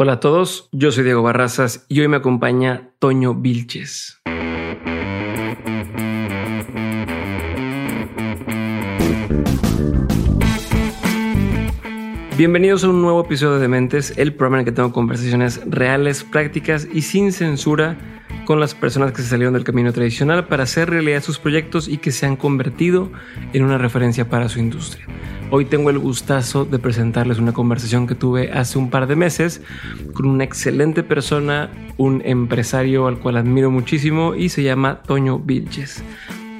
[0.00, 4.22] Hola a todos, yo soy Diego Barrazas y hoy me acompaña Toño Vilches.
[12.36, 16.22] Bienvenidos a un nuevo episodio de Dementes, el programa en el que tengo conversaciones reales,
[16.22, 17.98] prácticas y sin censura
[18.44, 21.98] con las personas que se salieron del camino tradicional para hacer realidad sus proyectos y
[21.98, 23.10] que se han convertido
[23.52, 25.06] en una referencia para su industria.
[25.50, 29.62] Hoy tengo el gustazo de presentarles una conversación que tuve hace un par de meses
[30.12, 36.04] con una excelente persona, un empresario al cual admiro muchísimo y se llama Toño Vilches.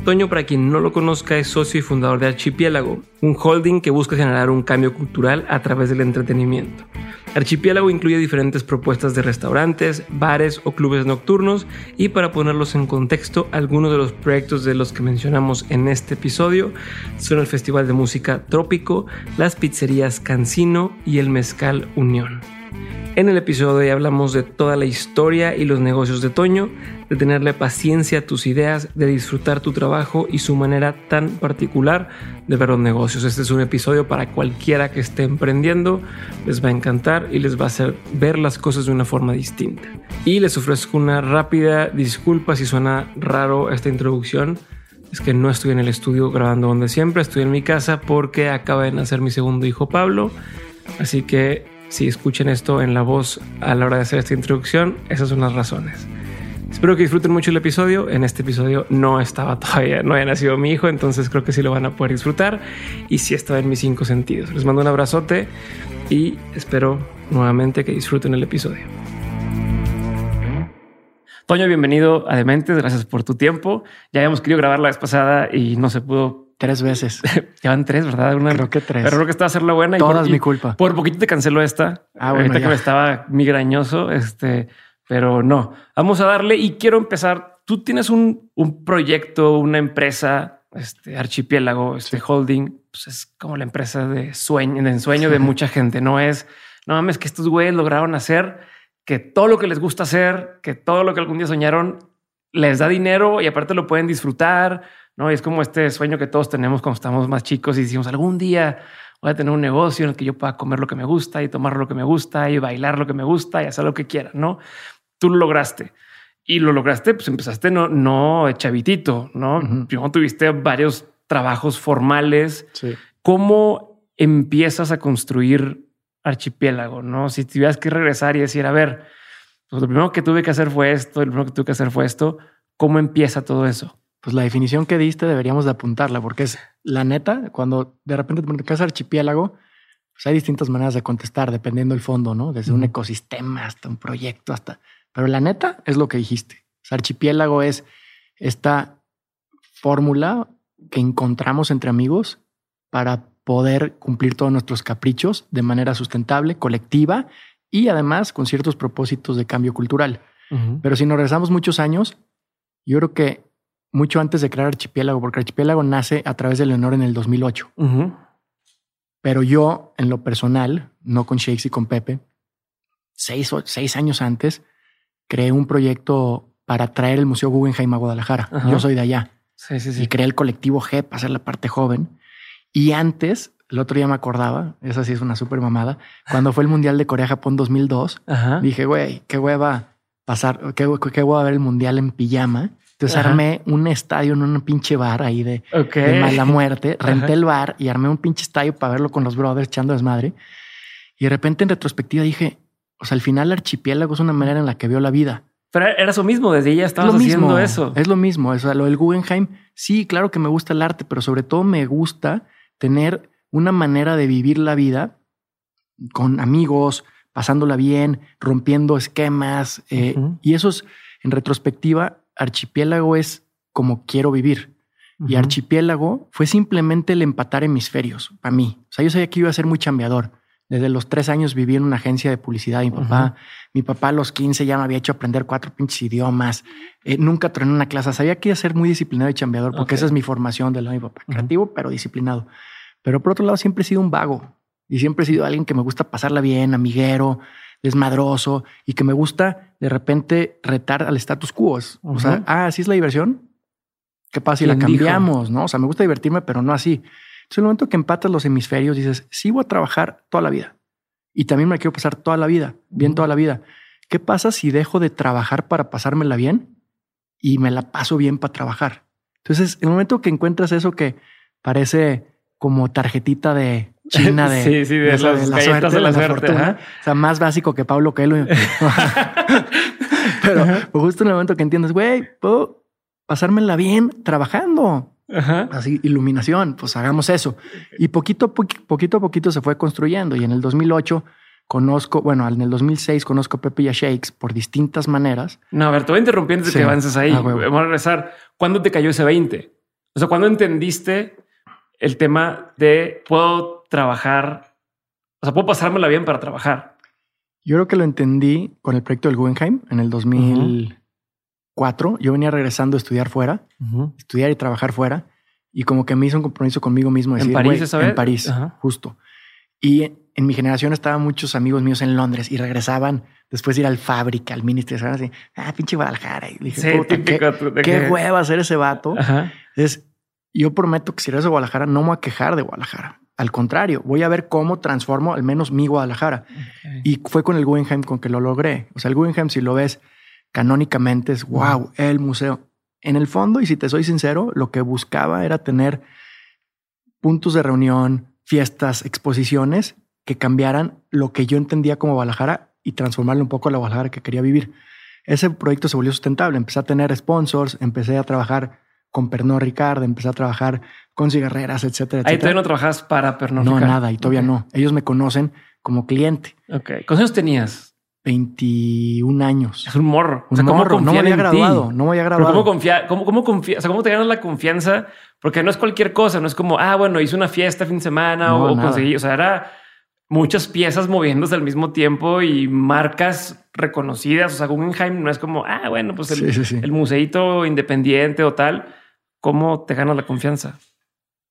[0.07, 3.91] Toño, para quien no lo conozca, es socio y fundador de Archipiélago, un holding que
[3.91, 6.85] busca generar un cambio cultural a través del entretenimiento.
[7.39, 13.47] Archipiélago incluye diferentes propuestas de restaurantes, bares o clubes nocturnos y para ponerlos en contexto,
[13.53, 16.73] algunos de los proyectos de los que mencionamos en este episodio
[17.17, 19.07] son el Festival de Música Trópico,
[19.37, 22.58] las pizzerías Cancino y el Mezcal Unión.
[23.19, 26.71] En el episodio hoy hablamos de toda la historia y los negocios de Toño,
[27.11, 32.11] de tenerle paciencia a tus ideas, de disfrutar tu trabajo y su manera tan particular
[32.47, 33.25] de ver los negocios.
[33.25, 36.01] Este es un episodio para cualquiera que esté emprendiendo,
[36.47, 39.33] les va a encantar y les va a hacer ver las cosas de una forma
[39.33, 39.89] distinta.
[40.25, 44.61] Y les ofrezco una rápida disculpa si suena raro esta introducción.
[45.11, 48.49] Es que no estoy en el estudio grabando donde siempre, estoy en mi casa porque
[48.49, 50.31] acaba de nacer mi segundo hijo Pablo.
[51.01, 54.97] Así que si escuchen esto en la voz a la hora de hacer esta introducción,
[55.09, 56.07] esas son las razones.
[56.71, 58.11] Espero que disfruten mucho el episodio.
[58.11, 61.63] En este episodio no estaba todavía, no había nacido mi hijo, entonces creo que sí
[61.63, 62.61] lo van a poder disfrutar.
[63.09, 64.53] Y sí estaba en mis cinco sentidos.
[64.53, 65.49] Les mando un abrazote
[66.11, 66.99] y espero
[67.31, 68.85] nuevamente que disfruten el episodio.
[71.47, 72.77] Toño, bienvenido a Dementes.
[72.77, 73.83] Gracias por tu tiempo.
[74.13, 77.23] Ya habíamos querido grabar la vez pasada y no se pudo Tres veces.
[77.63, 78.35] Llevan tres, ¿verdad?
[78.35, 79.05] Una, creo que tres.
[79.05, 79.97] Pero creo que estaba a hacerla buena.
[79.97, 80.77] Todas y mi culpa.
[80.77, 82.03] Por poquito te canceló esta.
[82.19, 84.69] Ah, bueno, Ahorita que me estaba migrañoso, este,
[85.09, 85.73] pero no.
[85.97, 87.61] Vamos a darle y quiero empezar.
[87.65, 93.65] Tú tienes un, un proyecto, una empresa, este archipiélago, este holding, pues es como la
[93.65, 96.01] empresa de sueño, de ensueño de mucha gente.
[96.01, 96.47] No es,
[96.87, 98.61] no mames, que estos güeyes lograron hacer
[99.09, 101.99] que todo lo que les gusta hacer, que todo lo que algún día soñaron
[102.53, 104.83] les da dinero y aparte lo pueden disfrutar
[105.19, 105.31] ¿no?
[105.31, 108.79] es como este sueño que todos tenemos cuando estamos más chicos y decimos algún día
[109.21, 111.43] voy a tener un negocio en el que yo pueda comer lo que me gusta
[111.43, 113.95] y tomar lo que me gusta y bailar lo que me gusta y hacer lo
[113.95, 114.59] que quiera, ¿no?
[115.19, 115.93] Tú lo lograste.
[116.45, 119.61] Y lo lograste, pues empezaste no, no chavitito, ¿no?
[119.87, 122.67] Primero tuviste varios trabajos formales.
[123.23, 125.91] ¿Cómo empiezas a construir
[126.23, 127.29] archipiélago, no?
[127.29, 129.05] Si tuvieras que regresar y decir, a ver,
[129.69, 131.91] pues lo primero que tuve que hacer fue esto, lo primero que tuve que hacer
[131.91, 132.39] fue esto,
[132.77, 133.98] ¿cómo empieza todo eso?
[134.21, 138.43] Pues la definición que diste deberíamos de apuntarla, porque es la neta, cuando de repente
[138.43, 139.55] te preguntas archipiélago,
[140.13, 142.53] pues hay distintas maneras de contestar dependiendo del fondo, ¿no?
[142.53, 144.81] Desde un ecosistema hasta un proyecto, hasta...
[145.13, 146.65] Pero la neta es lo que dijiste.
[146.91, 147.85] archipiélago es
[148.37, 149.03] esta
[149.81, 150.49] fórmula
[150.91, 152.41] que encontramos entre amigos
[152.91, 157.29] para poder cumplir todos nuestros caprichos de manera sustentable, colectiva
[157.71, 160.21] y además con ciertos propósitos de cambio cultural.
[160.83, 162.17] Pero si nos regresamos muchos años,
[162.87, 163.48] yo creo que
[163.93, 167.73] mucho antes de crear Archipiélago, porque Archipiélago nace a través de Leonor en el 2008.
[169.21, 172.21] Pero yo, en lo personal, no con Shakes y con Pepe,
[173.13, 174.63] seis, seis años antes,
[175.27, 178.49] creé un proyecto para traer el Museo Guggenheim a Guadalajara.
[178.71, 179.31] Yo soy de allá.
[180.03, 182.21] Y creé el colectivo G para hacer la parte joven.
[182.73, 185.99] Y antes, el otro día me acordaba, esa sí es una súper mamada,
[186.31, 188.23] cuando fue el Mundial de Corea-Japón 2002,
[188.63, 193.63] dije, güey, qué hueva pasar, qué, qué hueva ver el Mundial en pijama entonces armé
[193.67, 195.63] un estadio en un pinche bar ahí de,
[196.21, 196.97] mala muerte.
[197.01, 200.33] Renté el bar y armé un pinche estadio para verlo con los brothers echando desmadre.
[201.17, 202.59] Y de repente en retrospectiva dije,
[202.99, 205.45] o sea, al final el archipiélago es una manera en la que veo la vida.
[205.71, 207.93] Pero era eso mismo, desde ella estabas haciendo eso.
[207.95, 211.05] Es lo mismo, o sea, lo del Guggenheim, sí, claro que me gusta el arte,
[211.05, 212.49] pero sobre todo me gusta
[212.79, 215.19] tener una manera de vivir la vida
[216.13, 219.85] con amigos, pasándola bien, rompiendo esquemas.
[219.89, 220.85] Eh, y eso es,
[221.23, 224.77] en retrospectiva, archipiélago es como quiero vivir.
[225.27, 228.79] Y archipiélago fue simplemente el empatar hemisferios para mí.
[228.83, 230.31] O sea, yo sabía que iba a ser muy chambeador.
[230.69, 232.83] Desde los tres años viví en una agencia de publicidad.
[232.83, 233.35] Mi papá,
[233.75, 236.63] mi papá a los 15 ya me había hecho aprender cuatro pinches idiomas.
[237.05, 238.13] Eh, nunca en una clase.
[238.13, 240.83] Sabía que iba a ser muy disciplinado y chambeador porque esa es mi formación de
[240.83, 241.23] la mi papá.
[241.27, 242.47] Creativo, pero disciplinado.
[243.03, 244.55] Pero por otro lado, siempre he sido un vago
[244.89, 247.41] y siempre he sido alguien que me gusta pasarla bien, amiguero,
[247.83, 251.79] desmadroso y que me gusta de repente retar al status quo.
[252.03, 253.51] O sea, ah, así es la diversión.
[254.31, 255.51] ¿Qué pasa si la cambiamos?
[255.51, 256.95] No, o sea, me gusta divertirme, pero no así.
[256.95, 260.77] Entonces, el momento que empatas los hemisferios, dices, sí voy a trabajar toda la vida.
[261.33, 263.63] y también me la quiero pasar toda la vida, bien toda la vida.
[264.09, 266.83] ¿Qué pasa si dejo de trabajar para pasármela bien
[267.39, 269.05] y me la paso bien para trabajar?
[269.45, 271.15] Entonces, el momento que encuentras eso que
[271.63, 272.27] parece
[272.59, 276.13] como tarjetita de China de, sí, sí, de, las la galletas suerte, de la la
[276.15, 276.79] suerte, fortuna.
[277.01, 278.47] O sea, más básico que Pablo Coelho.
[280.43, 282.85] Pero justo en el momento que entiendes, güey, puedo
[283.27, 285.15] pasármela bien trabajando.
[285.31, 285.69] Ajá.
[285.73, 287.57] Así, iluminación, pues hagamos eso.
[287.99, 290.37] Y poquito a poqui- poquito a poquito se fue construyendo.
[290.37, 291.23] Y en el 2008
[291.67, 295.61] conozco, bueno, en el 2006 conozco a Pepe y a Shakes por distintas maneras.
[295.71, 296.79] No, a ver, te voy a de Sí.
[296.79, 297.33] que avances ahí.
[297.37, 297.41] Ah.
[297.43, 298.33] Vamos a regresar.
[298.57, 299.71] ¿Cuándo te cayó ese 20?
[300.15, 301.37] O sea, ¿cuándo entendiste
[301.99, 304.77] el tema de puedo trabajar?
[305.43, 306.97] O sea, puedo pasármela bien para trabajar.
[307.65, 312.19] Yo creo que lo entendí con el proyecto del Guggenheim en el 2004.
[312.21, 313.67] Yo venía regresando a estudiar fuera,
[314.17, 315.27] estudiar y trabajar fuera.
[315.73, 317.35] Y como que me hizo un compromiso conmigo mismo.
[317.37, 318.09] ¿En Decir, París "Güey, esa vez?
[318.09, 319.17] En París, justo.
[319.81, 323.87] Y en mi generación estaban muchos amigos míos en Londres y regresaban después de ir
[323.87, 324.63] al fábrica, al
[324.97, 326.49] estaban así, ah, pinche Guadalajara.
[326.51, 329.15] Y dije, Sí, "Puta, qué, de qué hueva ser ese vato.
[329.19, 329.53] Ajá.
[329.77, 330.07] Entonces,
[330.55, 333.21] yo prometo que si regreso a Guadalajara, no me voy a quejar de Guadalajara.
[333.39, 336.45] Al contrario, voy a ver cómo transformo al menos mi Guadalajara.
[337.05, 338.89] Y fue con el Guggenheim con que lo logré.
[338.95, 340.01] O sea, el Guggenheim, si lo ves
[340.51, 342.61] canónicamente, es wow, el museo.
[343.01, 346.03] En el fondo, y si te soy sincero, lo que buscaba era tener
[347.21, 349.95] puntos de reunión, fiestas, exposiciones
[350.25, 354.11] que cambiaran lo que yo entendía como Guadalajara y transformarle un poco a la Guadalajara
[354.11, 354.75] que quería vivir.
[355.25, 356.57] Ese proyecto se volvió sustentable.
[356.57, 358.81] Empecé a tener sponsors, empecé a trabajar
[359.13, 360.83] con Pernod Ricard, empecé a trabajar
[361.19, 362.39] con cigarreras, etcétera, Ahí etcétera.
[362.39, 364.69] todavía no trabajas para Pernod no, nada, y todavía no.
[364.73, 366.55] Ellos me conocen como cliente.
[366.73, 366.91] Ok.
[367.09, 367.97] ¿Cuántos años tenías?
[368.25, 369.85] 21 años.
[369.89, 370.47] Es un morro.
[370.51, 372.53] Un morro, no me había graduado, no me había Pero graduado.
[372.55, 375.09] ¿cómo confía, cómo, cómo confía, o sea, cómo te ganas la confianza?
[375.41, 378.03] Porque no es cualquier cosa, no es como, ah, bueno, hice una fiesta fin de
[378.03, 378.83] semana No, o, nada.
[378.89, 379.73] conseguí, o sea, era
[380.29, 384.55] muchas piezas moviéndose al mismo tiempo y marcas reconocidas.
[384.55, 386.81] O sea, Guggenheim no es como, ah, bueno, pues el, Sí, sí, sí.
[386.81, 388.95] el museíto independiente o tal.
[389.41, 390.79] ¿Cómo te ganas la confianza?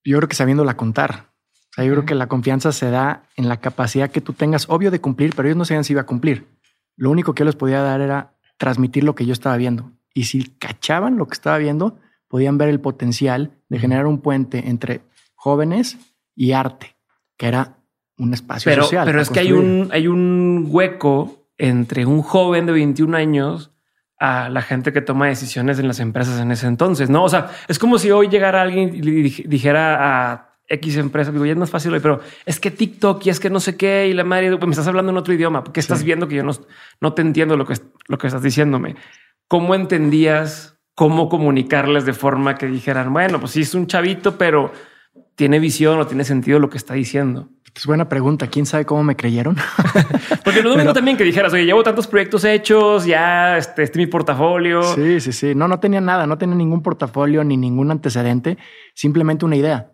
[0.03, 1.31] Yo creo que sabiéndola contar.
[1.71, 4.69] O sea, yo creo que la confianza se da en la capacidad que tú tengas,
[4.69, 6.47] obvio, de cumplir, pero ellos no sabían si iba a cumplir.
[6.95, 9.91] Lo único que yo les podía dar era transmitir lo que yo estaba viendo.
[10.13, 14.67] Y si cachaban lo que estaba viendo, podían ver el potencial de generar un puente
[14.69, 15.01] entre
[15.35, 15.97] jóvenes
[16.35, 16.95] y arte,
[17.37, 17.77] que era
[18.17, 19.05] un espacio Pero, social.
[19.05, 23.71] pero es que hay un, hay un hueco entre un joven de 21 años
[24.19, 27.23] a la gente que toma decisiones en las empresas en ese entonces, ¿no?
[27.23, 31.31] O sea, es como si hoy llegara alguien y le dij- dijera a X empresa,
[31.31, 33.77] digo, ya es más fácil hoy, pero es que TikTok y es que no sé
[33.77, 36.35] qué y la madre, pues me estás hablando en otro idioma, porque estás viendo que
[36.35, 36.51] yo no,
[36.99, 37.75] no te entiendo lo que,
[38.07, 38.95] lo que estás diciéndome.
[39.47, 44.73] ¿Cómo entendías cómo comunicarles de forma que dijeran, bueno, pues sí es un chavito, pero
[45.37, 47.47] tiene visión o tiene sentido lo que está diciendo?
[47.75, 48.47] Es buena pregunta.
[48.47, 49.55] ¿Quién sabe cómo me creyeron?
[50.43, 54.05] Porque lo Pero- también que dijeras, oye, llevo tantos proyectos hechos, ya este, este es
[54.05, 54.81] mi portafolio.
[54.95, 55.53] Sí, sí, sí.
[55.53, 58.57] No, no tenía nada, no tenía ningún portafolio ni ningún antecedente,
[58.95, 59.91] simplemente una idea,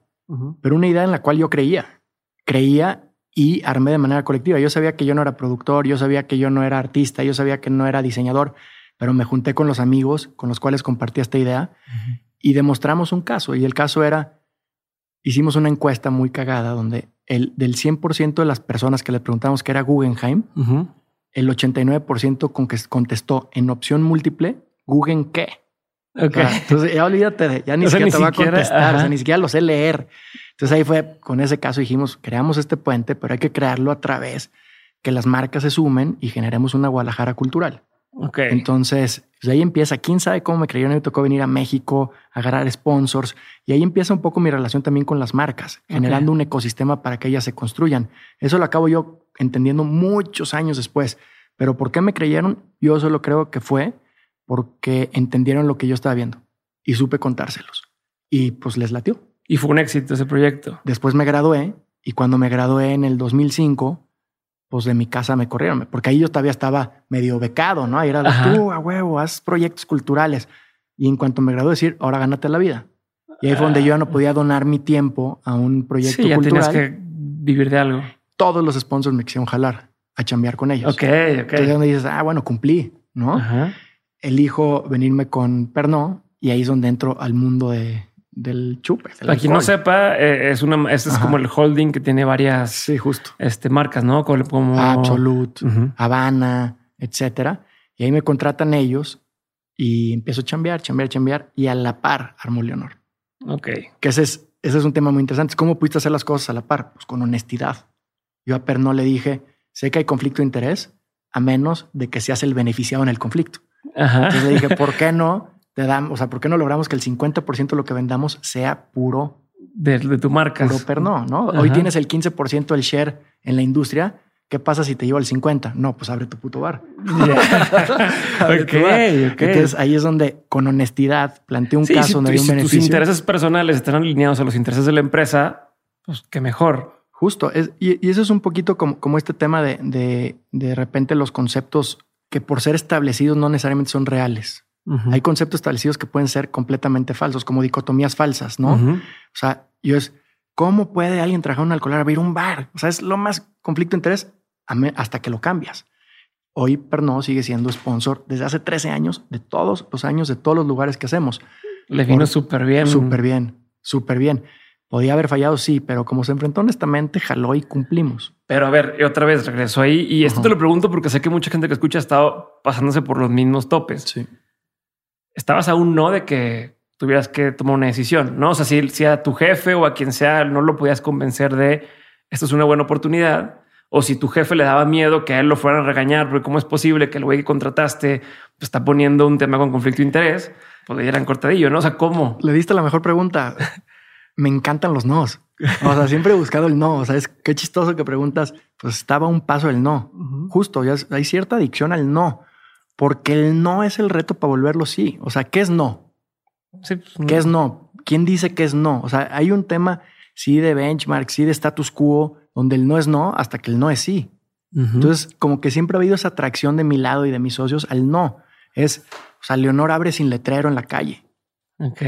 [0.62, 2.02] pero una idea en la cual yo creía.
[2.46, 4.60] Creía y armé de manera colectiva.
[4.60, 7.34] Yo sabía que yo no era productor, yo sabía que yo no era artista, yo
[7.34, 8.54] sabía que no era diseñador,
[8.98, 11.72] pero me junté con los amigos con los cuales compartí esta idea
[12.40, 13.56] y demostramos un caso.
[13.56, 14.40] Y el caso era,
[15.24, 19.64] hicimos una encuesta muy cagada donde el, del 100% de las personas que le preguntamos
[19.64, 20.88] qué era Guggenheim, Ujú.
[21.32, 25.48] el 89% con que contestó en opción múltiple, Guggen qué.
[26.16, 26.26] Ok.
[26.26, 28.32] O sea, entonces ya olvídate de, ya ni O sea, siquiera ni te va a
[28.32, 30.08] contestar, o sea, ni siquiera lo sé leer.
[30.52, 34.00] Entonces ahí fue, con ese caso dijimos, creamos este puente, pero hay que crearlo a
[34.00, 34.52] través
[35.02, 37.82] que las marcas se sumen y generemos una Guadalajara cultural.
[38.16, 38.38] Ok.
[38.40, 42.72] Entonces, pues ahí empieza, quién sabe cómo me creyó, me tocó venir a México, agarrar
[42.72, 47.02] sponsors, y ahí empieza un poco mi relación también con las marcas, generando un ecosistema
[47.02, 48.10] para que ellas se construyan.
[48.40, 51.18] Eso lo acabo yo entendiendo muchos años después,
[51.56, 52.64] pero ¿por qué me creyeron?
[52.80, 53.94] Yo solo creo que fue
[54.46, 56.42] porque entendieron lo que yo estaba viendo
[56.84, 57.84] y supe contárselos.
[58.30, 59.20] Y pues les latió.
[59.48, 60.80] Y fue un éxito ese proyecto.
[60.84, 64.03] Después me gradué y cuando me gradué en el 2005,
[64.74, 68.00] pues de mi casa me corrieron, porque ahí yo todavía estaba medio becado, ¿no?
[68.00, 70.50] Ahí era de tú a huevo, haz proyectos culturales.
[70.98, 72.88] Y en cuanto me gradué, decir, ahora gánate la vida.
[73.40, 76.30] Y ahí fue donde yo ya no podía donar mi tiempo a un proyecto Sí,
[76.30, 76.72] ya cultural.
[76.72, 78.02] tenías que vivir de algo.
[78.36, 80.92] Todos los sponsors me quisieron jalar a chambear con ellos.
[80.92, 81.10] Ok, ok.
[81.12, 83.36] Entonces es donde dices, ah, bueno, cumplí, ¿no?
[83.36, 83.74] Ajá.
[84.22, 89.10] Elijo venirme con Pernod y ahí es donde entro al mundo de, del chupe.
[89.10, 91.26] del Para quien no sepa, eh, es una, este es Ajá.
[91.26, 93.32] como el holding que tiene varias Sí, justo.
[93.38, 94.24] este, marcas, ¿no?
[94.26, 95.92] Como, como- Absolute, Ujú.
[95.98, 97.66] Habana, etcétera.
[97.96, 99.22] Y ahí me contratan ellos
[99.76, 102.98] y empiezo a chambear, chambear, chambear y a la par armo Leonor.
[103.46, 103.70] Ok.
[104.00, 105.56] Que ese es, ese es un tema muy interesante.
[105.56, 106.94] ¿Cómo pudiste hacer las cosas a la par?
[106.94, 107.88] Pues con honestidad.
[108.46, 110.94] Yo a Pernod le dije, sé que hay conflicto de interés,
[111.32, 113.60] a menos de que seas el beneficiado en el conflicto.
[113.96, 116.96] Entonces le dije, ¿por qué no te damos, o sea, por qué no logramos que
[116.96, 120.66] el 50% de lo que vendamos sea puro de, tu marca?
[120.68, 121.48] Puro perno, ¿no?
[121.48, 124.20] Hoy tienes el 15% del share en la industria.
[124.50, 125.74] ¿Qué pasa si te llevo el 50?
[125.76, 126.84] No, pues abre tu puto bar.
[128.50, 132.78] Entonces ahí es donde con honestidad planteo un caso donde hay un beneficio.
[132.78, 135.72] tus intereses personales están alineados a los intereses de la empresa,
[136.06, 137.04] pues qué mejor.
[137.10, 137.52] Justo.
[137.80, 141.98] y, eso es un poquito como, como este tema de, de de repente los conceptos
[142.30, 144.66] que por ser establecidos no necesariamente son reales.
[145.12, 148.74] Hay conceptos establecidos que pueden ser completamente falsos, como dicotomías falsas, ¿no?
[148.74, 149.00] O
[149.34, 150.14] sea, yo es,
[150.56, 152.70] ¿cómo puede alguien trabajar en un alcohol abrir un bar?
[152.76, 154.34] O sea, es lo más conflicto de interés
[154.96, 155.86] hasta que lo cambias.
[156.54, 160.56] Hoy Pernod sigue siendo sponsor desde hace 13 años de todos los años, de todos
[160.56, 161.42] los lugares que hacemos.
[161.88, 162.88] Le vino súper bien.
[162.88, 164.44] Súper bien, súper bien.
[164.88, 168.36] Podía haber fallado, sí, pero como se enfrentó honestamente, jaló y cumplimos.
[168.46, 171.32] Pero a ver, otra vez regreso ahí y esto te lo pregunto porque sé que
[171.32, 174.04] mucha gente que escucha ha estado pasándose por los mismos topes.
[174.04, 174.28] Sí.
[175.34, 178.52] Estabas aún no de que tuvieras que tomar una decisión, ¿no?
[178.52, 181.56] O sea, si, si a tu jefe o a quien sea no lo podías convencer
[181.56, 181.88] de
[182.30, 185.48] esto es una buena oportunidad, o si tu jefe le daba miedo que a él
[185.48, 188.84] lo fueran a regañar, porque cómo es posible que el güey que contrataste pues, está
[188.84, 190.52] poniendo un tema con conflicto de interés,
[190.88, 191.78] pues le dieran cortadillo, ¿no?
[191.78, 192.40] O sea, ¿cómo?
[192.42, 193.56] Le diste la mejor pregunta
[194.36, 195.42] me encantan los nos.
[195.86, 196.96] O sea, siempre he buscado el no.
[196.96, 198.54] O sea, es qué chistoso que preguntas.
[198.80, 200.12] Pues estaba un paso el no.
[200.50, 202.42] Justo, ya hay cierta adicción al no,
[202.96, 205.18] porque el no es el reto para volverlo sí.
[205.22, 206.14] O sea, ¿qué es no?
[206.82, 207.92] Sí, pues, ¿Qué es no?
[208.06, 209.02] ¿Quién dice que es no?
[209.02, 210.02] O sea, hay un tema
[210.36, 213.80] sí de benchmark, sí de status quo, donde el no es no hasta que el
[213.80, 214.30] no es sí.
[214.76, 217.86] Entonces, como que siempre ha habido esa atracción de mi lado y de mis socios
[217.92, 218.38] al no.
[218.74, 219.06] Es,
[219.40, 221.24] o sea, Leonor abre sin letrero en la calle.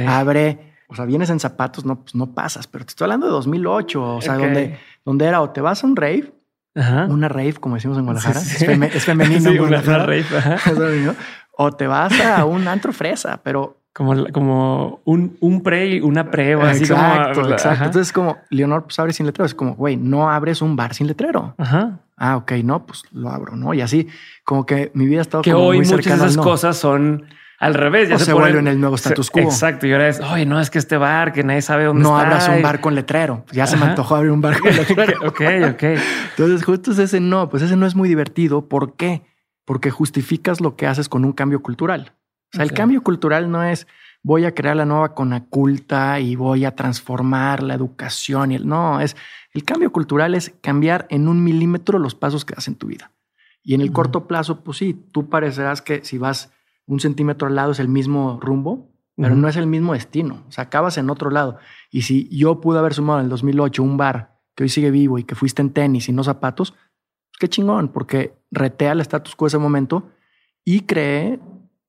[0.07, 3.31] Abre o sea, vienes en zapatos, no, pues no pasas, pero te estoy hablando de
[3.31, 6.33] 2008, o sea, donde, donde era o te vas a un rave,
[6.75, 9.63] una rave, como decimos en Guadalajara, Es, femenino.
[9.63, 10.25] una, rave,
[11.57, 16.29] o te vas a un antro fresa, pero como, como un, un pre y una
[16.29, 17.53] pre o así exacto, como.
[17.53, 17.85] Exacto.
[17.85, 19.45] Entonces, como Leonor, pues abre sin letrero.
[19.45, 21.55] Es como, güey, no abres un bar sin letrero.
[21.57, 21.99] Ajá.
[22.17, 23.73] Ah, ok, no, pues lo abro, ¿no?
[23.73, 24.07] Y así,
[24.43, 27.25] como que mi vida ha estado que hoy muchas de esas cosas son
[27.59, 29.41] al revés, ya se, vuelve en el nuevo status quo.
[29.41, 29.87] Exacto.
[29.87, 32.29] Y ahora es, oye, no, es que este bar que nadie sabe dónde no está.
[32.29, 33.45] No abras un bar con letrero.
[33.51, 35.19] Ya se me antojó abrir un bar con letrero.
[35.27, 35.41] ok,
[35.73, 35.83] ok.
[36.31, 38.67] Entonces, justo es ese no, pues ese no es muy divertido.
[38.67, 39.21] ¿Por qué?
[39.63, 42.13] Porque justificas lo que haces con un cambio cultural.
[42.53, 43.87] O sea, el cambio cultural no es
[44.21, 48.51] voy a crear la nueva conaculta y voy a transformar la educación.
[48.51, 49.15] Y el, no, es
[49.51, 53.11] el cambio cultural es cambiar en un milímetro los pasos que das en tu vida.
[53.63, 56.51] Y en el corto plazo, pues sí, tú parecerás que si vas
[56.87, 60.43] un centímetro al lado es el mismo rumbo, pero no es el mismo destino.
[60.47, 61.57] O sea, acabas en otro lado.
[61.89, 65.17] Y si yo pude haber sumado en el 2008 un bar que hoy sigue vivo
[65.17, 69.35] y que fuiste en tenis y no zapatos, pues qué chingón, porque retea el status
[69.35, 70.09] quo ese momento
[70.63, 71.39] y creé,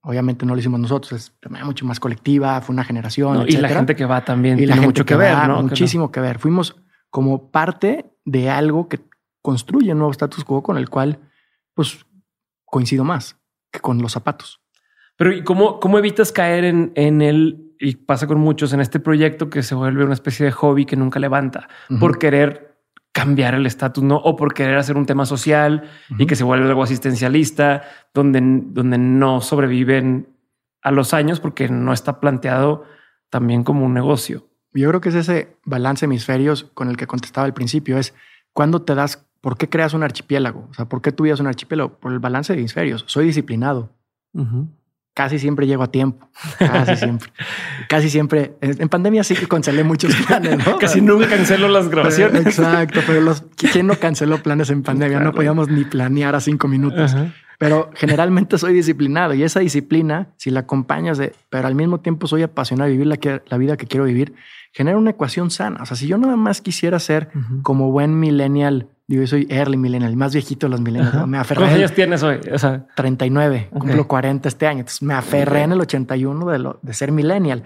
[0.02, 1.32] obviamente no lo hicimos nosotros, es
[1.64, 3.44] mucho más colectiva, fue una generación.
[3.48, 5.62] y la gente que va también y tiene mucho que, ver, ¿no?
[5.62, 6.38] Muchísimo que, ver.
[6.38, 6.76] Fuimos
[7.10, 9.00] como parte de algo que
[9.42, 11.20] construye un nuevo status quo con el cual,
[11.74, 12.04] pues,
[12.64, 13.36] coincido más
[13.70, 14.60] que con los zapatos.
[15.16, 19.00] Pero ¿y cómo, cómo evitas caer en, en el, y pasa con muchos, en este
[19.00, 21.68] proyecto que se vuelve una especie de hobby que nunca levanta
[22.00, 22.76] por querer
[23.12, 24.16] cambiar el estatus, ¿no?
[24.16, 25.84] O por querer hacer un tema social
[26.18, 27.82] y que se vuelve algo asistencialista,
[28.12, 30.28] donde, donde no sobreviven
[30.82, 32.84] a los años porque no está planteado
[33.30, 34.46] también como un negocio.
[34.74, 38.14] Yo creo que es ese balance hemisferios con el que contestaba al principio, es
[38.52, 40.68] cuando te das, ¿por qué creas un archipiélago?
[40.70, 41.98] O sea, ¿por qué tú un archipiélago?
[41.98, 43.04] Por el balance de hemisferios.
[43.06, 43.90] Soy disciplinado
[45.16, 46.28] casi siempre llego a tiempo.
[46.58, 47.32] Casi siempre.
[47.88, 48.56] casi siempre.
[48.60, 50.76] En pandemia sí que cancelé muchos planes, ¿no?
[50.76, 52.46] casi nunca cancelo las grabaciones.
[52.46, 55.20] exacto, pero los ¿quién no canceló planes en pandemia?
[55.20, 57.16] No podíamos ni planear a cinco minutos.
[57.58, 62.26] Pero generalmente soy disciplinado y esa disciplina, si la acompañas de, pero al mismo tiempo
[62.26, 64.34] soy apasionado de vivir la, la vida que quiero vivir,
[64.72, 65.82] genera una ecuación sana.
[65.82, 67.30] O sea, si yo nada más quisiera ser
[67.62, 71.28] como buen millennial Digo, yo soy early millennial, el más viejito de los millennials.
[71.28, 71.60] Me aferré.
[71.60, 72.40] ¿Cuántos años tienes hoy?
[72.52, 74.80] O sea, 39, cumplo 40 este año.
[74.80, 77.62] Entonces me aferré en el 81 de, lo, de ser millennial.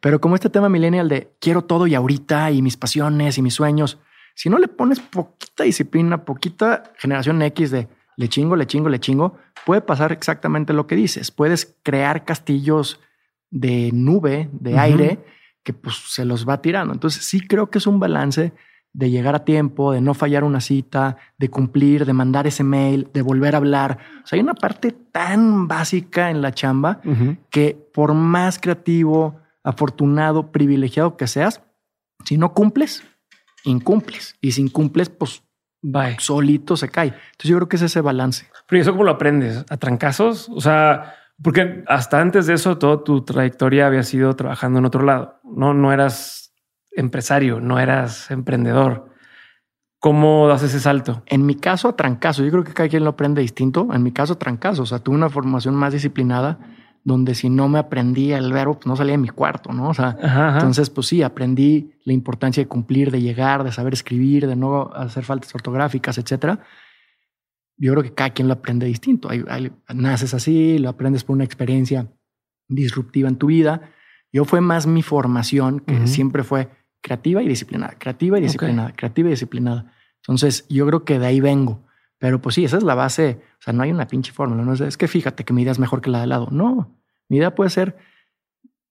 [0.00, 3.54] Pero como este tema millennial de quiero todo y ahorita y mis pasiones y mis
[3.54, 4.00] sueños,
[4.34, 9.00] si no le pones poquita disciplina, poquita generación X de le chingo, le chingo, le
[9.00, 11.30] chingo, puede pasar exactamente lo que dices.
[11.30, 13.00] Puedes crear castillos
[13.50, 15.24] de nube, de aire,
[15.62, 16.92] que pues se los va tirando.
[16.92, 18.52] Entonces sí creo que es un balance
[18.94, 23.08] de llegar a tiempo, de no fallar una cita, de cumplir, de mandar ese mail,
[23.14, 23.98] de volver a hablar.
[24.22, 27.00] O sea, hay una parte tan básica en la chamba
[27.50, 31.62] que por más creativo, afortunado, privilegiado que seas,
[32.24, 33.02] si no cumples,
[33.64, 34.36] incumples.
[34.40, 35.42] Y si incumples, pues
[35.82, 36.16] Bye.
[36.18, 37.08] solito se cae.
[37.08, 38.48] Entonces yo creo que es ese balance.
[38.66, 39.64] Pero ¿y eso cómo lo aprendes?
[39.68, 40.48] ¿A trancazos?
[40.48, 45.02] O sea, porque hasta antes de eso, toda tu trayectoria había sido trabajando en otro
[45.02, 45.40] lado.
[45.44, 46.54] No, no eras
[46.92, 49.10] empresario, no eras emprendedor.
[49.98, 51.22] ¿Cómo das ese salto?
[51.26, 52.44] En mi caso, a trancazo.
[52.44, 53.88] Yo creo que cada quien lo aprende distinto.
[53.92, 54.82] En mi caso, trancazo.
[54.82, 56.58] O sea, tuve una formación más disciplinada
[57.04, 59.88] donde si no me aprendía el verbo, pues no salía de mi cuarto, ¿no?
[59.88, 60.58] O sea, Ajá, ajá.
[60.58, 64.90] entonces, pues sí, aprendí la importancia de cumplir, de llegar, de saber escribir, de no
[64.94, 66.60] hacer faltas ortográficas, etcétera.
[67.76, 69.28] Yo creo que cada quien lo aprende distinto.
[69.30, 72.06] Hay- hay- naces así, lo aprendes por una experiencia
[72.68, 73.90] disruptiva en tu vida.
[74.32, 76.68] Yo fue más mi formación, que siempre fue
[77.02, 79.92] creativa y disciplinada, creativa y disciplinada, creativa y disciplinada.
[80.22, 81.84] Entonces, yo creo que de ahí vengo.
[82.22, 83.40] Pero pues sí, esa es la base.
[83.58, 84.62] O sea, no hay una pinche fórmula.
[84.62, 86.46] No es, es que fíjate que mi idea es mejor que la de lado.
[86.52, 86.96] No,
[87.28, 87.96] mi idea puede ser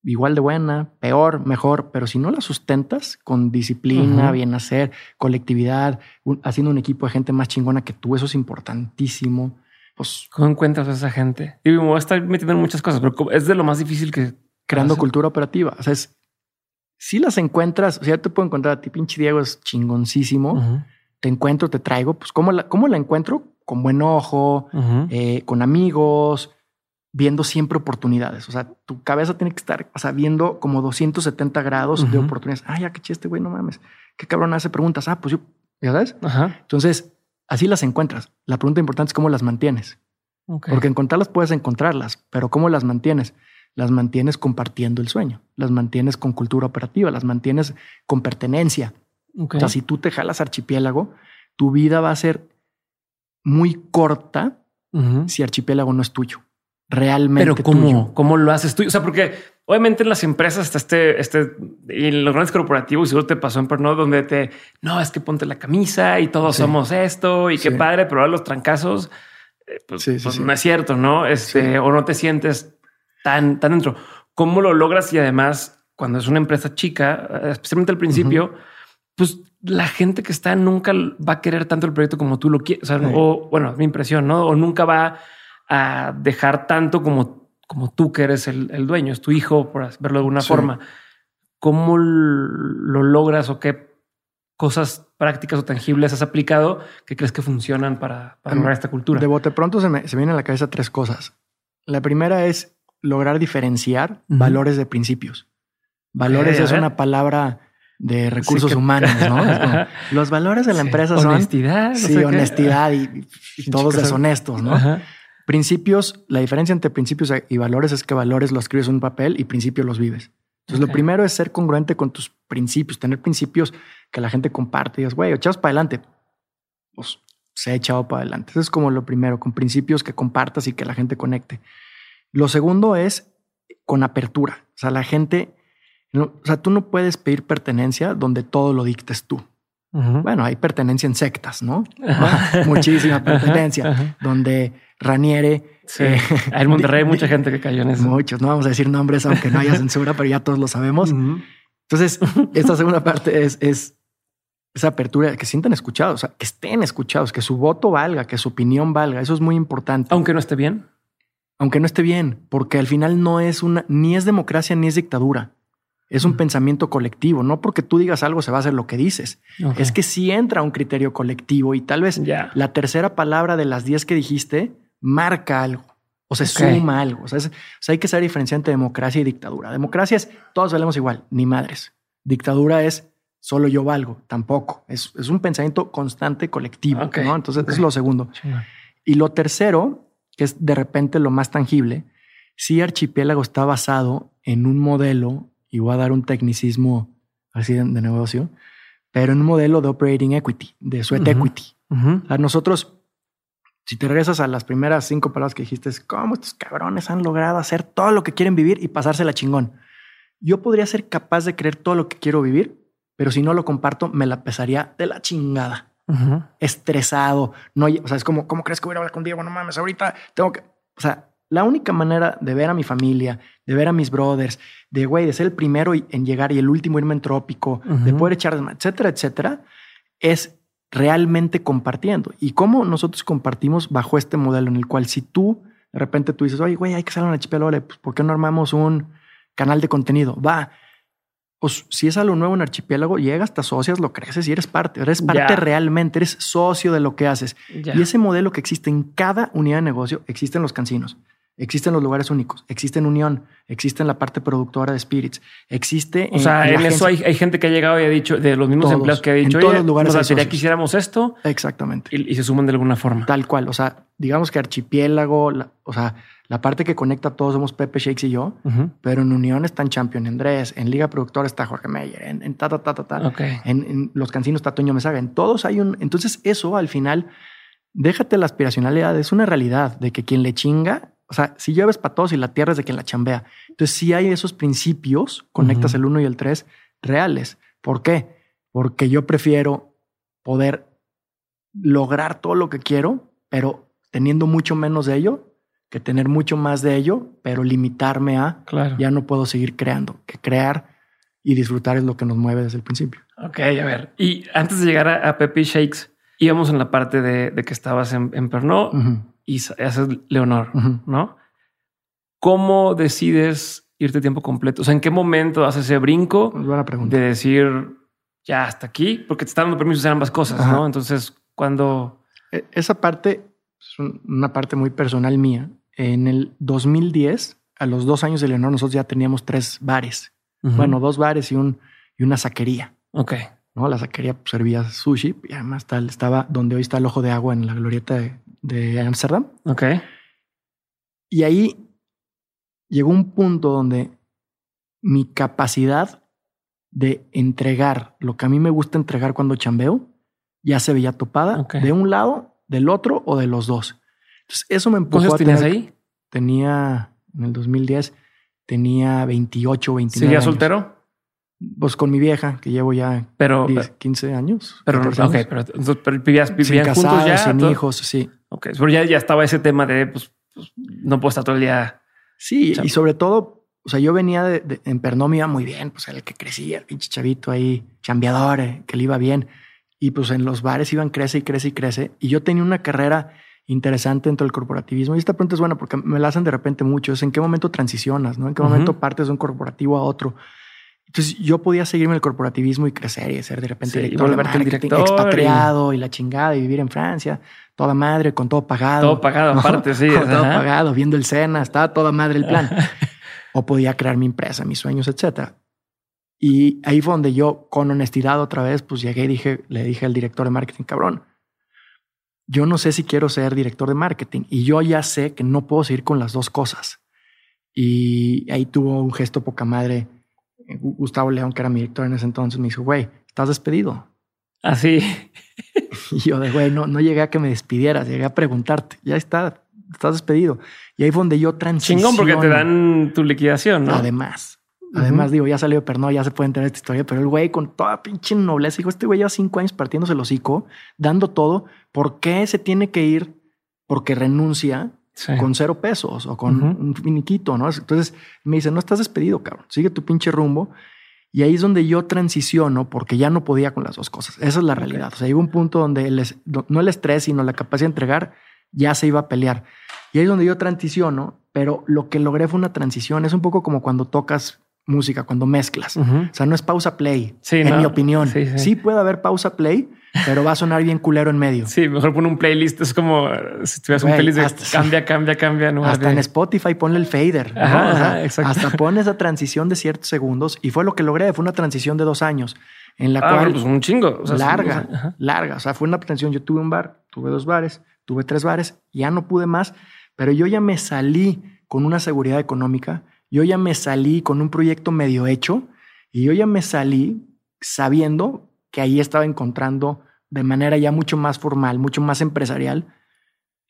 [0.04, 4.34] igual de buena, peor, mejor, pero si no la sustentas con disciplina, Ujú.
[4.34, 8.36] bien hacer, colectividad, un- haciendo un equipo de gente más chingona que tú, eso es
[8.36, 9.58] importantísimo.
[9.96, 11.58] Pues ¿Cómo encuentras a esa gente?
[11.64, 13.80] Y me voy a estar metiendo en muchas cosas, pero ¿cómo- es de lo más
[13.80, 14.34] difícil que
[14.68, 15.00] creando hacer.
[15.00, 15.74] cultura operativa.
[15.80, 16.14] O sea, es,
[16.98, 20.84] si las encuentras, o sea, te puedo encontrar a ti, pinche Diego es chingoncísimo.
[21.22, 22.16] Te encuentro, te traigo.
[22.16, 23.44] Pues, ¿cómo la, cómo la encuentro?
[23.64, 24.68] Con buen ojo,
[25.10, 26.52] eh, con amigos,
[27.14, 28.50] viendo siempre oportunidades.
[28.50, 32.64] O sea, tu cabeza tiene que estar, o sea, viendo como 270 grados de oportunidades.
[32.68, 33.80] Ah, ya que chiste, güey, no mames.
[34.18, 35.08] Qué cabrón hace preguntas.
[35.08, 35.40] Ah, pues yo,
[35.80, 36.18] ya sabes.
[36.22, 36.58] Ajá.
[36.62, 37.14] Entonces,
[37.48, 38.32] así las encuentras.
[38.46, 40.00] La pregunta importante es cómo las mantienes.
[40.46, 43.34] Porque encontrarlas puedes encontrarlas, pero ¿cómo las mantienes?
[43.76, 47.74] Las mantienes compartiendo el sueño, las mantienes con cultura operativa, las mantienes
[48.06, 48.94] con pertenencia.
[49.38, 51.14] O sea, si tú te jalas archipiélago,
[51.56, 52.48] tu vida va a ser
[53.44, 54.58] muy corta
[55.28, 56.40] si archipiélago no es tuyo.
[56.90, 57.82] Realmente Pero ¿cómo?
[57.82, 58.14] tuyo.
[58.14, 58.84] ¿Cómo lo haces tú?
[58.86, 59.34] O sea, porque
[59.64, 61.56] obviamente en las empresas está este, este,
[61.88, 65.22] y en los grandes corporativos, seguro te pasó en Pernod, donde te, no, es que
[65.22, 66.64] ponte la camisa y todos Sí.
[66.64, 69.10] somos esto y qué padre, pero ahora los trancazos,
[69.66, 71.26] eh, pues, Sí, pues no es cierto, ¿no?
[71.26, 72.76] Este, o no te sientes
[73.24, 73.96] tan, tan dentro.
[74.34, 75.14] ¿Cómo lo logras?
[75.14, 78.54] Y además, cuando es una empresa chica, eh, especialmente al principio,
[79.16, 82.60] pues la gente que está nunca va a querer tanto el proyecto como tú lo
[82.60, 82.84] quieres.
[82.84, 83.14] O, sea, Sí.
[83.16, 84.46] o, bueno, es mi impresión, ¿no?
[84.48, 85.18] O nunca va
[85.70, 89.84] a dejar tanto como, como tú que eres el, el dueño, es tu hijo, por
[90.00, 90.48] verlo de alguna Sí.
[90.48, 90.80] forma.
[91.60, 93.92] ¿Cómo lo logras o qué
[94.58, 99.20] cosas prácticas o tangibles has aplicado que crees que funcionan para, para lograr esta cultura?
[99.20, 101.36] De bote pronto se me, se me vienen a la cabeza tres cosas.
[101.86, 105.48] La primera es lograr diferenciar valores de principios.
[106.14, 107.60] Valores es una palabra
[108.04, 109.38] de recursos que- humanos, ¿no?
[109.38, 110.88] Como, los valores de la Sí.
[110.88, 111.94] empresa son honestidad.
[111.94, 113.28] sí, honestidad y,
[113.70, 114.74] todos deshonestos, ¿no?
[114.74, 115.02] Ajá.
[115.46, 119.40] Principios, la diferencia entre principios y valores es que valores los escribes en un papel
[119.40, 120.32] y principios los vives.
[120.62, 123.74] Entonces, lo primero es ser congruente con tus principios, tener principios
[124.12, 126.02] que la gente comparte y digas, güey, echados para adelante.
[126.94, 127.20] Pues
[127.54, 128.52] se ha echado para adelante.
[128.52, 131.60] Eso es como lo primero, con principios que compartas y que la gente conecte.
[132.32, 133.28] Lo segundo es
[133.86, 134.66] con apertura.
[134.70, 135.54] O sea, la gente,
[136.14, 139.42] no- o sea, tú no puedes pedir pertenencia donde todo lo dictes tú.
[139.94, 141.84] Bueno, hay pertenencia en sectas, ¿no?
[142.08, 142.64] Ajá.
[142.66, 144.16] Muchísima pertenencia, Ajá.
[144.22, 144.72] donde
[145.02, 145.82] Raniere.
[145.86, 146.04] Sí.
[146.06, 146.18] eh,
[146.54, 148.04] en Monterrey hay mucha gente que cayó en eso.
[148.04, 151.12] Muchos, no vamos a decir nombres aunque no haya censura, pero ya todos lo sabemos.
[151.12, 152.20] Entonces,
[152.54, 153.98] esta segunda parte es, es
[154.74, 158.38] esa apertura, que sientan escuchados, o sea, que estén escuchados, que su voto valga, que
[158.38, 159.20] su opinión valga.
[159.20, 160.86] Eso es muy importante, Aunque no esté bien.
[161.60, 164.96] aunque no esté bien, porque al final no es una, ni es democracia ni es
[164.96, 165.52] dictadura.
[166.12, 167.42] Es un pensamiento colectivo.
[167.42, 169.42] No porque tú digas algo se va a hacer lo que dices.
[169.78, 172.20] Es que si entra un criterio colectivo y tal vez
[172.54, 175.84] la tercera palabra de las 10 que dijiste marca algo
[176.28, 176.46] o se
[176.78, 177.24] suma algo.
[177.24, 179.72] O sea, es- o sea, hay que ser diferenciar entre democracia y dictadura.
[179.72, 181.94] Democracia es todos valemos igual, ni madres.
[182.24, 183.08] Dictadura es
[183.40, 184.84] solo yo valgo, tampoco.
[184.88, 187.02] Es, es un pensamiento constante colectivo.
[187.04, 187.36] Ok, ¿no?
[187.36, 188.30] Entonces, es lo segundo.
[189.04, 192.04] Y lo tercero, que es de repente lo más tangible,
[192.56, 197.10] sí Archipiélago está basado en un modelo, y voy a dar un tecnicismo
[197.54, 198.50] así de, de negocio,
[199.12, 201.32] pero en un modelo de operating equity, de sweat Ujú.
[201.32, 201.64] equity.
[201.90, 202.22] Ujú.
[202.30, 202.94] A nosotros,
[203.86, 207.24] si te regresas a las primeras cinco palabras que dijiste, es cómo estos cabrones han
[207.24, 209.74] logrado hacer todo lo que quieren vivir y pasársela chingón.
[210.40, 212.80] Yo podría ser capaz de creer todo lo que quiero vivir,
[213.16, 215.92] pero si no lo comparto, me la pesaría de la chingada.
[216.08, 216.44] Ujú.
[216.60, 217.54] Estresado.
[217.76, 219.44] No, o sea, es como, ¿cómo crees que voy a hablar con Diego?
[219.44, 220.62] No mames, ahorita tengo que.
[220.98, 224.58] O sea, la única manera de ver a mi familia, de ver a mis brothers,
[224.90, 227.82] de güey, de ser el primero y- en llegar y el último irme en trópico,
[227.86, 229.62] de poder echar, etcétera, etcétera,
[230.20, 230.56] es
[230.92, 232.34] realmente compartiendo.
[232.40, 235.62] Y cómo nosotros compartimos bajo este modelo en el cual si tú
[235.94, 238.32] de repente tú dices, oye, güey, hay que hacer una archipiélago, pues ¿por qué no
[238.32, 239.08] armamos un
[239.56, 240.36] canal de contenido?
[240.42, 240.72] Va.
[241.60, 245.00] pues si es algo nuevo en Archipiélago, llegas, te asocias, lo creces y eres parte,
[245.02, 247.56] eres parte realmente, eres socio de lo que haces.
[247.96, 251.18] Y ese modelo que existe en cada unidad de negocio existe en los cancinos.
[251.62, 256.28] Existen los lugares únicos, existe en Unión, existe en la parte productora de Spirits, existe.
[256.34, 258.92] O sea, en, eso hay, gente que ha llegado y ha dicho, de los mismos
[258.92, 260.16] empleados que ha dicho, en todos los lugares.
[260.16, 261.36] O sea, quisiéramos esto.
[261.44, 262.10] Exactamente.
[262.18, 263.28] Y, se suman de alguna forma.
[263.28, 263.70] Tal cual.
[263.70, 265.52] O sea, digamos que Archipiélago,
[265.84, 266.16] o sea,
[266.48, 268.56] la parte que conecta a todos somos Pepe Shakes y yo,
[269.02, 272.80] pero en Unión están Champion Andrés, en Liga Productora está Jorge Meyer, en, ta, ta,
[272.80, 273.34] ta, ta, ta.
[273.66, 275.96] En, los cancinos está Toño Mesaga, en todos hay un.
[276.00, 277.28] Entonces, eso al final,
[277.94, 281.98] déjate la aspiracionalidad, es una realidad de que quien le chinga o sea, si llueves
[281.98, 283.46] para todos y la tierra es de quien la chambea.
[283.70, 286.66] Entonces, si hay esos principios, conectas el uno y el tres
[287.02, 287.58] reales.
[287.80, 288.36] ¿Por qué?
[288.74, 289.96] Porque yo prefiero
[290.44, 290.90] poder
[291.74, 295.56] lograr todo lo que quiero, pero teniendo mucho menos de ello,
[295.90, 298.98] que tener mucho más de ello, pero limitarme a claro.
[299.00, 300.98] ya no puedo seguir creando, que crear
[301.44, 303.22] y disfrutar es lo que nos mueve desde el principio.
[303.38, 304.14] Ok, a ver.
[304.18, 308.32] Y antes de llegar a, Pepe Shakes, íbamos en la parte de, que estabas en,
[308.34, 308.94] en Pernod
[309.46, 310.70] y haces Leonor,
[311.06, 311.38] ¿no?
[312.40, 314.82] ¿Cómo decides irte tiempo completo?
[314.82, 316.52] O sea, ¿en qué momento haces ese brinco
[317.06, 317.98] de decir
[318.44, 319.24] ya hasta aquí?
[319.28, 320.86] Porque te están dando permiso de hacer ambas cosas, ¿no?
[320.86, 322.24] Entonces, cuando...
[322.52, 323.46] E, esa parte
[323.80, 325.70] es una parte muy personal mía.
[325.96, 330.34] En el 2010, a los dos años de Leonor, nosotros ya teníamos tres bares.
[330.64, 331.80] Bueno, dos bares y, un,
[332.18, 332.94] y una saquería.
[333.12, 333.34] Ok.
[333.76, 333.88] ¿no?
[333.88, 337.32] La saquería pues, servía sushi y además tal, estaba donde hoy está el ojo de
[337.32, 339.48] agua en la glorieta de, de Amsterdam.
[339.66, 339.84] Ok.
[341.30, 341.90] Y ahí
[342.90, 344.12] llegó un punto donde
[345.02, 346.24] mi capacidad
[346.92, 350.10] de entregar lo que a mí me gusta entregar cuando chambeo
[350.62, 354.00] ya se veía topada de un lado, del otro o de los dos.
[354.42, 355.94] Entonces eso me empujó a tener, ahí?
[356.30, 358.14] Tenía en el 2010
[358.72, 360.96] tenía 28, 29 ¿Seguía soltero?
[361.78, 364.82] Pues con mi vieja, que llevo ya pero, 15 años.
[364.86, 365.02] Pero,
[366.24, 367.38] vivías, vivían juntos ya.
[367.38, 368.30] Sin hijos, sí.
[368.54, 371.62] Ok, pero ya, ya estaba ese tema de, pues, pues no puedo estar todo el
[371.62, 372.02] día.
[372.38, 376.22] Sí, y sobre todo, o sea, yo venía de, en Pernomia muy bien, pues el
[376.24, 379.48] que crecía, el pinche chavito ahí, chambeador, eh, que le iba bien.
[380.00, 382.12] Y pues en los bares iban crece y crece y crece.
[382.20, 383.34] Y yo tenía una carrera
[383.68, 385.16] interesante dentro del corporativismo.
[385.16, 387.14] Y esta pregunta es buena porque me la hacen de repente mucho.
[387.14, 388.48] Es en qué momento transicionas, ¿no?
[388.50, 390.36] En qué momento partes de un corporativo a otro.
[391.12, 394.64] Entonces yo podía seguirme el corporativismo y crecer y ser de repente director, de marketing,
[394.64, 395.98] director expatriado y...
[395.98, 397.42] la chingada y vivir en Francia,
[397.76, 399.02] toda madre, con todo pagado.
[399.02, 400.08] Todo pagado aparte, sí.
[400.18, 402.70] Con todo pagado, viendo el Sena, estaba toda madre el plan.
[403.54, 405.58] o podía crear mi empresa, mis sueños, etcétera.
[406.40, 410.06] Y ahí fue donde yo, con honestidad otra vez, pues llegué y dije, le dije
[410.06, 411.26] al director de marketing, cabrón,
[412.48, 415.68] yo no sé si quiero ser director de marketing y yo ya sé que no
[415.68, 417.02] puedo seguir con las dos cosas.
[417.74, 420.08] Y ahí tuvo un gesto poca madre
[420.80, 424.08] Gustavo León, que era mi director en ese entonces, me dijo, güey, estás despedido.
[424.64, 425.00] Así.
[426.12, 429.16] y yo de, güey, no, no llegué a que me despidieras, llegué a preguntarte, ya
[429.16, 430.60] está, estás despedido.
[430.98, 432.02] Y ahí fue donde yo transiciono.
[432.02, 433.96] Chingón, porque te dan tu liquidación, ¿no?
[433.96, 434.60] Además.
[434.94, 437.50] Además, digo, ya salió de Pernod, ya se puede enterar esta historia, pero el güey
[437.50, 440.66] con toda pinche nobleza dijo, este güey lleva cinco años partiéndose el hocico,
[440.98, 441.66] dando todo.
[441.94, 443.42] ¿Por qué se tiene que ir?
[443.88, 444.92] Porque renuncia
[445.40, 447.70] con cero pesos o con un finiquito, ¿no?
[447.70, 450.72] Entonces me dice, no estás despedido, cabrón, sigue tu pinche rumbo.
[451.34, 454.38] Y ahí es donde yo transiciono porque ya no podía con las dos cosas.
[454.40, 455.12] Esa es la realidad.
[455.14, 456.22] O sea, llegó un punto donde el,
[456.68, 458.34] no el estrés, sino la capacidad de entregar
[458.72, 459.64] ya se iba a pelear.
[460.14, 463.26] Y ahí es donde yo transiciono, pero lo que logré fue una transición.
[463.26, 465.98] Es un poco como cuando tocas música, cuando mezclas.
[465.98, 468.30] O sea, no es pausa play, en mi opinión.
[468.58, 469.90] sí, puede haber pausa play,
[470.26, 471.68] pero va a sonar bien culero en medio.
[471.68, 472.82] Sí, mejor pon un playlist.
[472.82, 473.30] Es como
[473.64, 475.72] si tuvieras un playlist de cambia, cambia, cambia.
[475.72, 477.54] No hasta en Spotify ponle el fader.
[477.58, 481.32] hasta pones esa transición de ciertos segundos y fue lo que logré.
[481.34, 482.56] Fue una transición de dos años
[482.98, 483.52] en la ah, cual.
[483.54, 484.24] Pues un chingo.
[484.38, 485.56] larga, larga.
[485.56, 486.32] O sea, fue una transición.
[486.32, 489.74] Yo tuve un bar, tuve dos bares, tuve tres bares, ya no pude más,
[490.16, 493.04] pero yo ya me salí con una seguridad económica.
[493.32, 495.64] Yo ya me salí con un proyecto medio hecho
[496.12, 497.26] y yo ya me salí
[497.62, 502.94] sabiendo que ahí estaba encontrando de manera ya mucho más formal, mucho más empresarial,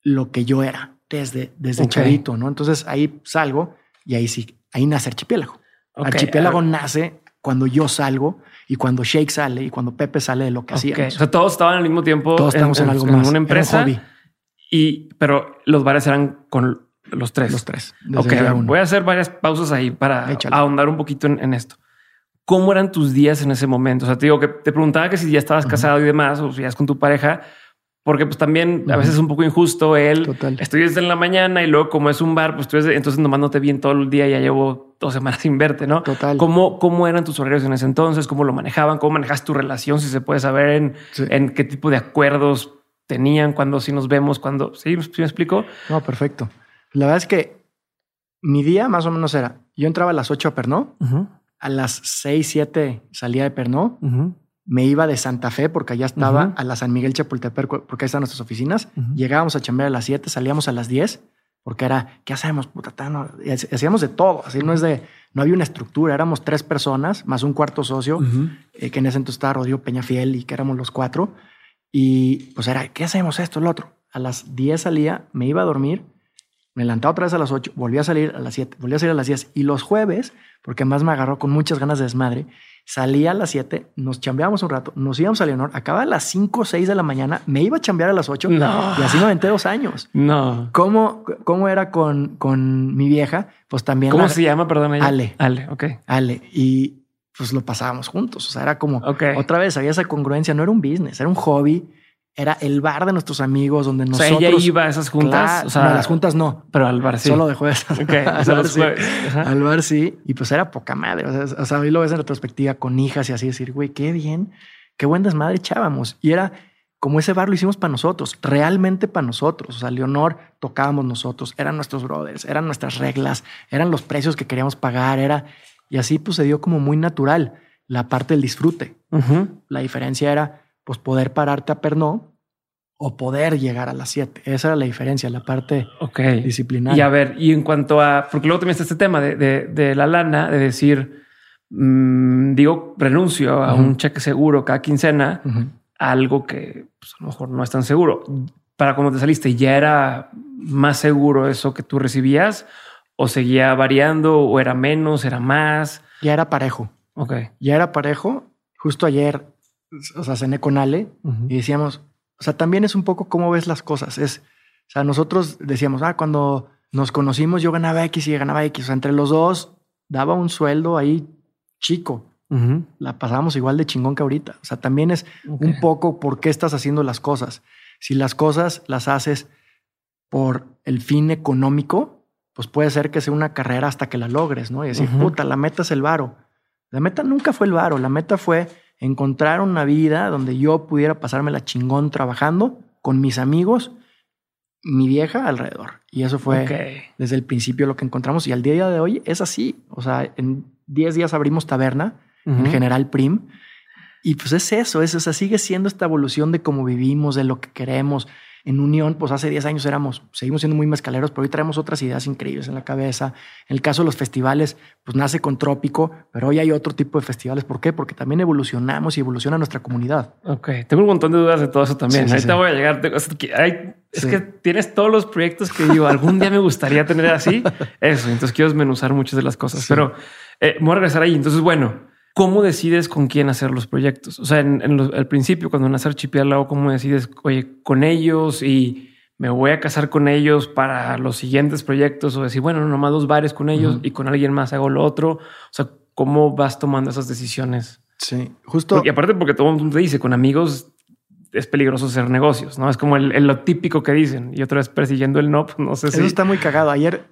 [0.04, 2.48] lo que yo era desde, desde chavito, ¿no?
[2.48, 5.60] Entonces ahí salgo y ahí sí, ahí nace Archipiélago.
[5.96, 10.66] Archipiélago nace cuando yo salgo y cuando Shake sale y cuando Pepe sale de lo
[10.66, 10.96] que hacía.
[11.08, 12.36] O sea, todos estaban al mismo tiempo.
[12.36, 13.28] Todos estamos en, algo más.
[13.28, 13.86] una empresa.
[14.70, 17.52] Y, pero los bares eran con los tres.
[17.52, 17.94] Los tres.
[18.16, 21.76] Ok, voy a hacer varias pausas ahí para ahondar un poquito en esto.
[22.46, 24.06] ¿Cómo eran tus días en ese momento?
[24.06, 26.52] O sea, te digo que te preguntaba que si ya estabas casado y demás, o
[26.52, 27.42] si ya con tu pareja,
[28.04, 30.58] Porque pues también a veces es un poco injusto el Total.
[30.60, 33.40] estudias en la mañana y luego como es un bar, pues tú eres- entonces nomás
[33.40, 36.02] no te vi en todo el día, ya llevo dos semanas sin verte, ¿no?
[36.02, 36.36] Total.
[36.38, 38.26] ¿Cómo, ¿Cómo eran tus horarios en ese entonces?
[38.26, 38.98] ¿Cómo lo manejaban?
[38.98, 40.00] ¿Cómo manejas tu relación?
[40.02, 41.26] Si se puede saber en, Sí.
[41.30, 42.74] en qué tipo de acuerdos
[43.06, 45.64] tenían, cuando sí nos vemos, cuando sí, ¿sí me explico?
[45.88, 46.50] No, perfecto.
[46.94, 47.64] La verdad es que
[48.42, 51.28] mi día más o menos era, yo entraba a las 8 a Pernó, Ujú,
[51.60, 56.06] a las 6, 7 salía de Pernó, ujú, me iba de Santa Fe porque allá
[56.08, 56.54] estaba Ujú.
[56.58, 58.90] a la San Miguel Chapultepec porque ahí están nuestras oficinas.
[59.16, 61.22] Llegábamos a chambear a las 7, salíamos a las 10
[61.64, 62.66] porque era, ¿qué hacemos?
[62.68, 63.30] Puta, no?
[63.72, 64.44] Hacíamos de todo.
[64.46, 66.14] Así no es de, no había una estructura.
[66.16, 68.20] Éramos tres personas más un cuarto socio,
[68.74, 71.34] eh, que en ese entonces estaba Rodrigo Peñafiel y que éramos los cuatro.
[71.92, 73.92] Y pues era, ¿qué hacemos esto, lo otro?
[74.12, 76.04] A las 10 salía, me iba a dormir,
[76.74, 79.00] me levantaba otra vez a las 8, volví a salir a las 7, volví a
[79.00, 79.52] salir a las 10.
[79.54, 82.46] Y los jueves, porque más me agarró con muchas ganas de desmadre,
[82.86, 86.24] salía a las 7, nos chambeábamos un rato, nos íbamos a Leonor, acababa a las
[86.24, 88.94] 5 o 6 de la mañana, me iba a chambear a las 8 No.
[88.98, 90.10] y así me aventé dos años.
[90.14, 90.70] No.
[90.72, 93.50] ¿Cómo, cómo era con, con mi vieja?
[93.68, 94.12] Pues también...
[94.12, 94.68] ¿Cómo la- se llama?
[94.68, 94.96] Perdón.
[94.96, 95.06] ella?
[95.06, 95.36] Ale.
[95.38, 95.84] Ale, ok.
[96.08, 96.42] Ale.
[96.54, 97.04] Y
[97.38, 98.48] pues lo pasábamos juntos.
[98.48, 99.24] O sea, era como Ok.
[99.38, 100.54] otra vez había esa congruencia.
[100.54, 101.88] No era un business, era un hobby.
[102.36, 104.40] Era el bar de nuestros amigos donde O nosotros.
[104.40, 105.50] sea, ella iba a esas juntas.
[105.52, 106.66] Claro, o sea, no, las juntas no.
[106.72, 107.30] Pero al bar sí.
[107.30, 107.86] Solo de jueves.
[107.90, 108.82] Ok, al, bar sí.
[109.36, 110.18] Al bar sí.
[110.26, 111.28] Y pues era poca madre.
[111.28, 113.90] O sea, o sea, hoy lo ves en retrospectiva con hijas y así decir, güey,
[113.90, 114.52] qué bien,
[114.96, 116.18] qué buen desmadre echábamos.
[116.22, 116.54] Y era
[117.02, 119.76] como ese bar lo hicimos para nosotros, realmente para nosotros.
[119.76, 124.46] O sea, Leonor tocábamos nosotros, eran nuestros brothers, eran nuestras reglas, eran los precios que
[124.46, 125.46] queríamos pagar, era.
[125.90, 127.56] Y así pues se dio como muy natural
[127.88, 128.96] la parte del disfrute.
[129.68, 132.22] La diferencia era pues poder pararte a Pernod
[132.98, 134.42] o poder llegar a las 7.
[134.46, 136.20] Esa era la diferencia, la parte Ok.
[136.44, 136.98] disciplinaria.
[136.98, 139.68] Y a ver, y en cuanto a, porque luego también está este tema de, de-
[139.68, 141.24] de la lana, de decir,
[141.70, 145.42] mm, digo, renuncio a un cheque seguro cada quincena,
[145.98, 148.24] algo que pues, a lo mejor no es tan seguro.
[148.76, 152.66] Para cuando te saliste, ¿ya era más seguro eso que tú recibías?
[153.16, 154.40] ¿O seguía variando?
[154.42, 155.26] ¿O era menos?
[155.26, 156.04] ¿Era más?
[156.22, 156.90] Ya era parejo.
[157.14, 157.34] Ok.
[157.60, 158.46] Ya era parejo.
[158.78, 159.46] Justo ayer,
[160.16, 161.12] o sea, cené con Ale
[161.50, 162.02] y decíamos,
[162.40, 164.18] o sea, también es un poco cómo ves las cosas.
[164.18, 168.66] Es, o sea, nosotros decíamos, ah, cuando nos conocimos yo ganaba X y ella ganaba
[168.66, 168.86] X.
[168.86, 169.74] O sea, entre los dos
[170.08, 171.28] daba un sueldo ahí
[171.80, 172.28] chico.
[173.00, 174.58] La pasábamos igual de chingón que ahorita.
[174.62, 177.64] O sea, también es un poco por qué estás haciendo las cosas.
[178.02, 179.48] Si las cosas las haces
[180.28, 184.70] por el fin económico, pues puede ser que sea una carrera hasta que la logres,
[184.70, 184.84] ¿no?
[184.84, 186.36] Y decir, puta, la meta es el varo.
[186.90, 188.68] La meta nunca fue el varo, la meta fue
[189.02, 193.92] encontrar una vida donde yo pudiera pasarme la chingón trabajando con mis amigos,
[194.84, 196.02] mi vieja alrededor.
[196.10, 196.72] Y eso fue Ok.
[197.18, 198.48] desde el principio lo que encontramos.
[198.48, 199.84] Y al día de hoy es así.
[199.90, 202.66] O sea, en 10 días abrimos taberna en.
[202.68, 203.48] General Prim.
[204.24, 207.44] Y pues es eso, es, o sea, sigue siendo esta evolución de cómo vivimos, de
[207.44, 208.28] lo que queremos.
[208.64, 212.02] En Unión, pues hace 10 años éramos, seguimos siendo muy mezcaleros, pero hoy traemos otras
[212.02, 213.34] ideas increíbles en la cabeza.
[213.68, 217.20] En el caso de los festivales, pues nace con Trópico, pero hoy hay otro tipo
[217.20, 217.64] de festivales.
[217.64, 217.92] ¿Por qué?
[217.94, 220.36] Porque también evolucionamos y evoluciona nuestra comunidad.
[220.44, 222.26] Ok, tengo un montón de dudas de todo eso también.
[222.30, 222.58] Sí, sí, Ahorita sí.
[222.58, 223.06] voy a llegar.
[223.16, 224.30] Es que, hay- es Sí.
[224.30, 227.64] que tienes todos los proyectos que digo, algún día me gustaría tener así.
[228.02, 229.82] Eso, entonces quiero desmenuzar muchas de las cosas.
[229.82, 229.88] Sí.
[229.90, 230.14] Pero
[230.60, 231.34] eh, voy a regresar ahí.
[231.34, 234.40] Entonces, bueno, ¿cómo decides con quién hacer los proyectos?
[234.40, 239.10] O sea, en, en al principio, cuando nace Archipiélago, ¿cómo decides, oye, con ellos y
[239.38, 242.36] me voy a casar con ellos para los siguientes proyectos?
[242.38, 245.32] O decir, bueno, nomás dos bares con ellos y con alguien más hago lo otro.
[245.34, 245.40] O
[245.72, 248.02] sea, ¿cómo vas tomando esas decisiones?
[248.18, 248.96] Sí, justo.
[248.96, 250.92] Porque aparte, porque todo el mundo te dice con amigos
[251.54, 254.52] es peligroso hacer negocios, no es como el, el- lo típico que dicen.
[254.56, 256.18] Y otra vez persiguiendo el no, pues, no sé si.
[256.20, 256.92] Eso está muy cagado.
[256.92, 257.26] Ayer,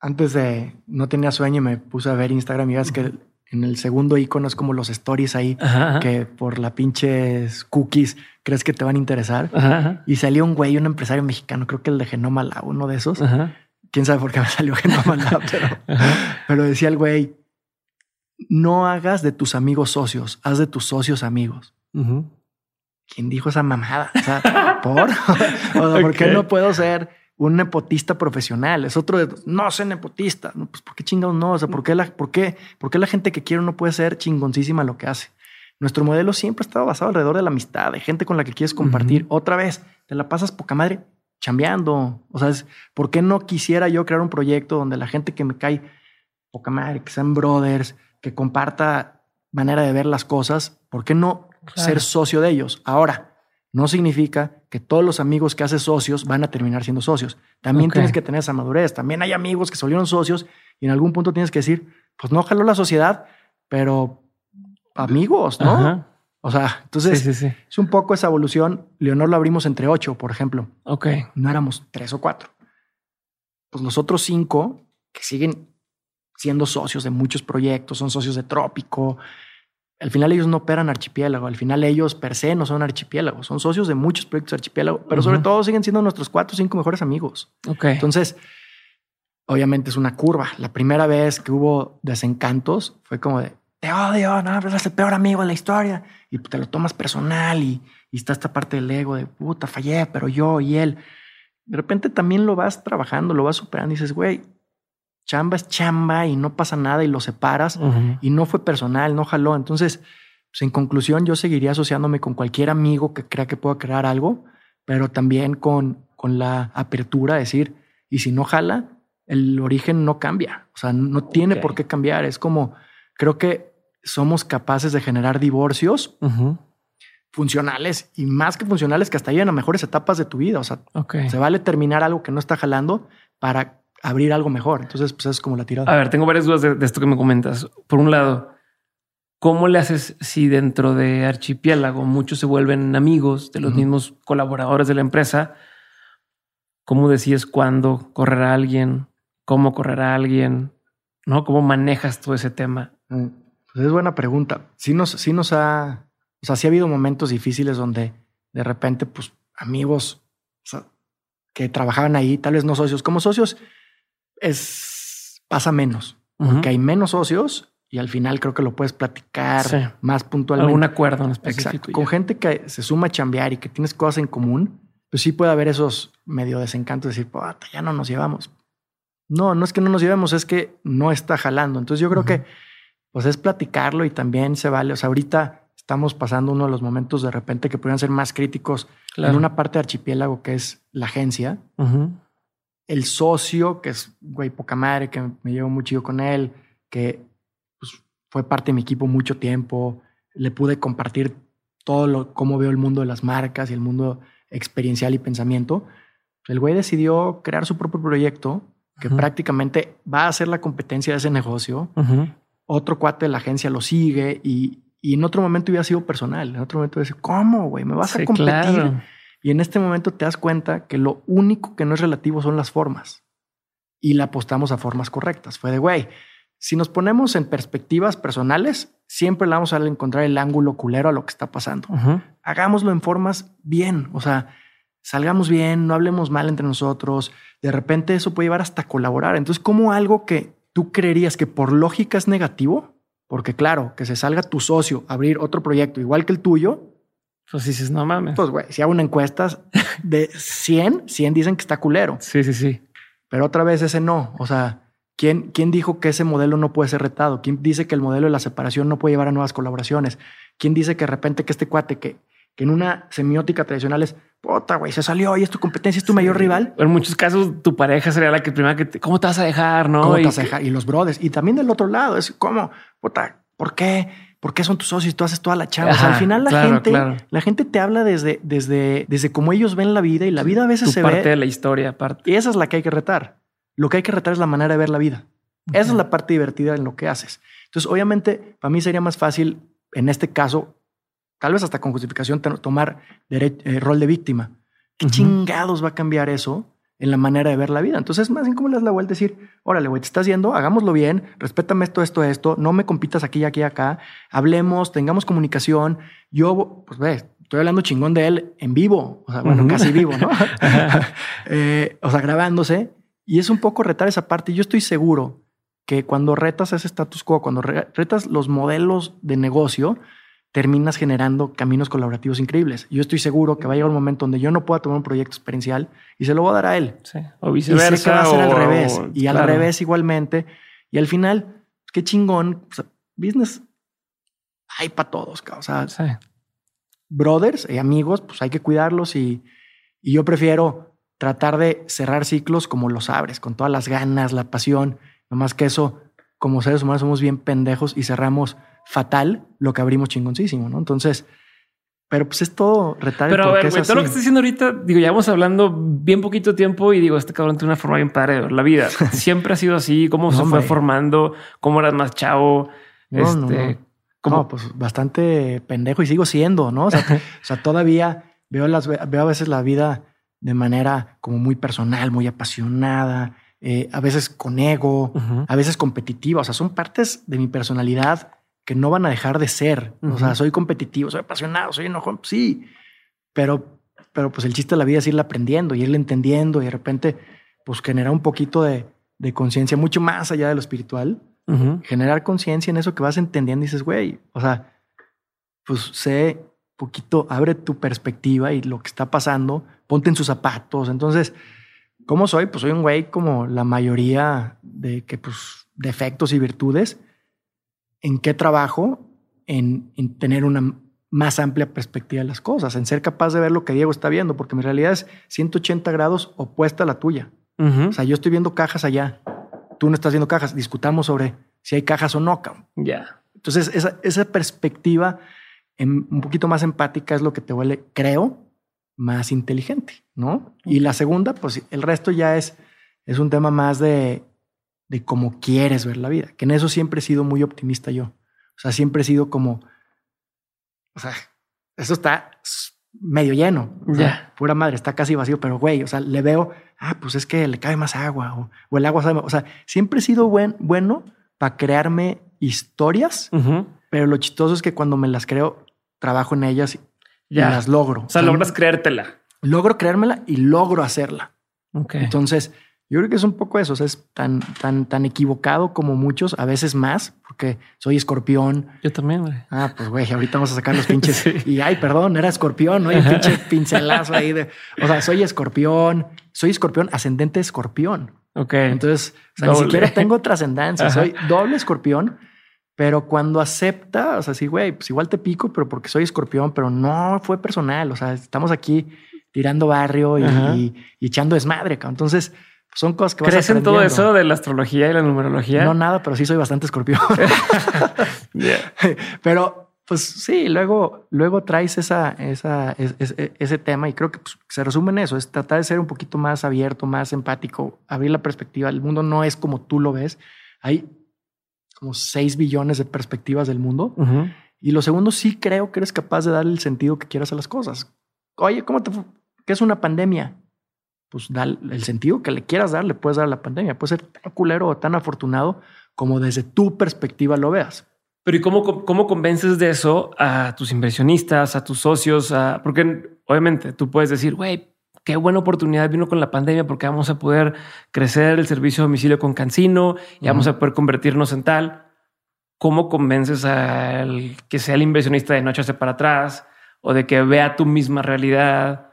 [0.00, 3.12] antes de no tenía sueño, me puse a ver Instagram y ves que
[3.50, 6.00] en el segundo icono es como los stories ahí, Ajá, ajá.
[6.00, 9.50] que por la pinches cookies crees que te van a interesar.
[9.54, 12.86] Ajá, Y salió un güey, un empresario mexicano, creo que el de Genoma Lab, uno
[12.86, 13.20] de esos.
[13.92, 15.78] Quién sabe por qué me salió Genoma Lab, pero,
[16.48, 17.36] pero decía el güey:
[18.48, 21.74] no hagas de tus amigos socios, haz de tus socios amigos.
[21.94, 22.30] Ujú.
[23.08, 24.10] ¿Quién dijo esa mamada?
[24.14, 25.08] O sea, ¿por?
[25.82, 28.84] o sea, ¿por qué no puedo ser un nepotista profesional?
[28.84, 30.52] Es otro de, no sé nepotista.
[30.54, 31.52] No, pues, ¿por qué chingados no?
[31.52, 33.92] O sea, ¿por qué, la, por, qué, ¿por qué la gente que quiere no puede
[33.92, 35.28] ser chingoncísima lo que hace?
[35.78, 38.52] Nuestro modelo siempre ha estado basado alrededor de la amistad, de gente con la que
[38.54, 39.26] quieres compartir.
[39.28, 41.00] Otra vez, te la pasas poca madre
[41.40, 42.22] chambeando.
[42.32, 45.44] O sea, es- ¿por qué no quisiera yo crear un proyecto donde la gente que
[45.44, 45.82] me cae
[46.50, 49.22] poca madre, que sean brothers, que comparta
[49.52, 51.82] manera de ver las cosas, ¿por qué no Claro.
[51.82, 52.80] ser socio de ellos?
[52.84, 53.34] Ahora,
[53.72, 57.38] no significa que todos los amigos que haces socios van a terminar siendo socios.
[57.60, 58.94] También tienes que tener esa madurez.
[58.94, 60.46] También hay amigos que se volvieron socios
[60.80, 63.26] y en algún punto tienes que decir, pues no jaló la sociedad,
[63.68, 64.22] pero
[64.94, 65.70] amigos, ¿no?
[65.70, 66.06] Ajá.
[66.40, 68.86] O sea, entonces es un poco esa evolución.
[69.00, 70.68] Leonor lo abrimos entre ocho, por ejemplo.
[70.84, 71.08] Ok.
[71.34, 72.50] No éramos tres o cuatro.
[73.70, 74.80] Pues los otros cinco
[75.12, 75.74] que siguen
[76.36, 79.18] siendo socios de muchos proyectos, son socios de Trópico.
[79.98, 83.60] Al final ellos no operan archipiélago, al final ellos per se no son archipiélago, son
[83.60, 87.00] socios de muchos proyectos archipiélago, pero sobre todo siguen siendo nuestros cuatro o cinco mejores
[87.00, 87.50] amigos.
[87.66, 87.84] Ok.
[87.86, 88.36] Entonces,
[89.46, 90.48] obviamente es una curva.
[90.58, 94.92] La primera vez que hubo desencantos fue como de, te odio, no, pues eres el
[94.92, 96.04] peor amigo de la historia.
[96.30, 97.80] Y te lo tomas personal y,
[98.10, 100.98] y está esta parte del ego de, puta, fallé, pero yo y él.
[101.64, 104.42] De repente también lo vas trabajando, lo vas superando y dices, güey,
[105.26, 107.78] chamba es chamba y no pasa nada y lo separas
[108.22, 109.54] y no fue personal, no jaló.
[109.54, 109.98] Entonces,
[110.50, 114.44] pues en conclusión, yo seguiría asociándome con cualquier amigo que crea que pueda crear algo,
[114.84, 117.74] pero también con, con la apertura a decir,
[118.08, 118.84] y si no jala,
[119.26, 120.68] el origen no cambia.
[120.74, 122.24] O sea, no tiene por qué cambiar.
[122.24, 122.74] Es como,
[123.14, 126.16] creo que somos capaces de generar divorcios
[127.32, 130.60] funcionales y más que funcionales que hasta llegan a mejores etapas de tu vida.
[130.60, 130.78] O sea,
[131.28, 133.08] se vale terminar algo que no está jalando
[133.40, 134.82] para abrir algo mejor.
[134.82, 135.92] Entonces, pues es como la tirada.
[135.92, 137.68] A ver, tengo varias dudas de, esto que me comentas.
[137.86, 138.52] Por un lado,
[139.38, 144.88] ¿cómo le haces si dentro de Archipiélago muchos se vuelven amigos de los mismos colaboradores
[144.88, 145.54] de la empresa?
[146.84, 149.08] ¿Cómo decides cuándo correrá alguien?
[149.44, 150.72] ¿Cómo correrá alguien?
[151.24, 151.44] ¿No?
[151.44, 152.92] ¿Cómo manejas todo ese tema?
[153.08, 153.26] Mm,
[153.72, 154.68] pues es buena pregunta.
[154.76, 156.06] Sí nos, sí nos ha,
[156.42, 158.12] o sea, sí ha habido momentos difíciles donde
[158.52, 160.22] de repente, pues amigos
[161.52, 163.56] que trabajaban ahí, tal vez no socios, como socios,
[164.40, 169.96] es pasa menos, porque hay menos socios y al final creo que lo puedes platicar
[170.00, 170.68] más puntualmente.
[170.68, 171.92] Algún acuerdo en específico.
[171.92, 175.32] Con gente que se suma a chambear y que tienes cosas en común, pues sí
[175.32, 177.32] puede haber esos medio desencantos de decir,
[177.72, 178.50] ya no nos llevamos.
[179.28, 181.78] No, no es que no nos llevemos, es que no está jalando.
[181.78, 182.44] Entonces yo creo que
[183.12, 184.92] pues es platicarlo y también se vale.
[184.92, 188.32] O sea, ahorita estamos pasando uno de los momentos de repente que podrían ser más
[188.32, 191.58] críticos en una parte de archipiélago que es la agencia
[192.88, 196.52] el socio, que es güey poca madre, que me llevo muy chido con él,
[196.90, 197.24] que
[197.78, 197.92] pues,
[198.30, 200.02] fue parte de mi equipo mucho tiempo,
[200.34, 201.34] le pude compartir
[201.84, 204.20] todo lo, cómo veo el mundo de las marcas y el mundo
[204.50, 205.86] experiencial y pensamiento.
[206.48, 208.62] El güey decidió crear su propio proyecto
[209.00, 211.90] que prácticamente va a ser la competencia de ese negocio.
[212.64, 216.48] Otro cuate de la agencia lo sigue y, en otro momento hubiera sido personal.
[216.48, 217.84] En otro momento decir, ¿cómo, güey?
[217.84, 218.94] ¿Me vas a competir?
[219.46, 222.56] Y en este momento te das cuenta que lo único que no es relativo son
[222.56, 223.22] las formas.
[224.00, 225.60] Y la apostamos a formas correctas.
[225.60, 226.08] Fue de, güey,
[226.58, 231.12] si nos ponemos en perspectivas personales, siempre le vamos a encontrar el ángulo culero a
[231.12, 231.86] lo que está pasando.
[232.42, 234.52] Hagámoslo en formas bien, o sea,
[235.00, 237.30] salgamos bien, no hablemos mal entre nosotros.
[237.62, 239.36] De repente eso puede llevar hasta colaborar.
[239.36, 242.96] Entonces, como algo que tú creerías que por lógica es negativo,
[243.28, 246.95] porque claro, que se salga tu socio a abrir otro proyecto igual que el tuyo,
[247.50, 248.34] pues dices, no mames.
[248.34, 249.48] Pues güey, si hago una encuesta
[250.02, 252.18] de 100, 100 dicen que está culero.
[252.20, 252.82] Sí, sí, sí.
[253.28, 254.34] Pero otra vez ese no.
[254.38, 257.42] O sea, ¿quién, ¿quién dijo que ese modelo no puede ser retado?
[257.42, 260.18] ¿Quién dice que el modelo de la separación no puede llevar a nuevas colaboraciones?
[260.58, 262.16] ¿Quién dice que de repente que este cuate que,
[262.56, 266.04] que en una semiótica tradicional es, puta, güey, se salió y es tu competencia, es
[266.04, 266.74] tu mayor rival?
[266.78, 269.44] En muchos casos tu pareja sería la que primero que te, ¿cómo te vas a
[269.44, 269.88] dejar?
[269.88, 270.02] ¿No?
[270.02, 270.64] ¿Cómo te vas a dejar?
[270.64, 271.22] Y los brothers.
[271.22, 274.35] Y también del otro lado es como, puta, ¿por qué?
[274.46, 275.16] ¿Por qué son tus socios?
[275.16, 275.90] Tú haces toda la chamba.
[275.90, 276.92] al final la gente,
[277.30, 280.62] la gente te habla desde, desde, desde cómo ellos ven la vida y la vida
[280.62, 282.30] a veces se parte de la historia, aparte.
[282.30, 283.40] Y esa es la que hay que retar.
[283.74, 285.24] Lo que hay que retar es la manera de ver la vida.
[285.72, 287.40] Esa es la parte divertida en lo que haces.
[287.64, 289.58] Entonces, obviamente, para mí sería más fácil,
[289.94, 290.76] en este caso,
[291.40, 294.52] tal vez hasta con justificación, tomar eh, rol de víctima.
[294.96, 296.64] ¿Qué chingados va a cambiar eso?
[296.98, 297.98] En la manera de ver la vida.
[297.98, 300.54] Entonces, más bien como le das la vuelta y decir, órale, güey, te estás yendo,
[300.54, 303.98] hagámoslo bien, respétame esto, esto, esto, no me compitas aquí, aquí, acá,
[304.30, 305.98] hablemos, tengamos comunicación.
[306.30, 310.12] Yo, pues ve, estoy hablando chingón de él en vivo, o sea, bueno, casi vivo,
[310.16, 310.30] ¿no?
[311.46, 312.92] Eh, o sea, grabándose.
[313.24, 314.54] Y es un poco retar esa parte.
[314.54, 315.42] Yo estoy seguro
[315.84, 319.98] que cuando retas ese status quo, cuando retas los modelos de negocio,
[320.56, 322.86] terminas generando caminos colaborativos increíbles.
[322.88, 325.02] Yo estoy seguro que va a llegar un momento donde yo no pueda tomar un
[325.02, 326.96] proyecto experiencial y se lo voy a dar a él.
[327.40, 327.92] O viceversa.
[327.92, 328.98] Y sé que va a ser al revés.
[329.12, 330.46] y al revés igualmente.
[330.90, 332.66] Y al final, qué chingón.
[333.16, 333.60] business
[334.78, 335.44] hay para todos.
[335.46, 335.86] O sea,
[337.10, 339.44] brothers y amigos, pues hay que cuidarlos y,
[340.00, 344.44] y yo prefiero tratar de cerrar ciclos como los abres, con todas las ganas, la
[344.44, 344.98] pasión.
[345.28, 346.00] No más que eso,
[346.38, 350.78] como seres humanos somos bien pendejos y cerramos fatal lo que abrimos chingoncísimo, ¿no?
[350.78, 351.26] Entonces,
[352.08, 353.28] pero pues es todo retar.
[353.28, 356.54] Pero a ver, todo lo que estás diciendo ahorita, digo, ya vamos hablando bien poquito
[356.54, 358.88] tiempo y digo, este cabrón tiene una forma bien padre de ver la vida.
[359.12, 362.68] Siempre ha sido así, cómo se fue formando, cómo eras más chavo,
[363.10, 363.78] este,
[364.20, 366.86] como pues bastante pendejo y sigo siendo, ¿no?
[366.86, 370.04] O sea, o sea todavía veo, las, veo a veces la vida
[370.40, 375.12] de manera como muy personal, muy apasionada, eh, a veces con ego,
[375.48, 376.40] a veces competitiva.
[376.40, 378.32] O sea, son partes de mi personalidad
[378.64, 379.94] que no van a dejar de ser.
[380.02, 382.66] O sea, soy competitivo, soy apasionado, soy enojón, sí,
[383.32, 383.80] pero,
[384.12, 386.70] pero pues el chiste de la vida es irla aprendiendo y irla entendiendo y de
[386.70, 387.16] repente
[387.64, 388.86] pues generar un poquito de,
[389.18, 391.20] de conciencia mucho más allá de lo espiritual.
[391.84, 394.80] Generar conciencia en eso que vas entendiendo y dices, güey, o sea,
[395.64, 396.44] pues sé
[396.76, 400.88] poquito, abre tu perspectiva y lo que está pasando, ponte en sus zapatos.
[400.88, 401.34] Entonces,
[402.06, 402.46] ¿cómo soy?
[402.46, 406.98] Pues soy un güey como la mayoría de que, pues, defectos y virtudes.
[408.00, 409.00] ¿En qué trabajo?
[409.46, 410.74] En, en, tener una
[411.10, 414.08] más amplia perspectiva de las cosas, en ser capaz de ver lo que Diego está
[414.08, 417.30] viendo, porque mi realidad es 180 grados opuesta a la tuya.
[417.58, 419.22] O sea, yo estoy viendo cajas allá,
[419.78, 422.42] tú no estás viendo cajas, discutamos sobre si hay cajas o no.
[422.74, 423.22] Ya.
[423.34, 425.20] Entonces, esa, esa perspectiva
[425.78, 428.45] un poquito más empática es lo que te vuelve, creo,
[428.96, 430.56] más inteligente, ¿no?
[430.64, 432.56] Y la segunda, pues el resto ya es,
[433.04, 434.24] es un tema más de,
[434.88, 438.04] de cómo quieres ver la vida, que en eso siempre he sido muy optimista yo.
[438.04, 439.60] O sea, siempre he sido como,
[440.94, 441.12] o sea,
[441.76, 442.30] eso está
[443.00, 443.74] medio lleno.
[443.86, 444.32] Ya.
[444.36, 447.46] Pura madre, está casi vacío, pero güey, o sea, le veo, ah, pues es que
[447.48, 448.34] le cabe más agua
[448.70, 451.04] o, el agua sabe, o sea, siempre he sido buen, bueno
[451.38, 453.30] para crearme historias,
[453.90, 455.66] pero lo chistoso es que cuando me las creo,
[455.98, 456.78] trabajo en ellas
[457.28, 458.04] y las logro.
[458.06, 459.16] O sea, logras creértela.
[459.42, 461.32] Logro creérmela y logro hacerla.
[461.72, 462.04] Okay.
[462.04, 462.52] Entonces,
[462.88, 463.72] yo creo que es un poco eso.
[463.72, 468.68] O sea, es tan, tan, tan equivocado como muchos, a veces más, porque soy escorpión.
[468.82, 469.34] Yo también, güey.
[469.50, 471.24] Ah, pues güey, ahorita vamos a sacar los pinches.
[471.46, 472.92] Y ay, perdón, era escorpión, ¿no?
[472.92, 474.50] Y pinche pincelazo ahí de.
[474.80, 478.12] O sea, soy escorpión, soy escorpión, ascendente escorpión.
[478.34, 478.54] Ok.
[478.54, 480.90] Entonces, ni siquiera tengo trascendencia.
[480.90, 482.18] Soy doble escorpión
[482.76, 486.52] pero cuando acepta, o sea, sí, güey, pues igual te pico, pero porque soy escorpión,
[486.52, 487.90] pero no fue personal.
[487.90, 488.86] O sea, estamos aquí
[489.32, 491.78] tirando barrio y, echando desmadre.
[491.82, 492.34] Entonces,
[492.74, 495.64] son cosas que ¿Crees en todo eso de la astrología y la numerología?
[495.64, 497.00] No, nada, pero sí soy bastante escorpión.
[499.22, 504.62] Pero, pues sí, luego, luego traes esa, esa, ese, tema y creo que pues, se
[504.62, 508.22] resume en eso, es tratar de ser un poquito más abierto, más empático, abrir la
[508.22, 508.68] perspectiva.
[508.68, 510.18] El mundo no es como tú lo ves.
[510.60, 510.84] Hay
[511.78, 513.94] como 6 billones de perspectivas del mundo.
[514.60, 517.36] Y lo segundo, sí creo que eres capaz de darle el sentido que quieras a
[517.36, 517.94] las cosas.
[518.36, 518.90] Oye, ¿cómo te
[519.44, 520.36] ¿Qué es una pandemia?
[521.08, 523.78] Pues da el sentido que le quieras dar, le puedes dar a la pandemia.
[523.78, 525.60] Puede ser tan culero o tan afortunado
[525.94, 527.86] como desde tu perspectiva lo veas.
[528.24, 532.32] Pero ¿y cómo, cómo convences de eso a tus inversionistas, a tus socios?
[532.32, 532.60] A...
[532.62, 534.74] Porque obviamente tú puedes decir, güey,
[535.06, 537.54] qué buena oportunidad vino con la pandemia porque vamos a poder
[537.92, 541.86] crecer el servicio de domicilio con Cancino y vamos a poder convertirnos en tal.
[542.58, 546.44] ¿Cómo convences al que sea el inversionista de no echarse para atrás
[546.80, 548.90] o de que vea tu misma realidad?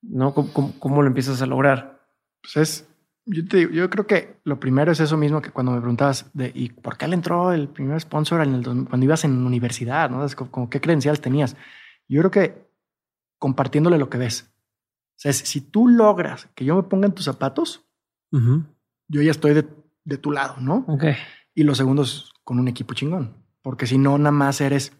[0.00, 0.32] ¿No?
[0.32, 2.06] ¿Cómo, lo empiezas a lograr?
[2.40, 2.88] Pues es,
[3.26, 6.52] yo, te, yo creo que lo primero es eso mismo que cuando me preguntabas de
[6.54, 10.08] ¿y por qué le entró el primer sponsor en el, cuando ibas en universidad?
[10.08, 10.24] ¿no?
[10.24, 11.56] Es como, qué credenciales tenías.
[12.06, 12.68] Yo creo que
[13.40, 14.54] compartiéndole lo que ves.
[15.18, 17.84] O sea, si tú logras que yo me ponga en tus zapatos,
[18.30, 20.84] yo ya estoy de, tu lado, ¿no?
[20.86, 21.06] Ok.
[21.56, 23.34] Y los segundos con un equipo chingón.
[23.62, 24.92] Porque si no, nada más eres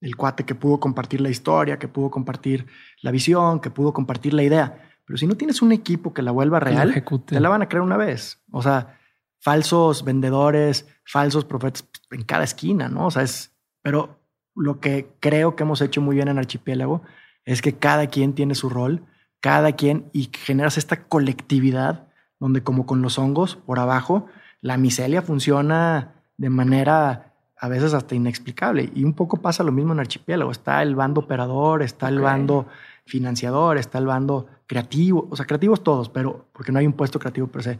[0.00, 2.66] el cuate que pudo compartir la historia, que pudo compartir
[3.02, 4.98] la visión, que pudo compartir la idea.
[5.06, 7.82] Pero si no tienes un equipo que la vuelva real, te la van a creer
[7.82, 8.42] una vez.
[8.50, 8.98] O sea,
[9.38, 13.06] falsos vendedores, falsos profetas en cada esquina, ¿no?
[13.06, 14.18] O sea, es, pero
[14.56, 17.02] lo que creo que hemos hecho muy bien en Archipiélago
[17.44, 19.04] es que cada quien tiene su rol,
[19.40, 22.08] cada quien, y generas esta colectividad
[22.40, 24.26] donde como con los hongos por abajo,
[24.60, 28.90] la miselia funciona de manera a veces hasta inexplicable.
[28.94, 30.50] Y un poco pasa lo mismo en Archipiélago.
[30.50, 32.66] Está el bando operador, está el bando
[33.06, 37.18] financiador, está el bando creativo, o sea, creativos todos, pero porque no hay un puesto
[37.18, 37.78] creativo per se.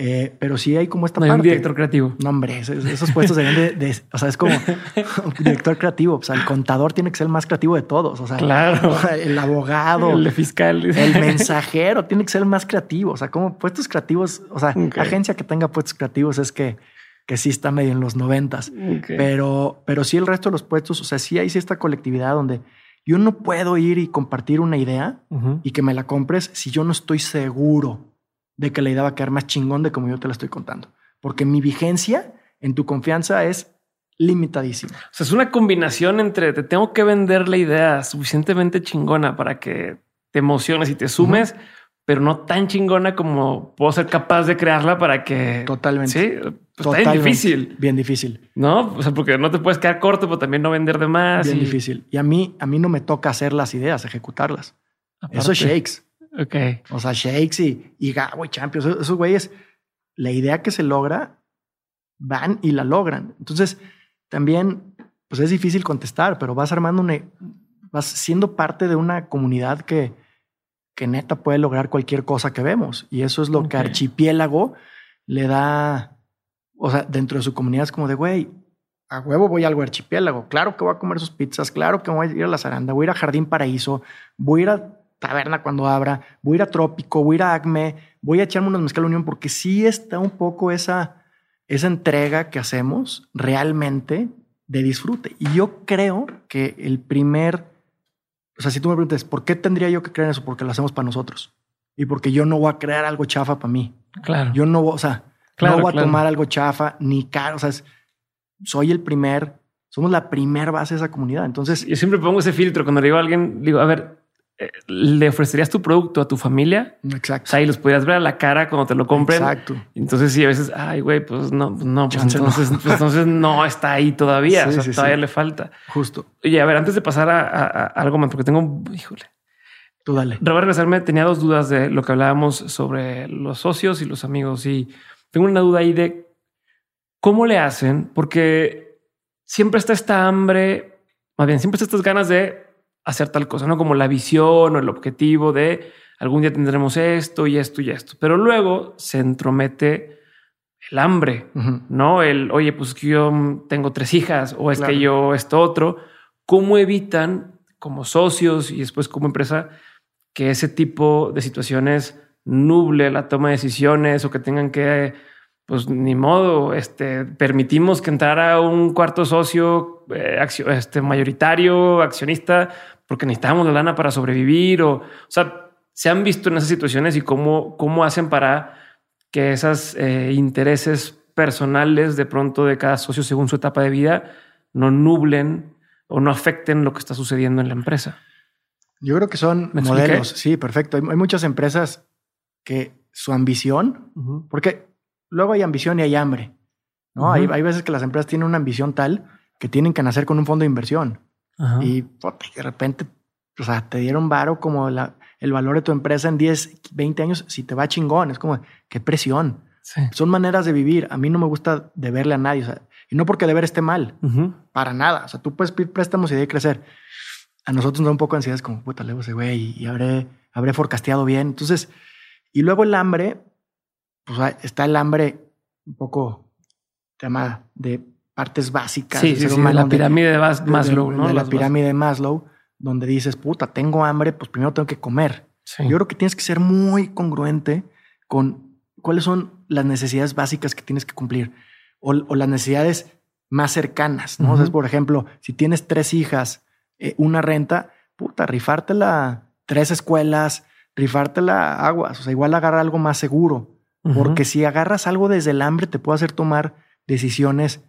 [0.00, 2.14] Eh, pero sí hay como esta no Hay un director creativo.
[2.22, 4.54] No, hombre, esos, puestos de, de, O sea, es como
[5.40, 6.14] director creativo.
[6.14, 8.20] O sea, el contador tiene que ser el más creativo de todos.
[8.20, 8.96] O sea, claro.
[9.20, 13.10] el abogado, el fiscal, el mensajero tiene que ser el más creativo.
[13.10, 14.42] O sea, como puestos creativos.
[14.50, 16.76] O sea, agencia que tenga puestos creativos es que,
[17.26, 18.70] que sí está medio en los noventas.
[19.08, 22.60] Pero, pero sí el resto de los puestos, o sea, sí hay esta colectividad donde
[23.04, 25.18] yo no puedo ir y compartir una idea
[25.64, 28.07] y que me la compres si yo no estoy seguro
[28.58, 30.50] de que la idea va a quedar más chingón de como yo te la estoy
[30.50, 30.92] contando.
[31.20, 33.74] Porque mi vigencia en tu confianza es
[34.18, 34.92] limitadísima.
[34.96, 39.60] O sea, es una combinación entre te tengo que vender la idea suficientemente chingona para
[39.60, 39.98] que
[40.32, 41.54] te emociones y te sumes,
[42.04, 45.62] pero no tan chingona como puedo ser capaz de crearla para que...
[45.66, 46.10] Totalmente.
[46.12, 47.76] Sí, pues está bien difícil.
[47.78, 48.50] Bien difícil.
[48.56, 48.94] ¿No?
[48.94, 51.46] O sea, porque no te puedes quedar corto, pero también no vender de más.
[51.46, 52.06] Bien y- difícil.
[52.10, 54.74] Y a mí, a mí no me toca hacer las ideas, ejecutarlas.
[55.30, 56.02] Eso es shakes.
[56.38, 56.54] Ok.
[56.90, 59.50] O sea, Shakes y, y Gabo y Champions, esos esos güeyes,
[60.14, 61.42] la idea que se logra,
[62.18, 63.34] van y la logran.
[63.38, 63.78] Entonces,
[64.28, 64.94] también,
[65.28, 67.20] pues es difícil contestar, pero vas armando una,
[67.90, 70.12] vas siendo parte de una comunidad que,
[70.94, 73.06] que neta puede lograr cualquier cosa que vemos.
[73.10, 73.86] Y eso es lo que Ok.
[73.86, 74.74] Archipiélago
[75.26, 76.16] le da,
[76.76, 78.48] o sea, dentro de su comunidad es como de, güey,
[79.10, 80.48] a huevo voy algo archipiélago.
[80.48, 82.92] Claro que voy a comer sus pizzas, claro que voy a ir a la zaranda,
[82.92, 84.02] voy a ir a Jardín Paraíso,
[84.36, 87.42] voy a ir a Taberna cuando abra, voy a ir a Trópico, voy a ir
[87.42, 91.24] a Acme, voy a echarme unos mezcal Unión porque sí está un poco esa,
[91.66, 94.28] esa entrega que hacemos realmente
[94.66, 95.34] de disfrute.
[95.38, 97.64] Y yo creo que el primer,
[98.58, 100.44] o sea, si tú me preguntas, ¿por qué tendría yo que creer en eso?
[100.44, 101.52] Porque lo hacemos para nosotros.
[101.96, 103.92] Y porque yo no voy a crear algo chafa para mí.
[104.22, 104.52] Claro.
[104.54, 105.24] Yo no voy, o sea,
[105.56, 106.06] Claro, no voy a claro.
[106.06, 107.56] tomar algo chafa ni caro.
[107.56, 107.84] O sea, es-
[108.62, 109.54] soy el primer,
[109.88, 111.44] somos la primer base de esa comunidad.
[111.44, 114.18] Entonces, Yo siempre pongo ese filtro cuando le digo a alguien, digo, a ver,
[114.88, 116.98] ¿le ofrecerías tu producto a tu familia?
[117.04, 117.50] O exacto.
[117.50, 119.38] sea, y los podrías ver a la cara cuando te lo compren.
[119.40, 119.76] Exacto.
[119.94, 122.46] Entonces sí, a veces, ay, güey, pues no, pues no, pues Chance no.
[122.48, 124.64] entonces, pues entonces no está ahí todavía.
[124.68, 125.20] Sí, o sea, sí, todavía sí.
[125.20, 125.70] le falta.
[125.88, 126.26] Justo.
[126.44, 129.22] Oye, a ver, antes de pasar a, a- a algo más, porque tengo, un- híjole,
[130.04, 130.38] Tú dale.
[130.44, 131.00] a regresarme.
[131.02, 134.64] Tenía dos dudas de lo que hablábamos sobre los socios y los amigos.
[134.66, 134.88] Y
[135.30, 136.26] tengo una duda ahí de
[137.20, 138.98] cómo le hacen, porque
[139.44, 140.98] siempre está esta hambre,
[141.36, 142.67] más bien, siempre está estas ganas de
[143.08, 147.46] hacer tal cosa, no como la visión o el objetivo de algún día tendremos esto
[147.46, 148.14] y esto y esto.
[148.20, 150.18] Pero luego se entromete
[150.90, 151.46] el hambre,
[151.88, 154.92] no el oye, pues que yo tengo tres hijas o es Claro.
[154.92, 155.96] que yo esto otro.
[156.46, 159.68] ¿Cómo evitan como socios y después como empresa
[160.34, 165.12] que ese tipo de situaciones nuble la toma de decisiones o que tengan que,
[165.66, 172.70] pues ni modo, este, permitimos que entrara un cuarto socio eh, accio- este, mayoritario, accionista,
[173.08, 177.16] porque necesitamos la lana para sobrevivir o, o sea, se han visto en esas situaciones
[177.16, 178.74] y cómo, cómo hacen para
[179.32, 179.96] que esos
[180.30, 184.32] intereses personales de pronto de cada socio según su etapa de vida
[184.72, 185.74] no nublen
[186.06, 188.18] o no afecten lo que está sucediendo en la empresa.
[189.00, 190.28] Yo creo que son modelos.
[190.28, 190.96] Sí, perfecto.
[190.96, 192.06] Hay, hay muchas empresas
[192.64, 194.12] que su ambición,
[194.50, 194.86] porque
[195.30, 196.54] luego hay ambición y hay hambre.
[197.14, 197.32] ¿no?
[197.32, 199.24] Hay, hay veces que las empresas tienen una ambición tal
[199.58, 201.27] que tienen que nacer con un fondo de inversión
[201.58, 201.82] Ajá.
[201.84, 203.06] y puta, de repente
[203.60, 207.22] o sea, te dieron varo como la- el valor de tu empresa en 10, 20
[207.24, 209.64] años, si te va chingón, es como, qué presión.
[209.82, 210.00] Sí.
[210.12, 211.08] Son maneras de vivir.
[211.10, 212.62] A mí no me gusta deberle a nadie.
[212.62, 214.54] o sea, y no porque deber esté mal, Ujú.
[214.72, 215.24] para nada.
[215.24, 216.84] O sea, tú puedes pedir préstamos y de crecer.
[217.64, 219.86] A nosotros nos da un poco de ansiedad, es como, puta, luego ese güey y
[219.86, 221.48] habré, habré forecasteado bien.
[221.48, 221.88] Entonces,
[222.52, 223.40] y luego el hambre,
[224.24, 225.50] pues ah, está el hambre
[225.86, 226.52] un poco
[227.16, 228.04] tema de
[228.38, 229.20] partes básicas.
[229.20, 231.22] Sí, sí, sí, de la pirámide de Mas- de- Maslow, de- ¿no?
[231.26, 232.44] De la Las pirámide de Maslow,
[232.78, 235.48] donde dices, puta, tengo hambre, pues primero tengo que comer.
[235.64, 235.82] Sí.
[235.88, 237.82] Yo creo que tienes que ser muy congruente
[238.28, 241.50] con cuáles son las necesidades básicas que tienes que cumplir
[241.98, 243.10] o, o las necesidades
[243.50, 244.38] más cercanas.
[244.38, 244.52] ¿no?
[244.52, 244.72] O sea, Ujú.
[244.72, 246.62] por ejemplo, si tienes tres hijas,
[247.00, 250.64] eh, una renta, puta, rifártela tres escuelas,
[250.94, 252.20] rifártela aguas.
[252.20, 253.74] O sea, igual agarra algo más seguro.
[254.14, 256.74] Porque si agarras algo desde el hambre, te puede hacer tomar
[257.06, 257.80] decisiones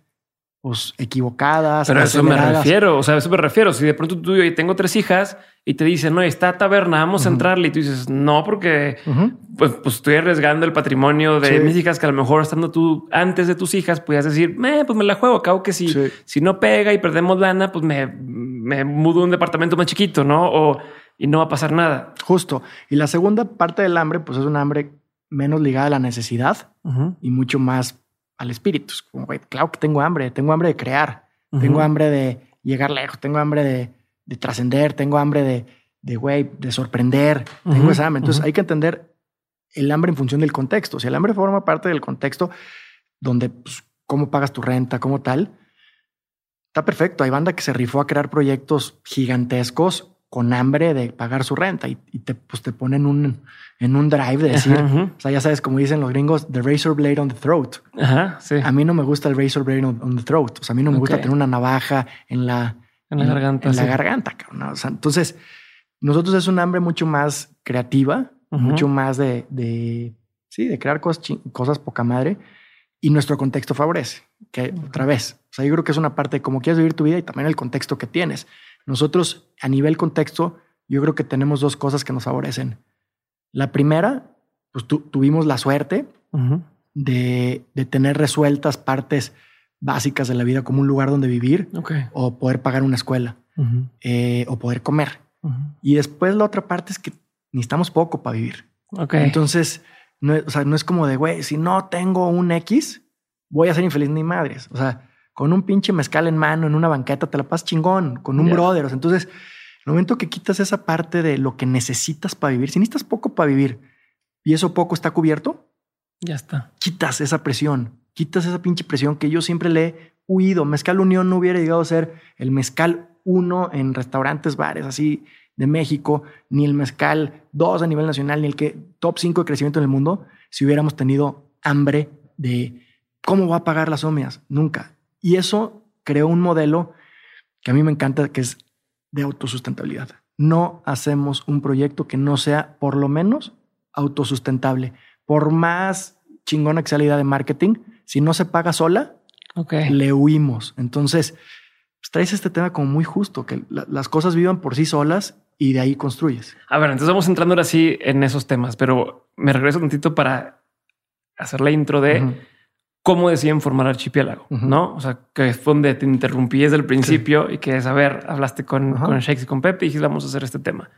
[0.62, 1.88] pues, equivocadas.
[1.88, 3.72] Pero a eso me refiero, o sea, a eso me refiero.
[3.74, 7.26] Si de pronto tú y tengo tres hijas y te dicen, no, está taberna, vamos
[7.26, 7.36] a Ujú.
[7.36, 7.68] entrarle.
[7.68, 9.32] Y tú dices, no, porque Ujú.
[9.58, 11.64] pues, pues estoy arriesgando el patrimonio de Sí.
[11.64, 14.84] mis hijas que a lo mejor estando tú antes de tus hijas podías decir, "Eh,
[14.86, 15.36] pues me la juego.
[15.38, 16.08] Acabo que si, Sí.
[16.26, 20.24] si no pega y perdemos lana, pues me, me mudo a un departamento más chiquito,
[20.24, 20.50] ¿no?
[20.52, 20.78] O
[21.18, 22.14] y no va a pasar nada.
[22.24, 22.62] Justo.
[22.90, 24.92] Y la segunda parte del hambre, pues es un hambre
[25.30, 27.18] menos ligada a la necesidad Ujú.
[27.22, 28.00] y mucho más
[28.40, 28.94] al espíritu.
[28.94, 32.90] Es como, güey, claro que tengo hambre, tengo hambre de crear, tengo hambre de llegar
[32.90, 33.94] lejos, tengo hambre de,
[34.26, 35.66] de trascender, tengo hambre de,
[36.02, 38.20] de, güey, de sorprender, tengo esa hambre.
[38.20, 39.14] Entonces hay que entender
[39.74, 41.00] el hambre en función del contexto.
[41.00, 42.50] Si el hambre forma parte del contexto
[43.20, 45.52] donde, pues, cómo pagas tu renta, cómo tal,
[46.68, 47.24] está perfecto.
[47.24, 51.90] Hay banda que se rifó a crear proyectos gigantescos con hambre de pagar su renta
[51.90, 53.44] y, y te, pues, te ponen un,
[53.80, 56.62] en un drive de decir, Ajá, o sea, ya sabes, como dicen los gringos, the
[56.62, 57.78] razor blade on the throat.
[58.00, 58.56] Ajá, sí.
[58.62, 60.60] A mí no me gusta el razor blade on, on the throat.
[60.60, 62.76] O sea, a mí no me gusta tener una navaja en la,
[63.10, 63.70] En la garganta.
[63.70, 64.36] en la garganta.
[64.72, 65.38] O sea, entonces,
[66.02, 70.14] nosotros es un hambre mucho más creativa, mucho más de, de,
[70.50, 72.38] sí, de crear cosas, cosas poca madre
[73.02, 74.24] y nuestro contexto favorece.
[74.52, 76.94] Que otra vez, o sea, yo creo que es una parte de cómo quieres vivir
[76.94, 78.48] tu vida y también el contexto que tienes.
[78.86, 80.58] Nosotros, a nivel contexto,
[80.88, 82.78] yo creo que tenemos dos cosas que nos favorecen.
[83.52, 84.32] La primera,
[84.72, 86.06] pues tuvimos la suerte
[86.94, 89.34] de, tener resueltas partes
[89.80, 91.70] básicas de la vida como un lugar donde vivir
[92.14, 93.38] o poder pagar una escuela
[94.02, 95.20] eh, o poder comer.
[95.82, 97.14] Y después la otra parte es que
[97.52, 98.66] necesitamos poco para vivir.
[99.12, 99.84] Entonces,
[100.22, 103.02] no, o sea, no es como de, güey, si no tengo un X,
[103.50, 104.68] voy a ser infeliz ni madres.
[104.72, 108.18] O sea, con un pinche mezcal en mano, en una banqueta, te la pasas chingón,
[108.18, 108.88] con un brother.
[108.92, 109.30] entonces,
[109.90, 113.34] el momento que quitas esa parte de lo que necesitas para vivir, si necesitas poco
[113.36, 113.80] para vivir
[114.44, 115.68] y eso poco está cubierto,
[116.22, 116.72] ya está.
[116.80, 120.66] Quitas esa presión, quitas esa pinche presión que yo siempre le he huido.
[120.66, 125.26] Mezcal Unión no hubiera llegado a ser el mezcal uno en restaurantes, bares así
[125.56, 129.46] de México, ni el mezcal dos a nivel nacional, ni el que top 5 de
[129.46, 132.86] crecimiento en el mundo, si hubiéramos tenido hambre de
[133.26, 134.42] cómo va a pagar las omias.
[134.50, 134.96] Nunca.
[135.22, 136.94] Y eso creó un modelo
[137.62, 138.58] que a mí me encanta, que es
[139.12, 140.10] de autosustentabilidad.
[140.38, 143.54] No hacemos un proyecto que no sea por lo menos
[143.94, 144.94] autosustentable.
[145.26, 149.16] Por más chingona que sea la idea de marketing, si no se paga sola,
[149.72, 150.74] le huimos.
[150.78, 151.36] Entonces,
[152.00, 155.74] pues, traes este tema como muy justo, que las cosas vivan por sí solas y
[155.74, 156.56] de ahí construyes.
[156.70, 160.16] A ver, entonces vamos entrando ahora sí en esos temas, pero me regreso un tantito
[160.16, 160.64] para
[161.38, 162.38] hacer la intro de
[163.04, 164.94] cómo deciden formar Archipiélago, ¿no?
[164.96, 168.66] O sea, que fue donde te interrumpí desde el principio y que, a ver, hablaste
[168.66, 170.90] con, con Shakes y con Pepe y dijiste, vamos a hacer este tema.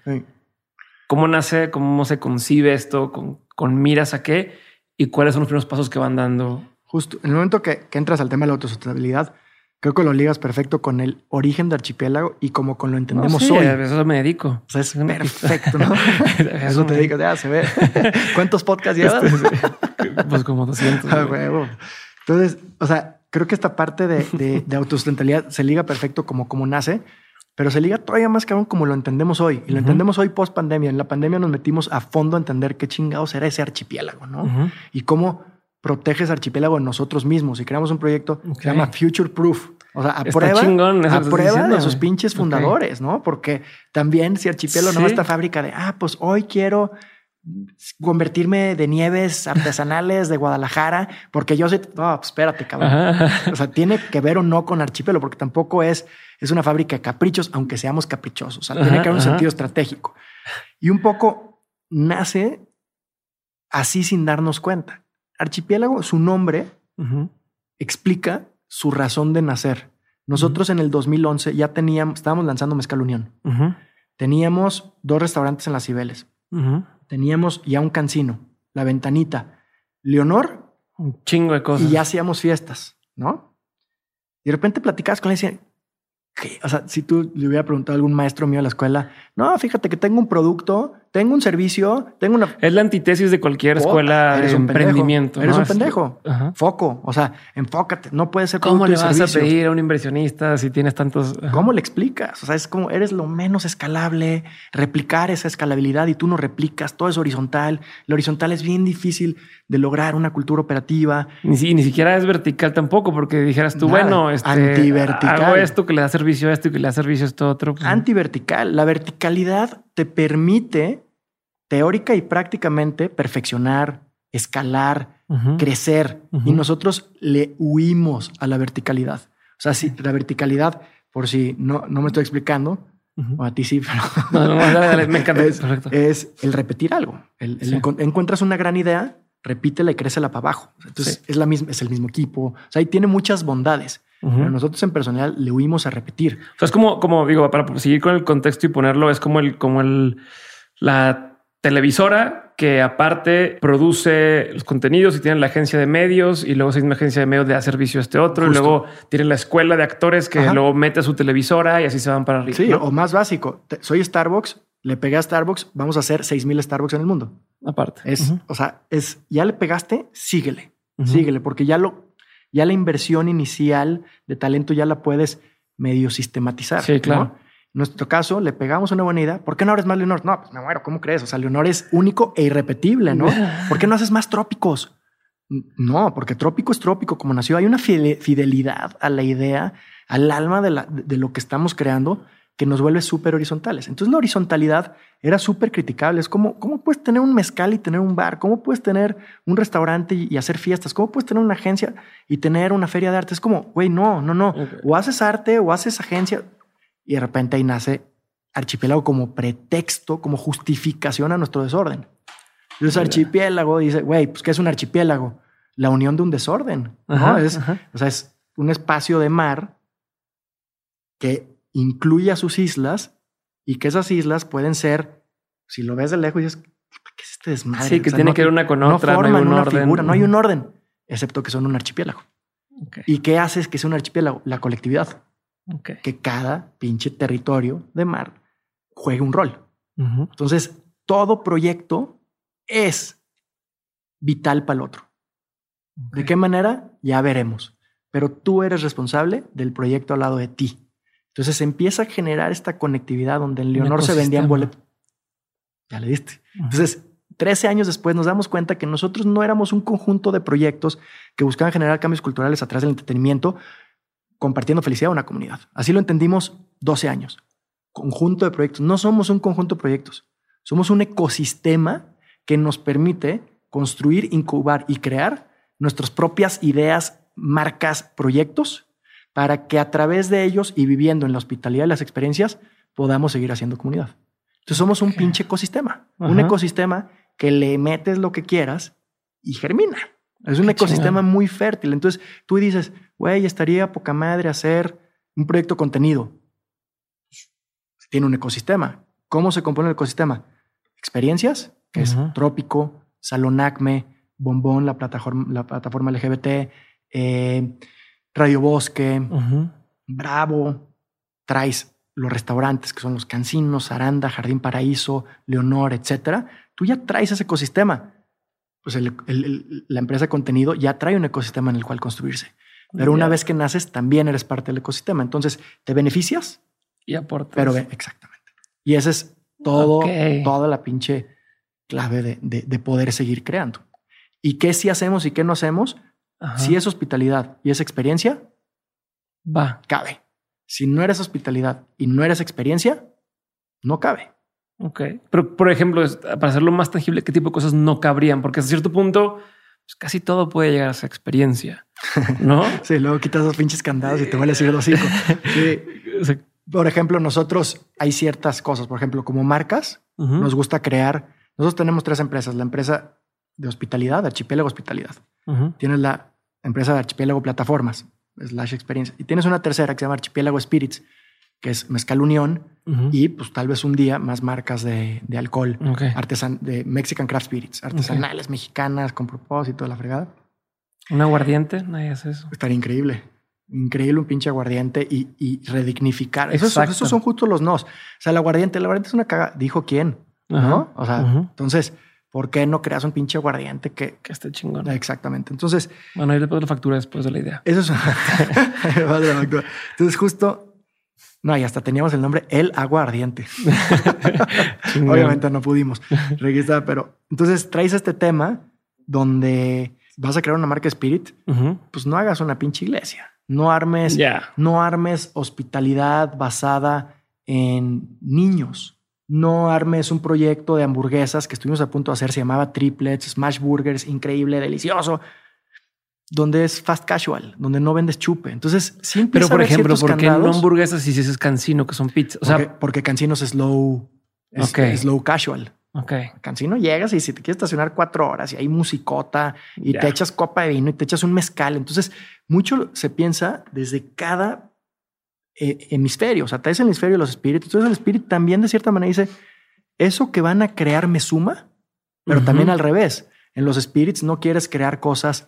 [1.07, 4.57] ¿Cómo nace, cómo se concibe esto, con, con, miras a qué
[4.97, 6.63] y cuáles son los primeros pasos que van dando?
[6.83, 9.35] Justo, en el momento que, que entras al tema de la autosustentabilidad,
[9.81, 13.41] creo que lo ligas perfecto con el origen de archipiélago y como con lo entendemos
[13.49, 13.65] hoy.
[13.65, 14.49] eso me dedico.
[14.49, 15.91] O sea, es perfecto, ¿no?
[16.63, 17.63] eso te dedicas, ya se ve.
[18.35, 19.23] ¿Cuántos podcasts llevas?
[20.29, 21.11] pues como 200.
[21.11, 21.67] A huevo.
[22.27, 26.67] Entonces, o sea, creo que esta parte de, de, autosustentabilidad se liga perfecto como, como
[26.67, 27.01] nace,
[27.55, 29.63] pero se liga todavía más cabrón como lo entendemos hoy.
[29.65, 30.91] Y lo entendemos hoy post pandemia.
[30.91, 34.71] En la pandemia nos metimos a fondo a entender qué chingados era ese archipiélago, ¿no?
[34.93, 35.43] Y cómo
[35.81, 37.59] proteges archipiélago en nosotros mismos.
[37.59, 39.69] Y creamos un proyecto que se llama Future Proof.
[39.93, 43.21] O sea, a prueba, a prueba de sus pinches fundadores, ¿no?
[43.23, 43.61] Porque
[43.91, 46.91] también si archipiélago no no esta fábrica de, ah, pues hoy quiero
[47.99, 53.15] convertirme de nieves artesanales de Guadalajara, porque yo sé, no, pues espérate, cabrón.
[53.51, 56.05] O sea, tiene que ver o no con archipiélago, porque tampoco es,
[56.39, 58.59] es una fábrica de caprichos, aunque seamos caprichosos.
[58.59, 60.13] O sea, tiene que haber un sentido estratégico.
[60.79, 62.61] Y un poco nace
[63.69, 65.03] así sin darnos cuenta.
[65.41, 66.71] Archipiélago, su nombre
[67.79, 69.89] explica su razón de nacer.
[70.27, 73.33] Nosotros en el 2011 ya teníamos, estábamos lanzando Mezcal Unión.
[74.17, 76.27] Teníamos dos restaurantes en las Cibeles.
[77.07, 78.39] Teníamos ya un cancino,
[78.73, 79.59] La Ventanita,
[80.03, 80.75] Leonor.
[80.97, 81.89] Un chingo de cosas.
[81.89, 83.57] Y ya hacíamos fiestas, ¿no?
[84.43, 85.61] Y de repente platicabas con él y decían,
[86.63, 89.57] o sea, si tú le hubiera preguntado a algún maestro mío de la escuela, no,
[89.57, 92.55] fíjate que tengo un producto, tengo un servicio, tengo una.
[92.61, 95.41] Es la antítesis de cualquier escuela de emprendimiento.
[95.41, 96.21] Eres un pendejo.
[96.55, 97.01] Foco.
[97.03, 98.09] O sea, enfócate.
[98.13, 101.37] No puede ser ¿Cómo le vas a pedir a un inversionista si tienes tantos?
[101.51, 102.41] ¿Cómo le explicas?
[102.43, 106.95] O sea, es como eres lo menos escalable, replicar esa escalabilidad y tú no replicas.
[106.95, 107.81] Todo es horizontal.
[108.07, 109.35] Lo horizontal es bien difícil
[109.67, 111.27] de lograr una cultura operativa.
[111.43, 115.43] Ni, ni siquiera es vertical tampoco, porque dijeras tú, bueno, este, antivertical.
[115.43, 117.49] hago esto que le da servicio a esto y que le da servicio a esto
[117.49, 117.75] otro.
[117.75, 118.77] Pues, Antivertical.
[118.77, 121.03] La verticalidad te permite
[121.67, 125.21] teórica y prácticamente perfeccionar, escalar,
[125.57, 126.21] crecer.
[126.45, 129.21] Y nosotros le huimos a la verticalidad.
[129.21, 130.81] O sea, si la verticalidad,
[131.11, 132.87] por si no, no me estoy explicando,
[133.37, 133.81] o a ti sí,
[134.31, 135.43] pero me encanta.
[135.91, 137.21] Es, el repetir algo.
[137.39, 137.59] El,
[137.99, 140.73] encuentras una gran idea, repítela y crécela para abajo.
[140.85, 142.41] Entonces es la misma, es el mismo equipo.
[142.41, 144.01] O sea, ahí tiene muchas bondades.
[144.21, 146.39] Pero nosotros en personal le huimos a repetir.
[146.55, 149.39] O sea, es como, como digo, para seguir con el contexto y ponerlo, es como
[149.39, 150.17] el, como el,
[150.79, 156.69] la televisora que aparte produce los contenidos y tiene la agencia de medios y luego
[156.69, 159.33] esa misma agencia de medios le da servicio a este otro y luego tiene la
[159.33, 162.57] escuela de actores que luego mete a su televisora y así se van para arriba.
[162.57, 163.65] Sí, o más básico.
[163.79, 167.31] Soy Starbucks, le pegué a Starbucks, vamos a hacer 6000 Starbucks en el mundo.
[167.65, 168.01] Aparte.
[168.05, 172.10] Es, o sea, es ya le pegaste, síguele, síguele, porque ya lo,
[172.51, 175.41] ya la inversión inicial de talento ya la puedes
[175.77, 176.81] medio sistematizar.
[176.81, 177.35] Sí, claro
[177.73, 179.39] nuestro caso, le pegamos una buena idea.
[179.43, 180.25] ¿Por qué no abres más Leonor?
[180.25, 180.83] No, pues me muero.
[180.83, 181.23] ¿Cómo crees?
[181.23, 183.27] O sea, Leonor es único e irrepetible, ¿no?
[183.69, 184.97] ¿Por qué no haces más trópicos?
[185.49, 187.57] No, porque trópico es trópico, como nació.
[187.57, 189.73] Hay una fidelidad a la idea,
[190.07, 192.25] al alma de, la, de lo que estamos creando
[192.61, 193.87] que nos vuelve súper horizontales.
[193.87, 196.19] Entonces la horizontalidad era súper criticable.
[196.19, 198.37] Es como, ¿cómo puedes tener un mezcal y tener un bar?
[198.37, 200.93] ¿Cómo puedes tener un restaurante y, hacer fiestas?
[200.93, 201.95] ¿Cómo puedes tener una agencia
[202.27, 203.33] y tener una feria de arte?
[203.33, 204.53] Es como, güey, no, no, no.
[204.83, 206.43] O haces arte o haces agencia
[207.03, 208.03] y de repente ahí nace
[208.53, 212.05] archipiélago como pretexto, como justificación a nuestro desorden.
[212.73, 215.41] Entonces, archipiélago dice, güey, pues, ¿qué es un archipiélago?
[215.77, 216.95] La unión de un desorden,
[217.39, 217.79] es, ajá.
[217.91, 219.79] O sea, es un espacio de mar
[221.17, 223.17] que incluye a sus islas
[223.65, 225.23] y que esas islas pueden ser,
[225.67, 227.87] si lo ves de lejos, dices, ¿qué es este desmadre?
[227.89, 229.41] Sí, que O sea, tiene no- que ver una con no otra, no, forman hay
[229.41, 229.81] un una orden.
[229.83, 230.71] figura, no hay un orden,
[231.07, 232.21] excepto que son un archipiélago.
[233.05, 234.41] ¿Y qué haces que sea un archipiélago?
[234.45, 235.23] La colectividad,
[236.03, 238.41] que cada pinche territorio de mar
[238.95, 239.67] juegue un rol.
[239.97, 242.19] Entonces, todo proyecto
[242.67, 243.21] es
[244.19, 245.03] vital para el otro.
[245.95, 246.91] ¿De qué manera?
[247.03, 247.77] Ya veremos.
[248.09, 250.79] Pero tú eres responsable del proyecto al lado de ti.
[251.33, 254.81] Entonces empieza a generar esta conectividad donde en Leonor se vendían boletos.
[255.89, 256.41] Ya le diste.
[256.55, 257.05] Entonces,
[257.37, 260.99] 13 años después nos damos cuenta que nosotros no éramos un conjunto de proyectos
[261.35, 263.55] que buscaban generar cambios culturales a través del entretenimiento,
[264.37, 265.61] compartiendo felicidad a una comunidad.
[265.73, 267.37] Así lo entendimos 12 años.
[267.93, 268.81] Conjunto de proyectos.
[268.81, 270.29] No somos un conjunto de proyectos.
[270.63, 272.15] Somos un ecosistema
[272.45, 278.90] que nos permite construir, incubar y crear nuestras propias ideas, marcas, proyectos,
[279.33, 282.59] para que a través de ellos y viviendo en la hospitalidad y las experiencias
[282.93, 284.15] podamos seguir haciendo comunidad.
[284.59, 285.15] Entonces somos un Ok.
[285.17, 286.47] pinche ecosistema, un Ajá.
[286.47, 288.95] ecosistema que le metes lo que quieras
[289.41, 289.97] y germina.
[290.45, 291.93] Es un Qué ecosistema muy fértil.
[291.93, 294.99] Entonces tú dices, güey, estaría poca madre hacer
[295.35, 296.31] un proyecto contenido.
[298.09, 299.05] Tiene un ecosistema.
[299.29, 300.45] ¿Cómo se compone el ecosistema?
[300.97, 302.17] Experiencias, que es.
[302.33, 304.05] Trópico, Salón Acme,
[304.37, 306.69] Bombón, la plataforma, la plataforma LGBT,
[307.13, 307.77] eh,
[308.33, 309.21] Radio Bosque.
[310.07, 310.93] Bravo,
[311.45, 316.49] traes los restaurantes que son los Cancinos, Aranda, Jardín Paraíso, Leonor, etcétera.
[316.75, 318.15] Tú ya traes ese ecosistema.
[318.83, 321.99] Pues el- el- el- la empresa de contenido ya trae un ecosistema en el cual
[321.99, 322.53] construirse.
[322.93, 325.23] Pero una vez que naces, también eres parte del ecosistema.
[325.23, 326.61] Entonces te beneficias,
[327.05, 327.53] Y aportas.
[327.55, 328.51] pero exactamente.
[328.83, 330.09] Y esa es todo, Ok.
[330.43, 331.27] toda la pinche
[331.87, 333.79] clave de, de- de poder seguir creando.
[334.41, 335.95] ¿Y qué sí hacemos y qué no hacemos?
[336.41, 336.57] Ajá.
[336.57, 338.41] Si es hospitalidad y es experiencia,
[339.45, 339.81] Va.
[339.87, 340.21] cabe.
[340.65, 343.05] Si no eres hospitalidad y no eres experiencia,
[343.83, 344.31] no cabe.
[344.79, 345.01] Ok.
[345.29, 348.41] Pero, por ejemplo, para hacerlo más tangible, ¿qué tipo de cosas no cabrían?
[348.41, 349.35] Porque a cierto punto,
[349.85, 351.85] pues, casi todo puede llegar a esa experiencia,
[352.39, 352.63] ¿no?
[352.83, 355.05] Sí, luego quitas los pinches candados y te vuelves a ir los cinco.
[355.53, 355.79] Sí.
[356.21, 356.37] O sea,
[356.71, 361.33] Por ejemplo, nosotros hay ciertas cosas, por ejemplo, como marcas, nos gusta crear.
[361.57, 363.17] Nosotros tenemos tres empresas: la empresa
[363.57, 365.15] de hospitalidad, Archipiélago Hospitalidad.
[365.79, 366.30] Tienes la
[366.63, 368.05] empresa de Archipiélago Plataformas,
[368.37, 369.15] slash experiencia.
[369.17, 371.03] Y tienes una tercera que se llama Archipiélago Spirits,
[371.59, 373.09] que es Mezcal Unión Ujú.
[373.11, 376.01] y pues tal vez un día más marcas de, de alcohol, Ok.
[376.15, 380.27] artesan de Mexican Craft Spirits, artesanales mexicanas con propósito de la fregada.
[381.09, 382.47] Un aguardiente, nadie hace eso.
[382.51, 383.23] Estaría increíble.
[383.69, 386.53] Increíble un pinche aguardiente y, y redignificar.
[386.53, 387.83] Esos, esos son justo los nos.
[387.83, 387.87] O
[388.19, 389.53] sea, el aguardiente, el aguardiente es una caga.
[389.57, 390.17] Dijo quién.
[390.49, 390.91] ¿no?
[390.95, 391.93] O sea, entonces,
[392.31, 394.17] ¿por qué no creas un pinche aguardiente que...
[394.21, 394.89] Que esté chingón.
[394.89, 395.53] Exactamente.
[395.53, 397.61] Entonces, Bueno, ahí le pongo la factura después de la idea.
[397.65, 397.91] eso es...
[398.97, 400.67] Entonces, justo...
[401.43, 403.45] No, y hasta teníamos el nombre El Aguardiente.
[405.07, 405.99] Obviamente no pudimos
[406.37, 408.59] registrar, pero entonces traes este tema
[409.07, 411.31] donde vas a crear una marca Spirit,
[411.89, 413.31] pues no hagas una pinche iglesia.
[413.47, 414.53] No armes, Ya.
[414.55, 417.15] no armes hospitalidad basada
[417.47, 419.00] en niños.
[419.33, 423.29] No armes un proyecto de hamburguesas que estuvimos a punto de hacer, se llamaba Triplets,
[423.29, 425.21] Smash Burgers, increíble, delicioso,
[426.29, 428.51] donde es fast casual, donde no vendes chupe.
[428.51, 432.09] Entonces, sí Pero, por ejemplo, ¿por qué no candados, hamburguesas si es cancino, que son
[432.09, 432.41] pizzas?
[432.41, 434.09] O sea, porque, porque Cancinos es slow,
[434.51, 434.79] es, Ok.
[434.79, 435.73] es slow casual.
[435.93, 436.11] ok.
[436.41, 440.33] Cancino llegas y si te quieres estacionar cuatro horas y hay musicota y te echas
[440.33, 441.77] copa de vino y te echas un mezcal.
[441.77, 442.11] Entonces,
[442.49, 444.70] mucho se piensa desde cada
[445.59, 446.45] eh, hemisferio.
[446.45, 447.67] O sea, traes el hemisferio de los espíritus.
[447.67, 449.27] Entonces, el espíritu también de cierta manera dice,
[449.97, 451.67] eso que van a crear me suma,
[452.25, 453.27] pero también al revés.
[453.53, 455.47] En los spirits no quieres crear cosas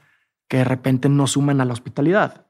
[0.50, 2.46] que de repente no suman a la hospitalidad,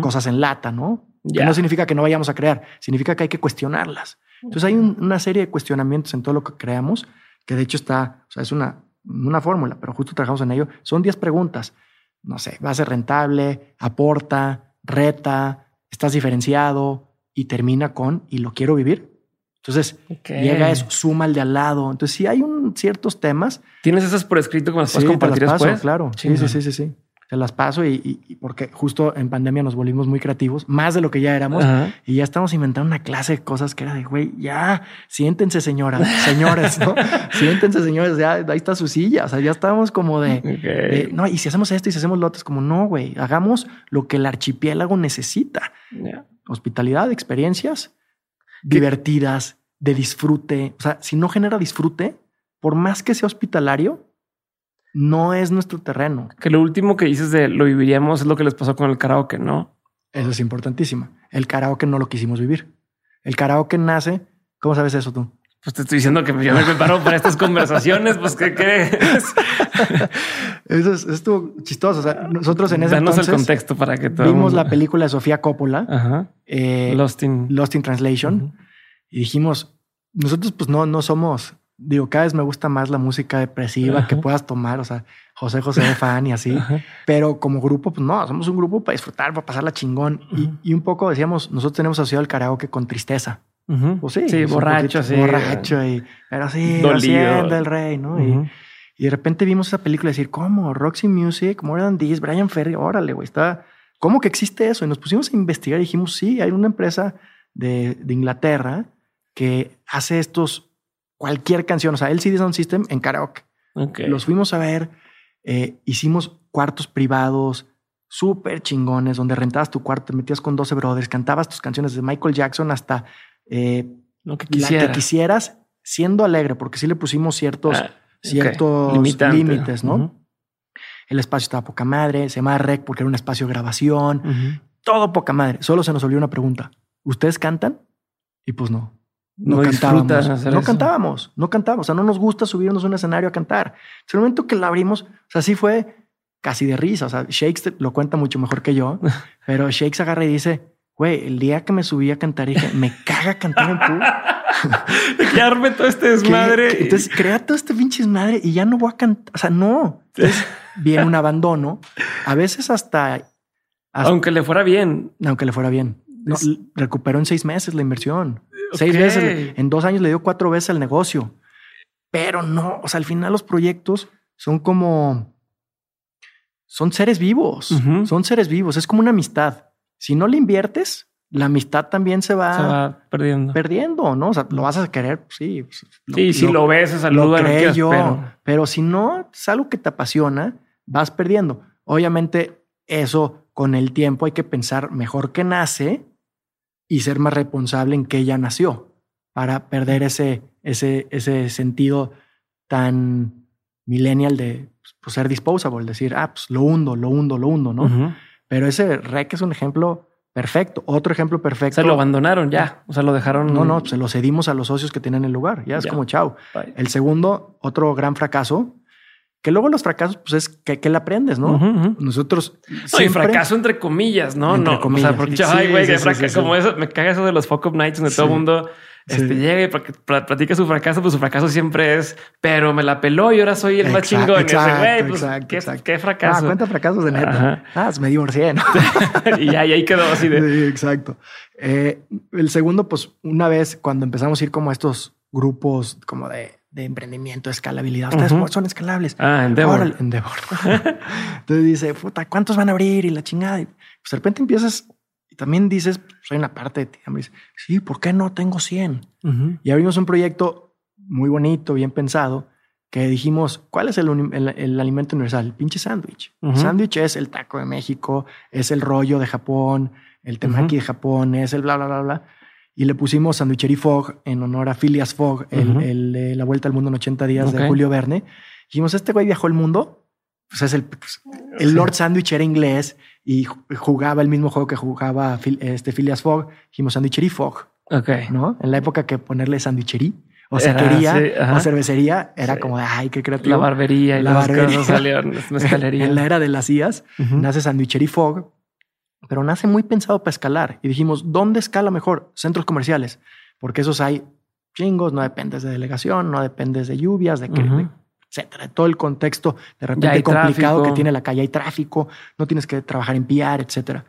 [0.00, 1.06] cosas en lata, ¿no?
[1.22, 1.44] Que Ya.
[1.44, 4.18] no significa que no vayamos a crear, significa que hay que cuestionarlas.
[4.42, 7.06] Entonces hay un- una serie de cuestionamientos en todo lo que creamos,
[7.46, 10.68] que de hecho está, o sea, es una, una fórmula, pero justo trabajamos en ello.
[10.82, 11.74] Son 10 preguntas.
[12.22, 15.67] No sé, va a ser rentable, aporta, reta,
[15.98, 19.18] estás diferenciado y termina con y lo quiero vivir.
[19.56, 21.90] Entonces llega eso, suma el de al lado.
[21.90, 25.10] Entonces, si hay un, ciertos temas, ¿Tienes esas por escrito que me las sí, puedes
[25.10, 25.80] compartir las paso, después?
[25.80, 26.12] claro.
[26.16, 26.94] Sí, sí, sí, sí.
[27.28, 30.94] Te las paso y, y- y porque justo en pandemia nos volvimos muy creativos, más
[30.94, 31.62] de lo que ya éramos.
[31.62, 31.92] Ajá.
[32.06, 36.08] Y ya estamos inventando una clase de cosas que era de, güey, ya, siéntense señoras,
[36.24, 36.94] señores, ¿no?
[37.32, 39.26] siéntense señores, ya, ahí está su silla.
[39.26, 42.26] O sea, ya estábamos como de, no, y si hacemos esto y si hacemos lo
[42.26, 45.72] otro, es como, no, güey, hagamos lo que el archipiélago necesita.
[45.92, 46.24] Ya.
[46.48, 47.94] Hospitalidad, experiencias
[48.62, 50.74] divertidas, de disfrute.
[50.78, 52.16] O sea, si no genera disfrute,
[52.60, 54.07] por más que sea hospitalario,
[54.98, 56.28] no es nuestro terreno.
[56.40, 58.98] Que lo último que dices de lo viviríamos es lo que les pasó con el
[58.98, 59.76] karaoke, ¿no?
[60.12, 61.08] Eso es importantísimo.
[61.30, 62.74] El karaoke no lo quisimos vivir.
[63.22, 64.22] El karaoke nace.
[64.58, 65.30] ¿Cómo sabes eso tú?
[65.62, 68.18] Pues te estoy diciendo que yo me preparo para estas conversaciones.
[68.18, 68.92] Pues qué crees.
[70.64, 72.00] eso, es, estuvo chistoso.
[72.00, 75.04] O sea, nosotros en ese Danos entonces el contexto para que todo vimos la película
[75.04, 76.32] de Sofía Coppola, Ajá.
[76.44, 77.46] eh, Lost in.
[77.50, 78.56] Lost in Translation,
[79.10, 79.78] y dijimos,
[80.12, 84.16] nosotros pues no, no somos, digo, cada vez me gusta más la música depresiva que
[84.16, 85.04] puedas tomar, o sea,
[85.34, 86.80] José José de fan y así, Ajá.
[87.06, 90.20] pero como grupo, pues no, somos un grupo para disfrutar, para pasarla chingón.
[90.32, 93.40] Y- y, un poco decíamos, nosotros tenemos asociado el karaoke con tristeza.
[94.00, 95.14] Pues sí, sí, borracho, poquito sí.
[95.14, 97.28] Borracho y, pero sí, Dolido.
[97.30, 98.18] haciendo el rey, ¿no?
[98.20, 98.50] Y-
[98.96, 100.74] y de repente vimos esa película y decir, ¿cómo?
[100.74, 103.64] Roxy Music, More Than This, Brian Ferry, órale, güey, está...
[104.00, 104.84] ¿Cómo que existe eso?
[104.84, 107.14] Y nos pusimos a investigar y dijimos, sí, hay una empresa
[107.54, 108.86] de, de Inglaterra
[109.34, 110.67] que hace estos,
[111.18, 113.42] cualquier canción, o sea, el CD Sound System en karaoke.
[113.74, 114.00] Ok.
[114.06, 114.90] Los fuimos a ver,
[115.44, 117.66] eh, hicimos cuartos privados
[118.08, 122.00] súper chingones, donde rentabas tu cuarto, te metías con 12 brothers, cantabas tus canciones de
[122.00, 123.04] Michael Jackson hasta
[123.50, 123.86] eh,
[124.24, 127.90] Lo que la que quisieras, siendo alegre, porque sí le pusimos ciertos Ah,
[128.22, 128.92] ciertos
[129.32, 130.14] límites, ¿no?
[131.08, 135.12] El espacio estaba poca madre, se llamaba rec porque era un espacio de grabación, todo
[135.12, 135.58] poca madre.
[135.62, 136.70] Solo se nos olvidó una pregunta.
[137.04, 137.80] ¿Ustedes cantan?
[138.44, 138.97] Y pues no.
[139.38, 140.12] No, No cantábamos.
[140.28, 140.66] hacer No eso.
[140.66, 141.84] cantábamos, no cantábamos.
[141.84, 143.74] O sea, no nos gusta subirnos a un escenario a cantar.
[144.12, 145.96] En el momento que la abrimos, o sea, sí fue
[146.40, 147.06] casi de risa.
[147.06, 149.00] O sea, Shakes lo cuenta mucho mejor que yo,
[149.46, 152.92] pero Shakes agarra y dice, güey, el día que me subí a cantar, dije, me
[153.04, 154.06] caga cantar en público.
[155.32, 156.82] Que arme todo este ¿Qué- desmadre.
[156.82, 159.32] Entonces crea todo este pinche desmadre y ya no voy a cantar.
[159.34, 160.02] O sea, no.
[160.14, 160.44] Entonces
[160.76, 161.80] viene un abandono.
[162.26, 163.30] A veces hasta, hasta-
[164.10, 165.12] Aunque le fuera bien.
[165.24, 166.02] aunque le fuera bien.
[166.24, 166.34] No,
[166.74, 168.40] recuperó en seis meses la inversión.
[168.72, 169.52] Seis veces.
[169.56, 171.34] En dos años le dio cuatro veces el negocio.
[172.10, 175.34] Pero no, o sea, al final los proyectos son como...
[176.66, 177.74] Son seres vivos.
[178.04, 178.76] Son seres vivos.
[178.76, 179.64] Es como una amistad.
[179.98, 183.52] Si no le inviertes, la amistad también se va, Se va perdiendo.
[183.54, 184.28] perdiendo, ¿no?
[184.30, 185.62] O sea, lo vas a querer, pues sí.
[185.62, 187.90] pues, sí, si lo ves, lo creé quieras, yo.
[187.90, 188.66] pero- Pero...
[188.66, 190.56] si no es algo que te apasiona,
[190.86, 191.62] vas perdiendo.
[191.84, 196.04] Obviamente, eso con el tiempo hay que pensar mejor que nace
[196.88, 198.88] y ser más responsable en que ya nació
[199.34, 202.12] para perder ese, ese, ese sentido
[202.66, 203.46] tan
[203.86, 204.68] millennial de
[205.00, 208.14] pues, ser disposable, decir, ah, pues lo hundo, lo hundo, lo hundo, ¿no?
[208.48, 210.82] Pero ese rec es un ejemplo perfecto.
[210.86, 211.76] Otro ejemplo O perfecto.
[211.76, 212.82] sea, lo abandonaron ya.
[212.86, 213.52] O sea, lo dejaron.
[213.52, 215.64] no, no, se lo cedimos a los socios que tienen el lugar.
[215.66, 215.90] Ya es Ya.
[215.90, 216.36] como chao.
[216.54, 216.72] Bye.
[216.76, 218.76] El segundo, otro gran fracaso,
[219.42, 221.52] que luego los fracasos, pues es que, que le aprendes, ¿no?
[221.54, 221.96] Ujú.
[222.00, 224.56] Nosotros No, y siempre- fracaso entre comillas, ¿no?
[224.56, 225.10] Entre no, comillas.
[225.10, 226.34] O sea, porque, Sí, ay, güey, sí, que sí, fraca- sí, sí.
[226.34, 228.68] como eso, me caga eso de los fuck up nights donde todo el mundo
[229.06, 229.34] este, Sí.
[229.36, 233.00] llega y pla- pla- platica su fracaso, pues su fracaso siempre es, pero me la
[233.00, 234.44] peló y ahora soy el más chingón.
[234.44, 235.82] Ese, güey, pues, exacto, ¿qué, exacto.
[235.84, 236.44] qué Ah, fracaso.
[236.44, 237.30] cuenta fracasos de neta.
[237.30, 237.64] Ajá.
[237.74, 238.62] Ah, pues me divorcié, ¿no?
[239.38, 240.40] y ya, y ahí quedó así de.
[240.42, 241.16] Sí, exacto.
[241.58, 246.28] Eh, el segundo, pues una vez cuando empezamos a ir como a estos grupos como
[246.28, 248.48] de, de emprendimiento, escalabilidad, ustedes Ujú.
[248.48, 249.16] son escalables.
[249.18, 249.76] Ah, Endeavor.
[249.80, 250.30] Órale, Endeavor.
[251.40, 253.04] Entonces dice, puta, ¿cuántos van a abrir?
[253.04, 253.60] Y la chingada.
[253.60, 254.88] Y pues de repente empiezas
[255.30, 256.98] y también dices, pues, soy una parte de ti.
[257.06, 257.22] hombre.
[257.22, 259.00] Dices, sí, ¿por qué no tengo 100?
[259.24, 259.58] Ujú.
[259.62, 262.48] Y abrimos un proyecto muy bonito, bien pensado,
[262.90, 265.46] que dijimos, ¿cuál es el, el- el alimento universal?
[265.46, 266.32] El pinche sándwich.
[266.42, 266.58] El Ujú.
[266.60, 271.34] sándwich es el taco de México, es el rollo de Japón, el temaki de Japón,
[271.34, 272.22] es el bla, bla, bla, bla.
[272.80, 276.68] Y le pusimos Sandwichery Fogg en honor a Phileas Fogg, el, el de La Vuelta
[276.68, 278.22] al Mundo en 80 días de Julio Verne.
[278.70, 280.06] Dijimos, este güey viajó el mundo,
[280.48, 281.20] pues es el, pues,
[281.58, 286.22] el Lord Sandwich era inglés y ju- jugaba el mismo juego que jugaba este Phileas
[286.22, 286.46] Fogg.
[286.70, 287.66] Dijimos Sandwichery Fogg.
[287.90, 288.08] Ok.
[288.30, 288.56] ¿no?
[288.62, 290.12] En la época que ponerle sandwichería
[290.50, 291.56] o sí, ajá.
[291.56, 292.60] o cervecería era Sí.
[292.60, 293.50] como, de, ay, qué creativo.
[293.56, 294.78] La barbería y La las barbería.
[294.78, 295.32] cosas salieron.
[296.00, 298.52] en la era de las IAS nace Sandwichery Fog,
[299.28, 300.78] pero nace muy pensado para escalar.
[300.82, 302.32] Y dijimos, ¿dónde escala mejor?
[302.34, 303.20] Centros comerciales,
[303.60, 304.22] porque esos hay
[304.74, 307.88] chingos, no dependes de delegación, no dependes de lluvias, de, que, de-
[308.30, 310.82] etcétera, de todo el contexto de repente complicado tráfico.
[310.82, 312.08] que tiene la calle, hay tráfico,
[312.38, 314.04] no tienes que trabajar en PR, etcétera.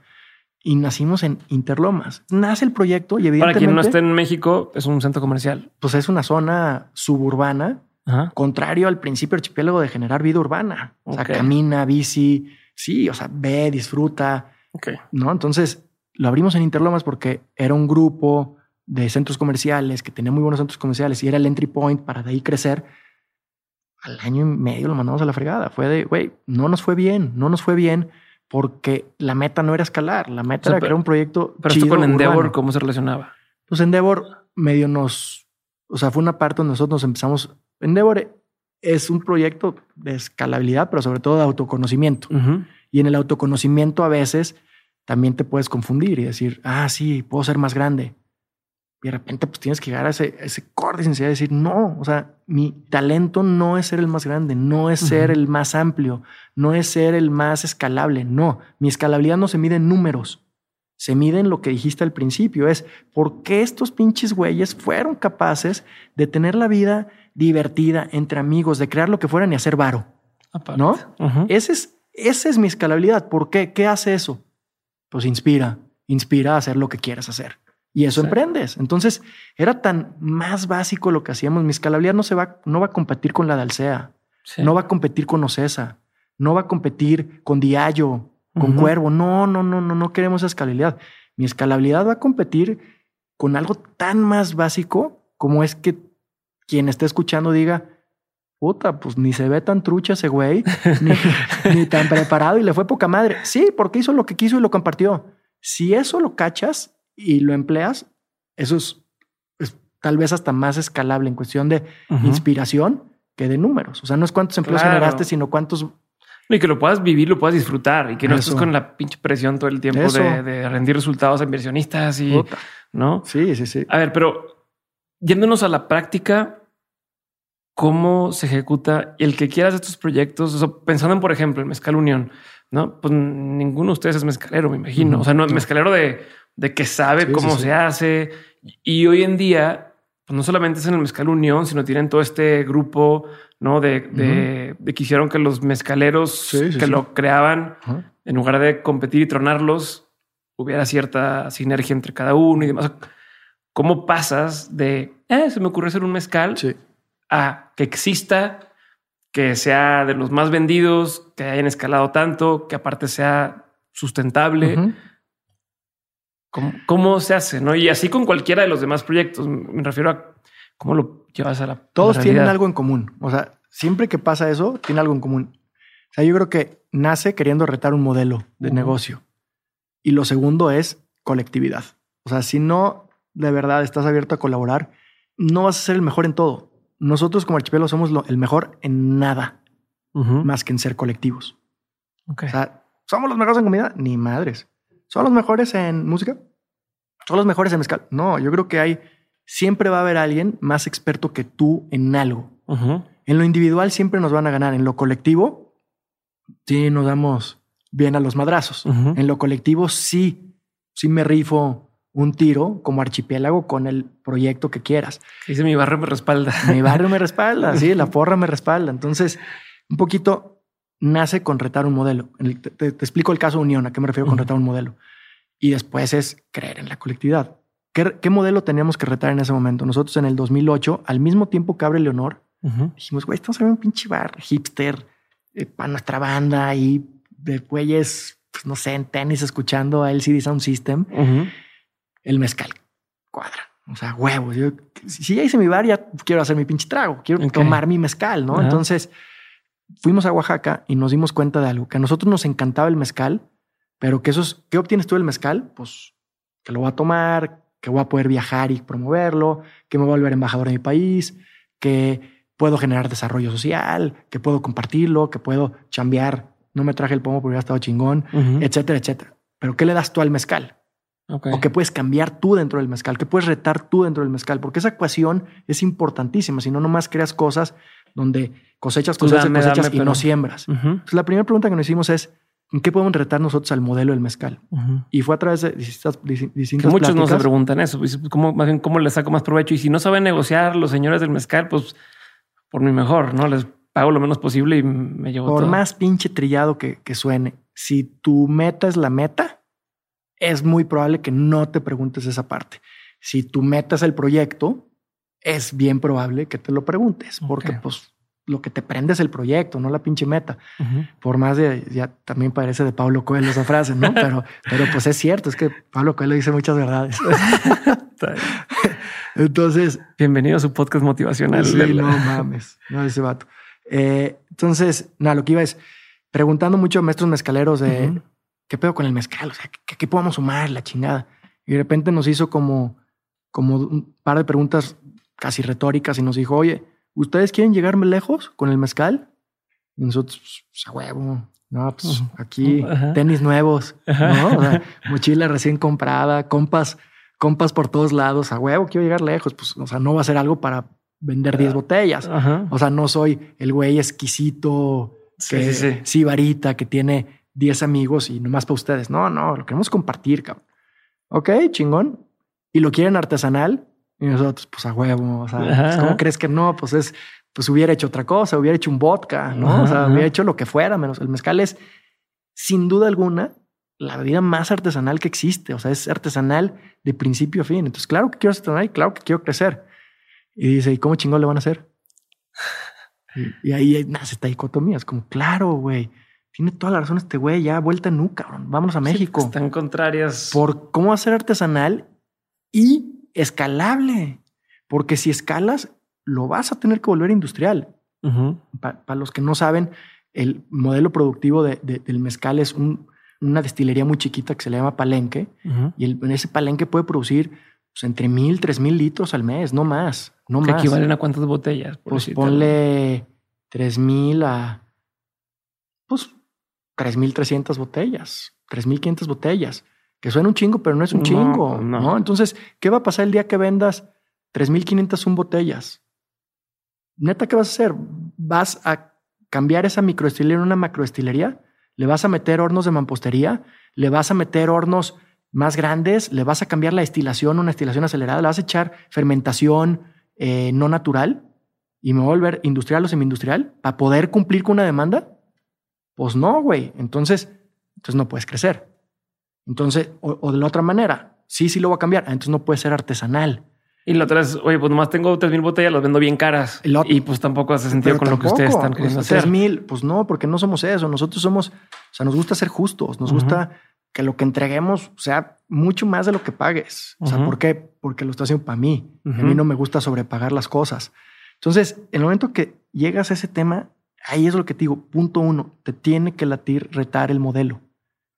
[0.62, 2.24] Y nacimos en Interlomas.
[2.30, 5.72] Nace el proyecto y Para evidentemente quien no esté en México, es un centro comercial.
[5.80, 8.32] pues es una zona suburbana, Ajá.
[8.36, 10.96] contrario al principio archipiélago de generar vida urbana.
[11.06, 14.90] O sea, camina, bici, sí, o sea, ve, disfruta, Ok.
[15.12, 15.32] ¿no?
[15.32, 20.42] Entonces lo abrimos en Interlomas porque era un grupo de centros comerciales que tenía muy
[20.42, 22.84] buenos centros comerciales y era el entry point para de ahí crecer.
[24.02, 25.70] Al año y medio lo mandamos a la fregada.
[25.70, 28.10] Fue de, güey, no nos fue bien, no nos fue bien
[28.50, 31.56] porque la meta no era escalar, la meta O sea, era crear un proyecto.
[31.62, 32.52] Pero esto chido, con Endeavor, urbano.
[32.52, 33.34] ¿cómo se relacionaba?
[33.68, 35.48] Pues Endeavor medio nos,
[35.88, 37.56] o sea, fue una parte donde nosotros nos empezamos.
[37.80, 38.39] Endeavor
[38.82, 42.30] es un proyecto de escalabilidad, pero sobre todo de autoconocimiento.
[42.92, 44.56] Y en el autoconocimiento a veces
[45.06, 48.16] también te puedes confundir y decir, ah, sí, puedo ser más grande.
[49.02, 52.04] Y de repente pues tienes que llegar a ese, ese core de decir, no, o
[52.04, 56.22] sea, mi talento no es ser el más grande, no es ser el más amplio,
[56.54, 60.46] no es ser el más escalable, no, mi escalabilidad no se mide en números,
[61.00, 65.16] se mide en lo que dijiste al principio, es por qué estos pinches güeyes fueron
[65.16, 65.86] capaces
[66.18, 70.08] de tener la vida divertida entre amigos, de crear lo que fueran y hacer varo,
[70.76, 70.98] ¿no?
[71.48, 73.30] Ese es, esa es mi escalabilidad.
[73.30, 73.72] ¿Por qué?
[73.72, 74.44] ¿Qué hace eso?
[75.08, 77.60] Pues inspira, inspira a hacer lo que quieras hacer.
[77.94, 78.76] Y eso emprendes.
[78.76, 79.22] Entonces,
[79.56, 81.64] era tan más básico lo que hacíamos.
[81.64, 84.12] Mi escalabilidad no se va, no va a competir con la de Alsea,
[84.58, 86.00] no va a competir con Ocesa,
[86.38, 88.30] no va a competir con Diallo,
[88.60, 89.10] con Cuervo.
[89.10, 90.98] No, no, no, no, no queremos escalabilidad.
[91.38, 92.80] Mi escalabilidad va a competir
[93.38, 95.98] con algo tan más básico como es que
[96.68, 97.90] quien esté escuchando diga,
[98.60, 100.64] puta, pues ni se ve tan trucha ese güey,
[101.02, 101.14] ni,
[101.74, 103.38] ni, tan preparado y le fue poca madre.
[103.44, 105.26] Sí, porque hizo lo que quiso y lo compartió.
[105.62, 108.06] Si eso lo cachas, y lo empleas,
[108.56, 109.04] eso es,
[110.02, 111.84] tal vez hasta más escalable en cuestión de
[112.24, 113.04] inspiración
[113.36, 114.02] que de números.
[114.02, 115.88] O sea, no es cuántos empleos generaste, sino cuántos
[116.50, 119.18] y que lo puedas vivir, lo puedas disfrutar y que no estés con la pinche
[119.22, 122.44] presión todo el tiempo de, rendir resultados a inversionistas y
[122.92, 123.22] no.
[123.26, 123.86] Sí, sí, sí.
[123.88, 124.68] A ver, pero
[125.20, 126.64] yéndonos a la práctica,
[127.76, 132.32] cómo se ejecuta el que quieras estos proyectos, pensando en, por ejemplo, el Mezcal Unión,
[132.72, 133.00] no?
[133.00, 135.22] Pues ninguno de ustedes es mezcalero, me imagino.
[135.22, 136.20] O sea, no, mezcalero de
[136.60, 138.32] de que sabe cómo se hace.
[138.84, 139.94] Y hoy en día,
[140.26, 143.26] pues no solamente es en el Mezcal Unión, sino tienen todo este grupo,
[143.60, 143.82] ¿no?
[143.82, 147.78] De, de, que hicieron que los mezcaleros que lo creaban,
[148.26, 150.10] en lugar de competir y tronarlos,
[150.56, 152.92] hubiera cierta sinergia entre cada uno y demás.
[153.74, 156.56] ¿Cómo pasas de, eh, se me ocurre hacer un mezcal
[157.30, 158.74] a que exista,
[159.32, 164.94] que sea de los más vendidos, que hayan escalado tanto, que aparte sea sustentable?
[166.88, 167.62] ¿Cómo, se hace?
[167.62, 167.76] ¿no?
[167.76, 169.48] Y así con cualquiera de los demás proyectos.
[169.48, 170.36] Me refiero a
[170.80, 171.76] cómo lo llevas a la.
[171.94, 173.16] Todos tienen algo en común.
[173.22, 175.60] O sea, siempre que pasa eso, tiene algo en común.
[176.10, 179.22] O sea, yo creo que nace queriendo retar un modelo de negocio.
[180.02, 181.84] Y lo segundo es colectividad.
[182.24, 184.92] O sea, si no de verdad estás abierto a colaborar,
[185.38, 186.72] no vas a ser el mejor en todo.
[186.98, 189.62] Nosotros como archipiélago somos el mejor en nada,
[190.14, 191.58] más que en ser colectivos.
[192.28, 194.68] O sea, somos los mejores en comida, ni madres.
[195.08, 196.38] ¿Son los mejores en música?
[197.28, 198.08] ¿Son los mejores en mezcal?
[198.12, 199.00] No, yo creo que hay,
[199.50, 202.52] siempre va a haber alguien más experto que tú en algo.
[203.26, 204.76] En lo individual siempre nos van a ganar.
[204.76, 205.76] En lo colectivo,
[206.68, 207.60] sí nos damos
[207.92, 208.86] bien a los madrazos.
[208.86, 210.56] En lo colectivo, sí,
[210.94, 215.20] sí me rifo un tiro como archipiélago con el proyecto que quieras.
[215.48, 216.54] Dice mi barrio me respalda.
[216.68, 218.92] Mi barrio me respalda, sí, la porra me respalda.
[218.92, 219.40] Entonces,
[219.90, 220.62] un poquito
[221.00, 222.30] nace con retar un modelo.
[222.78, 224.96] Te, explico el caso Unión, a qué me refiero con retar un modelo.
[225.58, 227.59] Y después es creer en la colectividad.
[228.22, 229.86] ¿Qué, modelo teníamos que retar en ese momento?
[229.86, 232.44] Nosotros en el 2008, al mismo tiempo que abre Leonor,
[232.96, 235.08] dijimos, güey, estamos en un pinche bar hipster
[235.54, 240.42] eh, para nuestra banda y de güeyes, pues, no sé, en tenis escuchando a LCD
[240.42, 241.06] Sound System.
[242.24, 242.72] El mezcal
[243.32, 243.70] cuadra.
[243.92, 244.56] O sea, huevos.
[244.56, 244.72] Yo,
[245.08, 247.22] si ya hice mi bar, ya quiero hacer mi pinche trago.
[247.24, 248.62] Quiero tomar mi mezcal, ¿no?
[248.62, 249.10] Entonces
[250.02, 252.96] fuimos a Oaxaca y nos dimos cuenta de algo, que a nosotros nos encantaba el
[252.96, 253.50] mezcal,
[253.98, 255.72] pero que eso es, ¿qué obtienes tú del mezcal?
[255.76, 256.14] Pues
[256.64, 260.14] que lo voy a tomar, que voy a poder viajar y promoverlo, que me voy
[260.14, 261.38] a volver embajador de mi país,
[261.80, 267.22] que puedo generar desarrollo social, que puedo compartirlo, que puedo chambear, no me traje el
[267.22, 268.26] pomo porque ya estado chingón,
[268.60, 269.36] etcétera, etcétera.
[269.60, 270.78] Pero ¿qué le das tú al mezcal?
[271.28, 274.60] O que puedes cambiar tú dentro del mezcal, que puedes retar tú dentro del mezcal,
[274.60, 277.76] porque esa ecuación es importantísima, si no nomás creas cosas
[278.16, 280.66] donde cosechas, cosechas, cosechas y no siembras.
[281.12, 282.34] la primera pregunta que nos hicimos es,
[282.72, 284.60] ¿en qué podemos retar nosotros al modelo del mezcal?
[285.12, 286.20] Y fue a través de distintas,
[286.54, 289.74] distintas Muchos nos preguntan eso, pues, ¿cómo, más bien, ¿cómo le saco más provecho?
[289.74, 291.96] Y si no saben negociar los señores del mezcal, pues
[292.70, 293.48] por mi mejor, ¿no?
[293.48, 297.56] Les pago lo menos posible y me llevo Por más pinche trillado que, que suene,
[297.74, 299.62] si tu meta es la meta,
[300.38, 302.82] es muy probable que no te preguntes esa parte.
[303.20, 304.88] Si tu meta es el proyecto,
[305.42, 308.14] es bien probable que te lo preguntes, porque pues
[308.50, 310.58] lo que te prende es el proyecto, no la pinche meta.
[311.22, 314.12] Por más de, ya también parece de Pablo Coelho esa frase, ¿no?
[314.16, 317.18] pero, pero pues es cierto, es que Pablo Coelho dice muchas verdades.
[319.36, 320.00] entonces...
[320.18, 321.64] Bienvenido a su podcast motivacional.
[321.64, 323.46] Sí, no mames, no ese vato.
[323.86, 325.78] Eh, entonces, nada, lo que iba es
[326.32, 328.20] preguntando mucho a maestros mezcaleros de
[328.68, 331.28] qué pedo con el mezcal, o sea, ¿qué, qué podemos sumar, la chingada.
[331.68, 332.98] Y de repente nos hizo como,
[333.52, 334.96] como un par de preguntas
[335.36, 336.84] casi retóricas y nos dijo, oye,
[337.16, 339.30] ¿ustedes quieren llegarme lejos con el mezcal?
[339.96, 341.48] Y nosotros, pues, a huevo.
[341.72, 343.14] No, pues aquí Ajá.
[343.14, 344.58] tenis nuevos, ¿no?
[344.58, 346.98] O sea, mochila recién comprada, compas,
[347.38, 349.54] compas por todos lados, a huevo, quiero llegar lejos.
[349.54, 350.86] Pues, o sea, no va a ser algo para
[351.20, 352.28] vender 10 botellas.
[352.28, 352.66] Ajá.
[352.72, 356.00] O sea, no soy el güey exquisito, Sí, que, sí, sí.
[356.04, 359.10] sí, varita, que tiene 10 amigos y nomás para ustedes.
[359.10, 360.66] No, no, lo queremos compartir, cabrón.
[361.30, 362.26] Ok, chingón.
[362.74, 363.88] Y lo quieren artesanal.
[364.20, 365.42] Y nosotros, pues a huevo.
[365.42, 366.18] O sea, Ajá, pues, ¿cómo ajá.
[366.18, 366.76] crees que no?
[366.76, 367.14] Pues es,
[367.54, 369.84] pues hubiera hecho otra cosa, hubiera hecho un vodka, ¿no?
[369.84, 370.28] o sea, Ajá, hubiera ajá.
[370.28, 371.78] hecho lo que fuera, menos el mezcal es,
[372.54, 373.54] sin duda alguna,
[373.98, 375.74] la bebida más artesanal que existe.
[375.74, 377.86] O sea, es artesanal de principio a fin.
[377.86, 379.86] Entonces, claro que quiero artesanal y claro que quiero crecer.
[380.56, 381.90] Y dice, ¿y cómo chingón le van a hacer?
[383.36, 384.98] Y, y ahí nace esta dicotomía.
[384.98, 386.10] Es como, claro, güey,
[386.52, 388.70] tiene toda la razón este güey, ya vuelta nu, cabrón.
[388.70, 389.42] Vámonos a México.
[389.42, 390.50] Están contrarias.
[390.52, 392.08] por cómo hacer artesanal
[392.72, 394.40] y escalable.
[394.88, 395.92] Porque si escalas,
[396.26, 397.96] lo vas a tener que volver industrial.
[398.82, 399.92] Para los que no saben,
[400.34, 403.08] el modelo productivo de- de- del mezcal es un-
[403.42, 405.48] una destilería muy chiquita que se le llama palenque.
[405.98, 407.52] Y el- en ese palenque puede producir
[407.92, 410.82] pues, entre mil, tres mil litros al mes, no más, no ¿Que más.
[410.82, 411.98] equivalen a cuántas botellas?
[411.98, 413.26] Por Pues ponle
[413.70, 414.86] tres mil a
[416.08, 416.30] pues
[416.96, 419.86] tres mil trescientas botellas, tres mil quinientas botellas,
[420.20, 422.00] que suena un chingo, pero no es un No, chingo, pues no.
[422.02, 422.18] no.
[422.18, 424.10] Entonces, ¿qué va a pasar el día que vendas
[424.52, 426.02] tres mil quinientas un botellas?
[427.18, 427.94] Neta, ¿qué vas a hacer?
[428.38, 429.14] ¿Vas a
[429.50, 431.62] cambiar esa microestilería en una macroestilería?
[431.96, 433.64] ¿Le vas a meter hornos de mampostería?
[433.96, 435.16] ¿Le vas a meter hornos
[435.52, 436.32] más grandes?
[436.32, 438.42] ¿Le vas a cambiar la destilación, una destilación acelerada?
[438.42, 440.04] ¿Le vas a echar fermentación
[440.38, 441.44] eh, no natural?
[442.02, 445.38] ¿Y me voy a volver industrial o semi-industrial para poder cumplir con una demanda?
[446.16, 446.94] Pues no, güey.
[446.98, 447.50] Entonces,
[447.98, 448.88] entonces no puedes crecer.
[449.68, 452.24] Entonces, o, o de la otra manera, sí, sí lo voy a cambiar.
[452.28, 453.64] Ah, Entonces no puede ser artesanal.
[454.06, 456.82] Y la otra es, oye, pues nomás tengo tres mil botellas, las vendo bien caras.
[457.02, 459.40] Otro- Y pues tampoco hace sentido con lo que ustedes están queriendo hacer.
[459.42, 461.08] 3000, pues no, porque no somos eso.
[461.08, 461.74] Nosotros somos, o
[462.14, 463.72] sea, nos gusta ser justos, nos gusta
[464.12, 467.18] que lo que entreguemos sea mucho más de lo que pagues.
[467.20, 467.46] O sea.
[467.46, 467.76] ¿por qué?
[468.02, 469.12] Porque lo estoy haciendo para mí.
[469.26, 471.12] A mí no me gusta sobrepagar las cosas.
[471.56, 473.90] Entonces, en el momento que llegas a ese tema,
[474.26, 475.06] ahí es lo que te digo.
[475.12, 477.82] Punto uno, te tiene que latir, retar el modelo.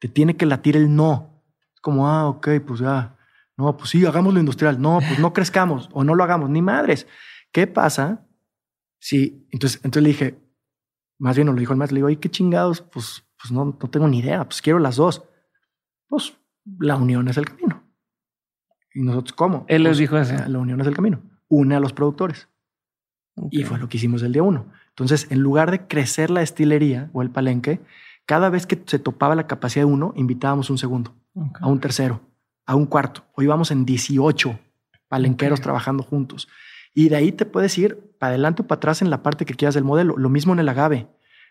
[0.02, 1.42] Te tiene que latir el no.
[1.74, 3.16] Es como, ah, ok, pues ya.
[3.56, 4.82] No, pues sí, hagamos lo industrial.
[4.82, 6.50] No, pues no crezcamos o no lo hagamos.
[6.50, 7.08] Ni madres.
[7.54, 8.26] ¿Qué pasa
[9.00, 9.48] si?
[9.52, 10.40] Entonces, entonces le dije,
[11.20, 13.66] más bien no lo dijo el más, le digo, ay, qué chingados, pues, pues no,
[13.66, 15.24] no tengo ni idea, pues quiero las dos.
[16.08, 16.34] Pues
[16.80, 17.84] la unión es el camino.
[18.94, 19.66] Y nosotros, ¿cómo?
[19.70, 20.50] Él les Pues, dijo ese.
[20.50, 21.22] La unión es el camino.
[21.48, 22.50] Une a los productores.
[23.52, 23.70] Y Ok.
[23.70, 24.66] fue lo que hicimos el día uno.
[24.90, 27.80] Entonces, en lugar de crecer la destilería o el palenque,
[28.26, 31.14] cada vez que se topaba la capacidad de uno, invitábamos un segundo,
[31.60, 32.22] a un tercero,
[32.66, 33.24] a un cuarto.
[33.36, 34.60] Hoy vamos en 18
[35.08, 36.48] palenqueros trabajando juntos.
[36.94, 39.54] Y de ahí te puedes ir para adelante o para atrás en la parte que
[39.56, 40.16] quieras del modelo.
[40.18, 41.08] Lo mismo en el agave.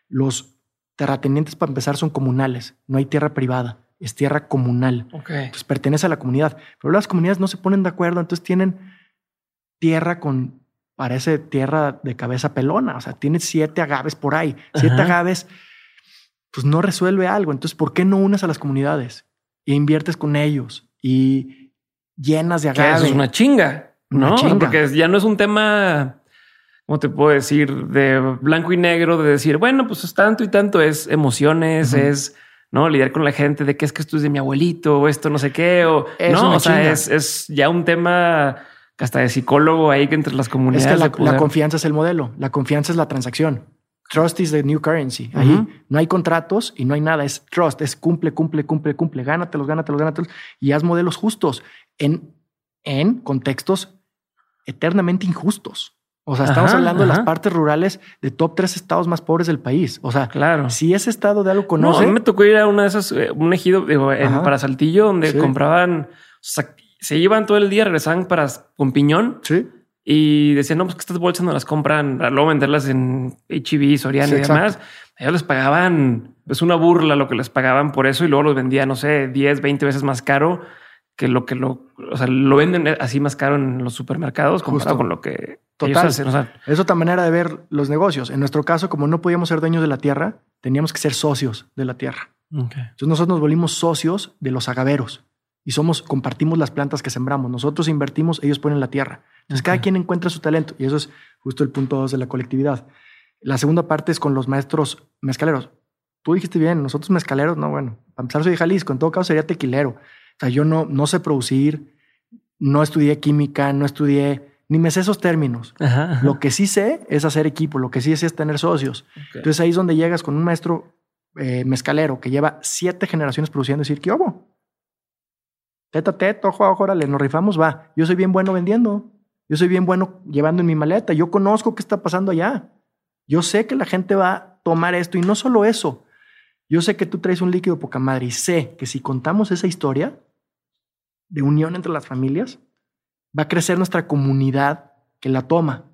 [0.09, 0.57] Los
[0.97, 2.75] terratenientes para empezar son comunales.
[2.87, 5.31] No hay tierra privada, es tierra comunal Ok.
[5.51, 6.59] pues pertenece a la comunidad.
[6.81, 8.79] Pero las comunidades no se ponen de acuerdo, entonces tienen
[9.79, 10.61] tierra con,
[10.97, 15.05] parece tierra de cabeza pelona, o sea, tiene siete agaves por ahí, siete Ajá.
[15.05, 15.47] agaves,
[16.53, 17.53] pues no resuelve algo.
[17.53, 19.27] Entonces, ¿por qué no unes a las comunidades
[19.67, 21.73] e inviertes con ellos y
[22.17, 23.07] llenas de Que eso agave?
[23.09, 24.37] es una chinga, Una ¿no?
[24.37, 24.59] chinga.
[24.59, 26.23] Porque ya no es un tema,
[26.87, 27.87] ¿cómo te puedo decir?
[27.87, 32.35] De blanco y negro, de decir, bueno, pues es tanto y tanto, es emociones, es
[32.73, 35.09] no lidiar con la gente de que es que esto es de mi abuelito o
[35.09, 38.59] esto no sé qué, o Es no, una o sea, es, es ya un tema
[38.97, 40.87] que hasta de psicólogo ahí que entre las Es comunidades.
[40.93, 43.65] que la, de poder- la confianza es el modelo, la confianza es la transacción.
[44.11, 45.31] Trust is the new currency.
[45.35, 47.25] Ahí no hay contratos y no hay nada.
[47.25, 49.23] Es trust, es cumple, cumple, cumple, cumple.
[49.23, 50.31] Gánatelos, gánatelos, gánatelos.
[50.59, 51.63] Y haz modelos justos
[51.97, 52.35] en,
[52.83, 53.95] en contextos
[54.67, 55.97] eternamente injustos.
[56.25, 59.47] O sea, estamos Ajá, hablando de las partes rurales de top tres estados más pobres
[59.47, 59.99] del país.
[60.03, 60.71] O sea, Claro.
[60.71, 62.89] si ese estado de algo No, conoce, a mí me tocó ir a una de
[62.89, 65.39] esas, eh, un ejido digo, en, para Saltillo, donde Sí.
[65.39, 68.47] compraban, o sea, se iban todo el día, regresaban para
[68.77, 69.67] con piñón sí,
[70.05, 73.99] y decían, no, pues que estas bolsas no las compran para luego venderlas en HB,
[73.99, 74.75] Soriana Sí, y demás.
[74.75, 74.87] exacto.
[75.19, 78.55] Ellos les pagaban, es una burla lo que les pagaban por eso y luego los
[78.55, 80.63] vendían, no sé, 10, 20 veces más caro
[81.17, 84.93] que lo que lo, o sea, lo venden así más caro en los supermercados comparado
[84.93, 84.97] Justo.
[84.97, 85.91] con lo que Total.
[85.91, 86.29] ellos hacen.
[86.29, 88.31] O sea, es otra manera de ver los negocios.
[88.31, 91.67] En nuestro caso, como no podíamos ser dueños de la tierra, teníamos que ser socios
[91.77, 92.31] de la tierra.
[92.51, 95.23] Entonces nosotros nos volvimos socios de los agaveros
[95.65, 97.51] y somos, compartimos las plantas que sembramos.
[97.51, 99.25] Nosotros invertimos, ellos ponen la tierra.
[99.43, 102.27] Entonces cada quien encuentra su talento y eso es justo el punto dos de la
[102.27, 102.87] colectividad.
[103.41, 105.71] La segunda parte es con los maestros mezcaleros.
[106.23, 109.25] Tú dijiste bien, nosotros mezcaleros, no, bueno, para empezar soy de Jalisco, en todo caso
[109.25, 109.91] sería tequilero.
[109.91, 111.97] O sea, yo no, no sé producir,
[112.59, 115.75] no estudié química, no estudié ni me sé esos términos.
[115.81, 116.25] Ajá, ajá.
[116.25, 119.05] Lo que sí sé es hacer equipo, lo que sí sé es tener socios.
[119.17, 119.37] Ok.
[119.37, 120.95] Entonces ahí es donde llegas con un maestro
[121.37, 124.50] eh, mezcalero que lleva siete generaciones produciendo y decir, ¿qué hubo?
[125.91, 127.93] Teta, teta, ojo, ojo, órale, nos rifamos, va.
[127.97, 129.11] Yo soy bien bueno vendiendo.
[129.49, 131.13] Yo soy bien bueno llevando en mi maleta.
[131.13, 132.73] Yo conozco qué está pasando allá.
[133.27, 136.05] Yo sé que la gente va a tomar esto y no solo eso.
[136.69, 139.67] Yo sé que tú traes un líquido poca madre y sé que si contamos esa
[139.67, 140.21] historia
[141.29, 142.61] de unión entre las familias,
[143.37, 145.85] va a crecer nuestra comunidad que la toma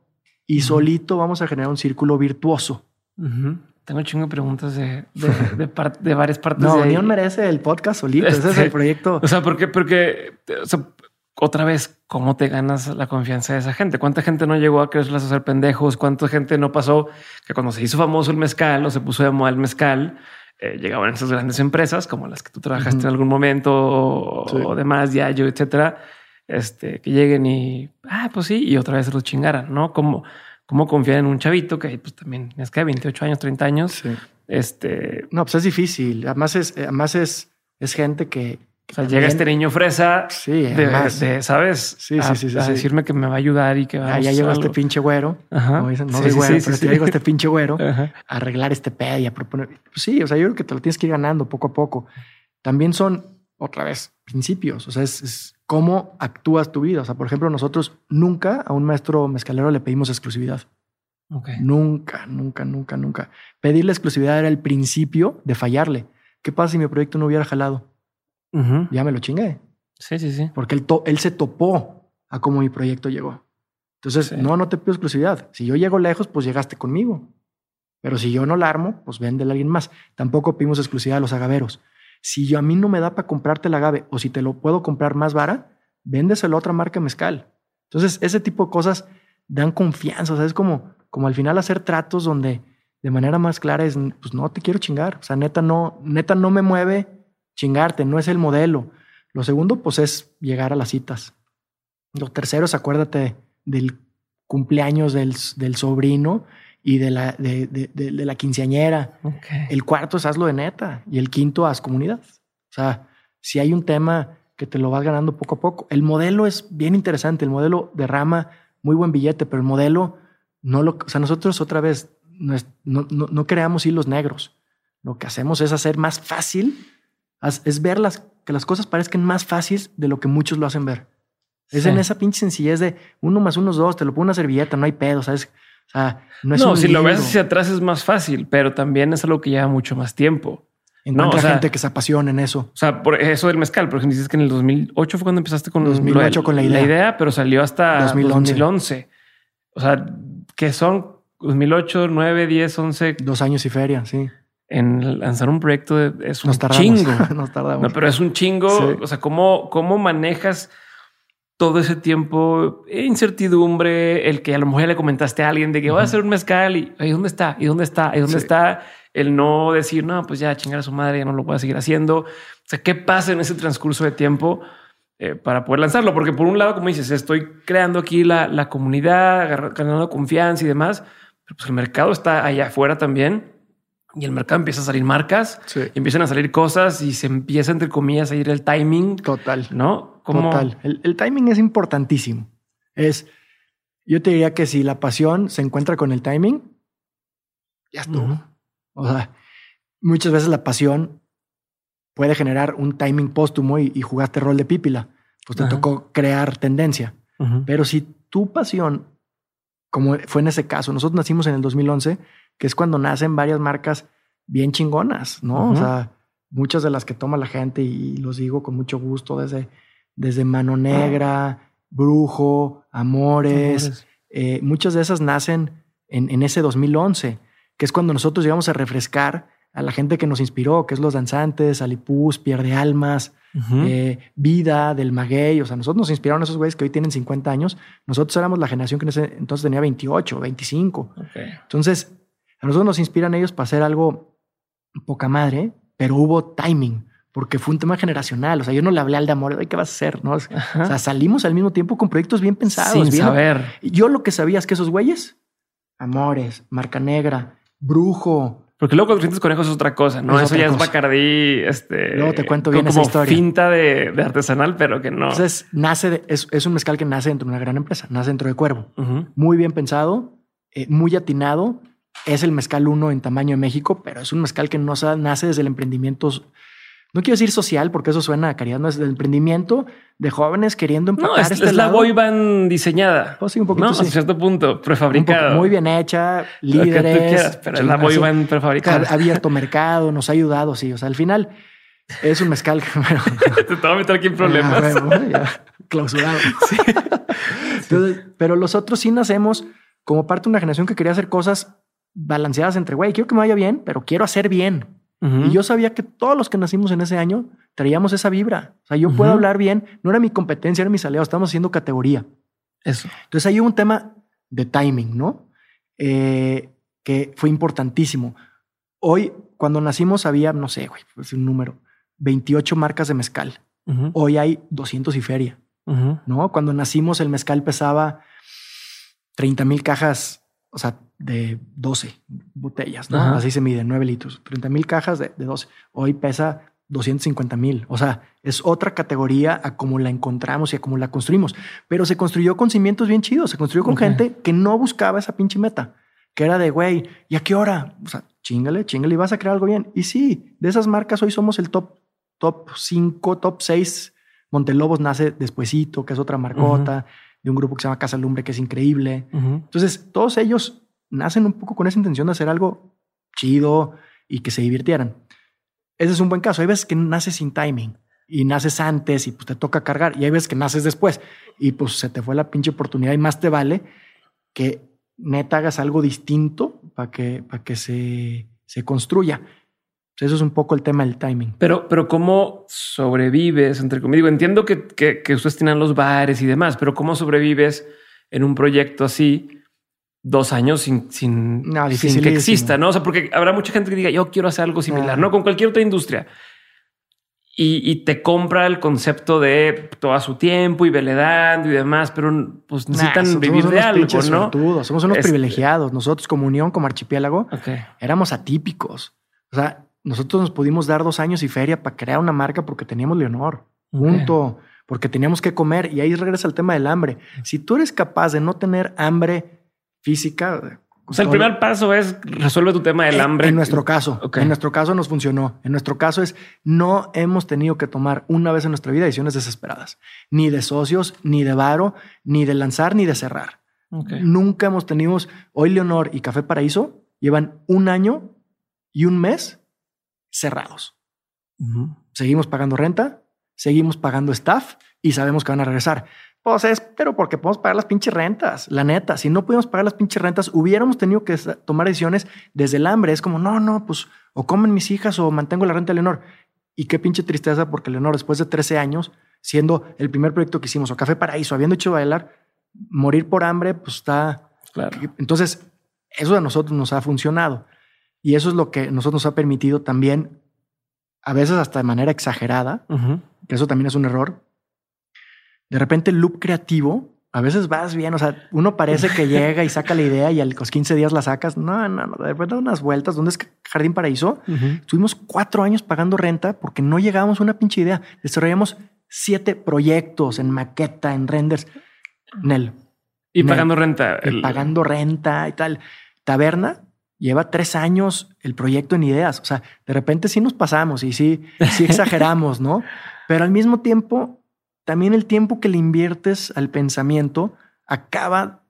[0.46, 2.84] y solito vamos a generar un círculo virtuoso.
[3.16, 3.58] Ujú.
[3.86, 6.64] Tengo un chingo de preguntas de, de, de, par- de varias partes.
[6.64, 6.82] No, de.
[6.82, 8.26] Unión merece el podcast solito.
[8.26, 9.20] Ese es Este, el proyecto.
[9.22, 10.80] O sea, porque, porque, o sea,
[11.36, 13.98] otra vez, ¿cómo te ganas la confianza de esa gente?
[13.98, 15.96] ¿Cuánta gente no llegó a quererlas hacer pendejos?
[15.96, 17.08] ¿Cuánta gente no pasó
[17.46, 20.18] que cuando se hizo famoso el mezcal o se puso de moda el mezcal,
[20.58, 24.56] eh, llegaban esas grandes empresas como las que tú trabajaste en algún momento o, Sí.
[24.64, 25.98] o demás, ya yo, etcétera,
[26.48, 29.92] este, que lleguen y, ah, pues sí, y otra vez se los chingaran, ¿no?
[29.92, 30.24] ¿Cómo,
[30.66, 34.10] cómo confiar en un chavito que pues también es que 28 años, 30 años, Sí.
[34.48, 36.26] este, No, pues es difícil.
[36.26, 38.58] Además es, además es, es gente que...
[38.90, 41.18] o sea, llega este niño fresa Sí, de, además.
[41.20, 41.96] de, ¿sabes?
[41.98, 42.72] Sí, sí, a, sí, sí, a sí.
[42.72, 45.38] decirme que me va a ayudar y que va Ah, ya llegó este pinche güero.
[45.50, 45.80] Ajá.
[45.82, 47.76] No Sí, soy sí, güero, sí, pero te digo este pinche güero.
[47.80, 48.12] Ajá.
[48.28, 49.68] a arreglar este pedo y a proponer.
[49.84, 51.72] Pues sí, o sea, yo creo que te lo tienes que ir ganando poco a
[51.72, 52.06] poco.
[52.62, 53.24] También son,
[53.58, 54.86] otra vez, principios.
[54.88, 57.02] O sea, es, es cómo actúas tu vida.
[57.02, 60.62] O sea, por ejemplo, nosotros nunca a un maestro mezcalero le pedimos exclusividad.
[61.30, 61.48] Ok.
[61.60, 63.30] Nunca, nunca, nunca, nunca.
[63.60, 66.06] Pedirle exclusividad era el principio de fallarle.
[66.42, 67.90] ¿Qué pasa si mi proyecto no hubiera jalado?
[68.90, 69.58] Ya me lo chingué.
[69.98, 70.50] Sí, sí, sí.
[70.54, 73.44] Porque él, se topó a cómo mi proyecto llegó.
[74.00, 74.36] Entonces, Sí.
[74.38, 75.50] no, no te pido exclusividad.
[75.52, 77.28] Si yo llego lejos, pues llegaste conmigo.
[78.00, 79.90] Pero si yo no la armo, pues véndele a alguien más.
[80.14, 81.80] Tampoco pedimos exclusividad a los agaveros.
[82.28, 84.54] Si yo a mí no me da para comprarte el agave o si te lo
[84.54, 87.54] puedo comprar más vara, véndeselo a otra marca mezcal.
[87.84, 89.06] Entonces, ese tipo de cosas
[89.46, 90.44] dan confianza.
[90.44, 92.62] Es como, como al final hacer tratos donde
[93.00, 95.18] de manera más clara es, pues no te quiero chingar.
[95.20, 97.06] O sea, neta no, neta no me mueve
[97.54, 98.90] chingarte, no es el modelo.
[99.32, 101.32] Lo segundo, pues es llegar a las citas.
[102.12, 104.00] Lo tercero es acuérdate del
[104.48, 106.44] cumpleaños del, del sobrino
[106.88, 109.18] y de la, de, de- de- de la quinceañera.
[109.24, 109.44] Ok.
[109.70, 112.20] El cuarto es hazlo de neta y el quinto haz comunidad.
[112.22, 113.08] O sea,
[113.40, 115.88] si hay un tema que te lo vas ganando poco a poco.
[115.90, 117.44] El modelo es bien interesante.
[117.44, 118.50] El modelo derrama
[118.82, 120.16] muy buen billete, pero el modelo
[120.62, 120.96] no lo.
[121.04, 122.08] O sea, nosotros otra vez
[122.38, 122.54] no,
[122.84, 124.56] no, no- no creamos hilos negros.
[125.02, 126.86] Lo que hacemos es hacer más fácil,
[127.64, 130.84] es ver las, que las cosas parezcan más fáciles de lo que muchos lo hacen
[130.84, 131.08] ver.
[131.70, 131.88] Es Sí.
[131.88, 134.34] en esa pinche sencillez de uno más uno es dos, te lo pongo en una
[134.34, 135.50] servilleta, no hay pedo, ¿sabes?
[135.86, 137.26] O sea, no es No, un si lo ves libro.
[137.28, 140.66] hacia atrás es más fácil, pero también es algo que lleva mucho más tiempo.
[141.04, 142.70] Encuentra o sea- gente que se apasiona en eso.
[142.72, 145.38] O sea, por eso del mezcal, por ejemplo, dices que en el 2008 fue cuando
[145.40, 147.16] empezaste con 2008 lo- con la idea.
[147.16, 148.52] pero salió hasta 2011.
[148.54, 149.08] 2011.
[149.74, 150.04] O sea,
[150.56, 151.06] que son
[151.40, 154.28] 2008, 9, 10, 11 Dos años y feria, sí.
[154.68, 156.82] en lanzar un proyecto de- es un Nos tardamos.
[156.84, 157.10] chingo.
[157.36, 157.82] Nos tardamos.
[157.82, 158.68] No, pero es un chingo.
[158.70, 158.98] Sí.
[159.00, 160.70] O sea, ¿cómo, cómo manejas
[161.56, 162.84] todo ese tiempo?
[163.36, 166.04] Incertidumbre, el que a lo mejor ya le comentaste a alguien de que voy a
[166.04, 167.56] hacer un mezcal y ¿y dónde está?
[167.58, 168.12] ¿Y dónde está?
[168.14, 168.44] ¿Y dónde Sí.
[168.44, 168.82] está?
[169.14, 171.58] El no decir, no, pues ya chingar a su madre, ya no lo voy a
[171.58, 172.18] seguir haciendo.
[172.18, 172.24] O
[172.64, 174.60] sea, ¿qué pasa en ese transcurso de tiempo
[175.18, 176.12] eh, para poder lanzarlo?
[176.12, 180.68] Porque por un lado, como dices, estoy creando aquí la, la comunidad, ganando confianza y
[180.68, 181.02] demás,
[181.44, 183.52] pero pues el mercado está allá afuera también.
[184.14, 185.80] Y el mercado empieza a salir marcas Sí.
[185.94, 189.66] y empiezan a salir cosas y se empieza, entre comillas, a ir el timing, Total.
[189.70, 190.15] ¿no?
[190.26, 190.78] Como Total.
[190.82, 192.50] El, el timing es importantísimo.
[192.96, 193.28] Es,
[194.04, 196.76] yo te diría que si la pasión se encuentra con el timing,
[197.92, 198.24] ya estuvo.
[198.24, 198.40] Ujú.
[198.94, 199.30] O sea,
[200.00, 201.22] muchas veces la pasión
[202.12, 205.10] puede generar un timing póstumo y, y jugaste rol de pípila.
[205.46, 207.14] Pues te tocó crear tendencia.
[207.66, 208.00] Pero si
[208.30, 209.06] tu pasión,
[209.90, 212.18] como fue en ese caso, nosotros nacimos en el 2011,
[212.58, 214.08] que es cuando nacen varias marcas
[214.48, 215.70] bien chingonas, ¿no?
[215.70, 216.10] O sea,
[216.50, 219.68] muchas de las que toma la gente y los digo con mucho gusto desde,
[220.16, 224.06] desde Mano Negra, Brujo, Amores, Amores.
[224.30, 227.38] eh, muchas de esas nacen en, en ese 2011,
[227.76, 231.00] que es cuando nosotros llegamos a refrescar a la gente que nos inspiró, que es
[231.00, 233.34] Los Danzantes, Alipuz, Pierde Almas,
[233.86, 235.60] eh, Vida, del Maguey.
[235.60, 237.76] O sea, nosotros nos inspiraron esos güeyes que hoy tienen 50 años.
[238.06, 241.00] Nosotros éramos la generación que en ese entonces tenía 28, 25.
[241.14, 241.26] Ok.
[241.62, 242.16] Entonces,
[242.60, 244.38] a nosotros nos inspiran ellos para hacer algo
[245.04, 247.05] poca madre, pero hubo timing,
[247.36, 248.62] porque fue un tema generacional.
[248.62, 250.24] O sea, yo no le hablé al de amor, "Ay, ¿qué vas a hacer?
[250.24, 250.32] ¿No?
[250.32, 252.94] O sea, salimos al mismo tiempo con proyectos bien pensados.
[252.94, 253.62] Sin bien- saber.
[253.82, 255.36] Yo lo que sabía es que esos güeyes,
[255.98, 260.38] Amores, Marca Negra, Brujo, Porque luego 400 conejos es otra cosa, ¿no?
[260.38, 260.78] Es Eso ya es.
[260.78, 262.14] Bacardí, este...
[262.16, 263.34] Luego te cuento como bien esa historia.
[263.36, 265.24] finta de, de artesanal, pero que no.
[265.30, 268.28] Entonces, nace de- es, es un mezcal que nace dentro de una gran empresa, nace
[268.30, 268.86] dentro de Cuervo.
[269.34, 270.38] Muy bien pensado,
[270.72, 271.80] eh, muy atinado.
[272.24, 275.46] Es el mezcal uno en tamaño de México, pero es un mezcal que no nace
[275.46, 276.28] desde el emprendimiento.
[277.16, 279.86] No quiero decir social, porque eso suena a caridad, no es del emprendimiento
[280.18, 283.36] de jóvenes queriendo empacar No, es, este es la boy band diseñada.
[283.40, 283.94] Pues sí, un poquito ¿no?
[283.94, 284.06] sí.
[284.06, 285.56] A cierto punto, prefabricado.
[285.56, 287.16] muy bien hecha, líderes.
[287.16, 289.08] quieras, pero es la boy band prefabricada.
[289.08, 290.92] ha abierto mercado, nos ha ayudado, sí.
[290.92, 291.48] O sea, al final
[292.22, 293.22] es un mezcal bueno,
[293.66, 294.96] Te voy a meter aquí en problemas.
[294.96, 296.38] Ah, ya, clausurado.
[297.76, 299.66] Entonces, pero los otros sí nacemos
[300.04, 301.78] como parte de una generación que quería hacer cosas
[302.14, 304.95] balanceadas entre, güey, quiero que me vaya bien, pero quiero hacer bien.
[305.20, 308.74] Y yo sabía que todos los que nacimos en ese año traíamos esa vibra.
[308.84, 311.70] O sea, yo puedo hablar bien, no era mi competencia, era mis aliados, estamos haciendo
[311.70, 312.26] categoría.
[312.84, 313.08] Eso.
[313.24, 314.14] Entonces ahí hubo un tema
[314.50, 315.48] de timing, ¿no?
[315.98, 316.70] Eh,
[317.02, 318.36] que fue importantísimo.
[319.00, 321.78] Hoy, cuando nacimos, había, no sé, güey, pues un número,
[322.18, 323.60] 28 marcas de mezcal.
[324.14, 325.58] Hoy hay 200 y feria.
[325.86, 326.50] ¿no?
[326.50, 328.20] Cuando nacimos, el mezcal pesaba
[329.36, 330.42] 30 mil cajas,
[330.76, 332.20] o sea, de 12
[332.52, 333.16] botellas, ¿no?
[333.16, 333.36] Ajá.
[333.36, 334.42] Así se mide, 9 litros.
[334.44, 335.68] 30 mil cajas de, de 12.
[335.92, 337.86] Hoy pesa 250 mil.
[337.88, 341.54] O sea, es otra categoría a como la encontramos y a como la construimos.
[341.88, 343.52] Pero se construyó con cimientos bien chidos.
[343.52, 345.94] Se construyó con gente que no buscaba esa pinche meta,
[346.34, 347.96] que era de, güey, ¿y a qué hora?
[348.04, 349.90] O sea, chingale, chingale y vas a crear algo bien.
[349.94, 351.94] Y sí, de esas marcas hoy somos el top,
[352.36, 354.12] top 5, top 6.
[354.50, 357.06] Montelobos nace despuesito, que es otra marcota,
[357.46, 359.28] de un grupo que se llama Casa Lumbre, que es increíble.
[359.30, 362.98] Entonces, todos ellos nacen un poco con esa intención de hacer algo
[363.36, 363.94] chido
[364.26, 365.14] y que se divirtieran.
[365.96, 366.60] Ese es un buen caso.
[366.60, 370.24] Hay veces que naces sin timing y naces antes y pues te toca cargar y
[370.24, 371.20] hay veces que naces después
[371.56, 373.84] y pues se te fue la pinche oportunidad y más te vale
[374.52, 374.80] que
[375.16, 379.40] neta hagas algo distinto para que, para que se, se construya.
[380.18, 381.54] Eso es un poco el tema del timing.
[381.58, 384.18] Pero, pero cómo sobrevives, entre comillas.
[384.18, 387.86] Digo, entiendo que, que, que ustedes tienen los bares y demás, pero cómo sobrevives
[388.30, 389.50] en un proyecto así
[390.22, 392.88] dos años sin, sin, No, sin que exista, ¿no?
[392.88, 395.18] O sea, porque habrá mucha gente que diga, yo quiero hacer algo similar.
[395.18, 395.30] ¿no?
[395.30, 396.26] Con cualquier otra industria.
[397.58, 402.30] Y, y te compra el concepto de todo su tiempo y veledando y demás, pero
[402.66, 404.50] pues necesitan Nah, vivir de algo, ¿no?
[404.84, 405.90] somos unos Este- privilegiados.
[405.92, 407.48] Nosotros como Unión, como Archipiélago,
[407.98, 409.14] éramos atípicos.
[409.52, 412.84] O sea, nosotros nos pudimos dar dos años y feria para crear una marca porque
[412.84, 413.64] teníamos Leonor.
[413.90, 414.58] Punto.
[414.86, 415.92] Porque teníamos que comer.
[415.92, 417.18] Y ahí regresa el tema del hambre.
[417.42, 419.64] Si tú eres capaz de no tener hambre
[420.02, 420.80] física.
[421.06, 423.48] O sea, el primer paso es resuelve tu tema del en- hambre.
[423.48, 425.60] En nuestro caso, en nuestro caso nos funcionó.
[425.64, 426.34] En nuestro caso es
[426.64, 429.98] no hemos tenido que tomar una vez en nuestra vida decisiones desesperadas,
[430.30, 433.60] ni de socios, ni de varo, ni de lanzar, ni de cerrar.
[433.90, 435.16] Nunca hemos tenido.
[435.52, 438.30] Hoy Leonor y Café Paraíso llevan un año
[438.92, 439.60] y un mes
[440.38, 440.96] cerrados.
[441.58, 441.96] Ujú.
[442.12, 443.22] Seguimos pagando renta,
[443.54, 446.06] seguimos pagando staff y sabemos que van a regresar.
[446.42, 448.70] Pues es, pero porque podemos pagar las pinches rentas.
[448.70, 452.76] La neta, si no pudiéramos pagar las pinches rentas, hubiéramos tenido que tomar decisiones desde
[452.76, 453.12] el hambre.
[453.12, 456.20] Es como, no, no, pues o comen mis hijas o mantengo la renta de Leonor.
[456.76, 459.10] Y qué pinche tristeza porque Leonor, después de 13 años,
[459.40, 462.32] siendo el primer proyecto que hicimos, o Café Paraíso, habiendo hecho bailar,
[462.90, 464.98] morir por hambre, pues está Claro.
[465.18, 465.66] entonces,
[466.10, 467.66] eso a nosotros nos ha funcionado.
[468.26, 470.40] Y eso es lo que nosotros nos ha permitido también,
[471.22, 472.84] a veces hasta de manera exagerada,
[473.46, 474.42] que eso también es un error.
[475.70, 479.62] De repente el loop creativo, a veces vas bien, o sea, uno parece que llega
[479.62, 481.56] y saca la idea y a los 15 días la sacas.
[481.56, 483.14] No, no, no, de repente unas vueltas.
[483.14, 484.40] ¿Dónde es Jardín Paraíso?
[484.48, 484.66] Ujú.
[484.80, 488.02] Estuvimos cuatro años pagando renta porque no llegábamos a una pinche idea.
[488.24, 488.76] Desarrollamos
[489.08, 491.68] siete proyectos en maqueta, en renders.
[492.42, 492.72] Nel,
[493.32, 494.18] Y pagando renta.
[494.24, 495.78] y pagando renta y tal.
[496.24, 496.80] Taberna
[497.18, 499.40] lleva tres años el proyecto en ideas.
[499.40, 502.82] O sea, de repente sí nos pasamos y sí, sí exageramos, ¿no?
[503.28, 504.40] Pero al mismo tiempo,
[504.84, 507.54] también el tiempo que le inviertes al pensamiento
[507.86, 508.62] acaba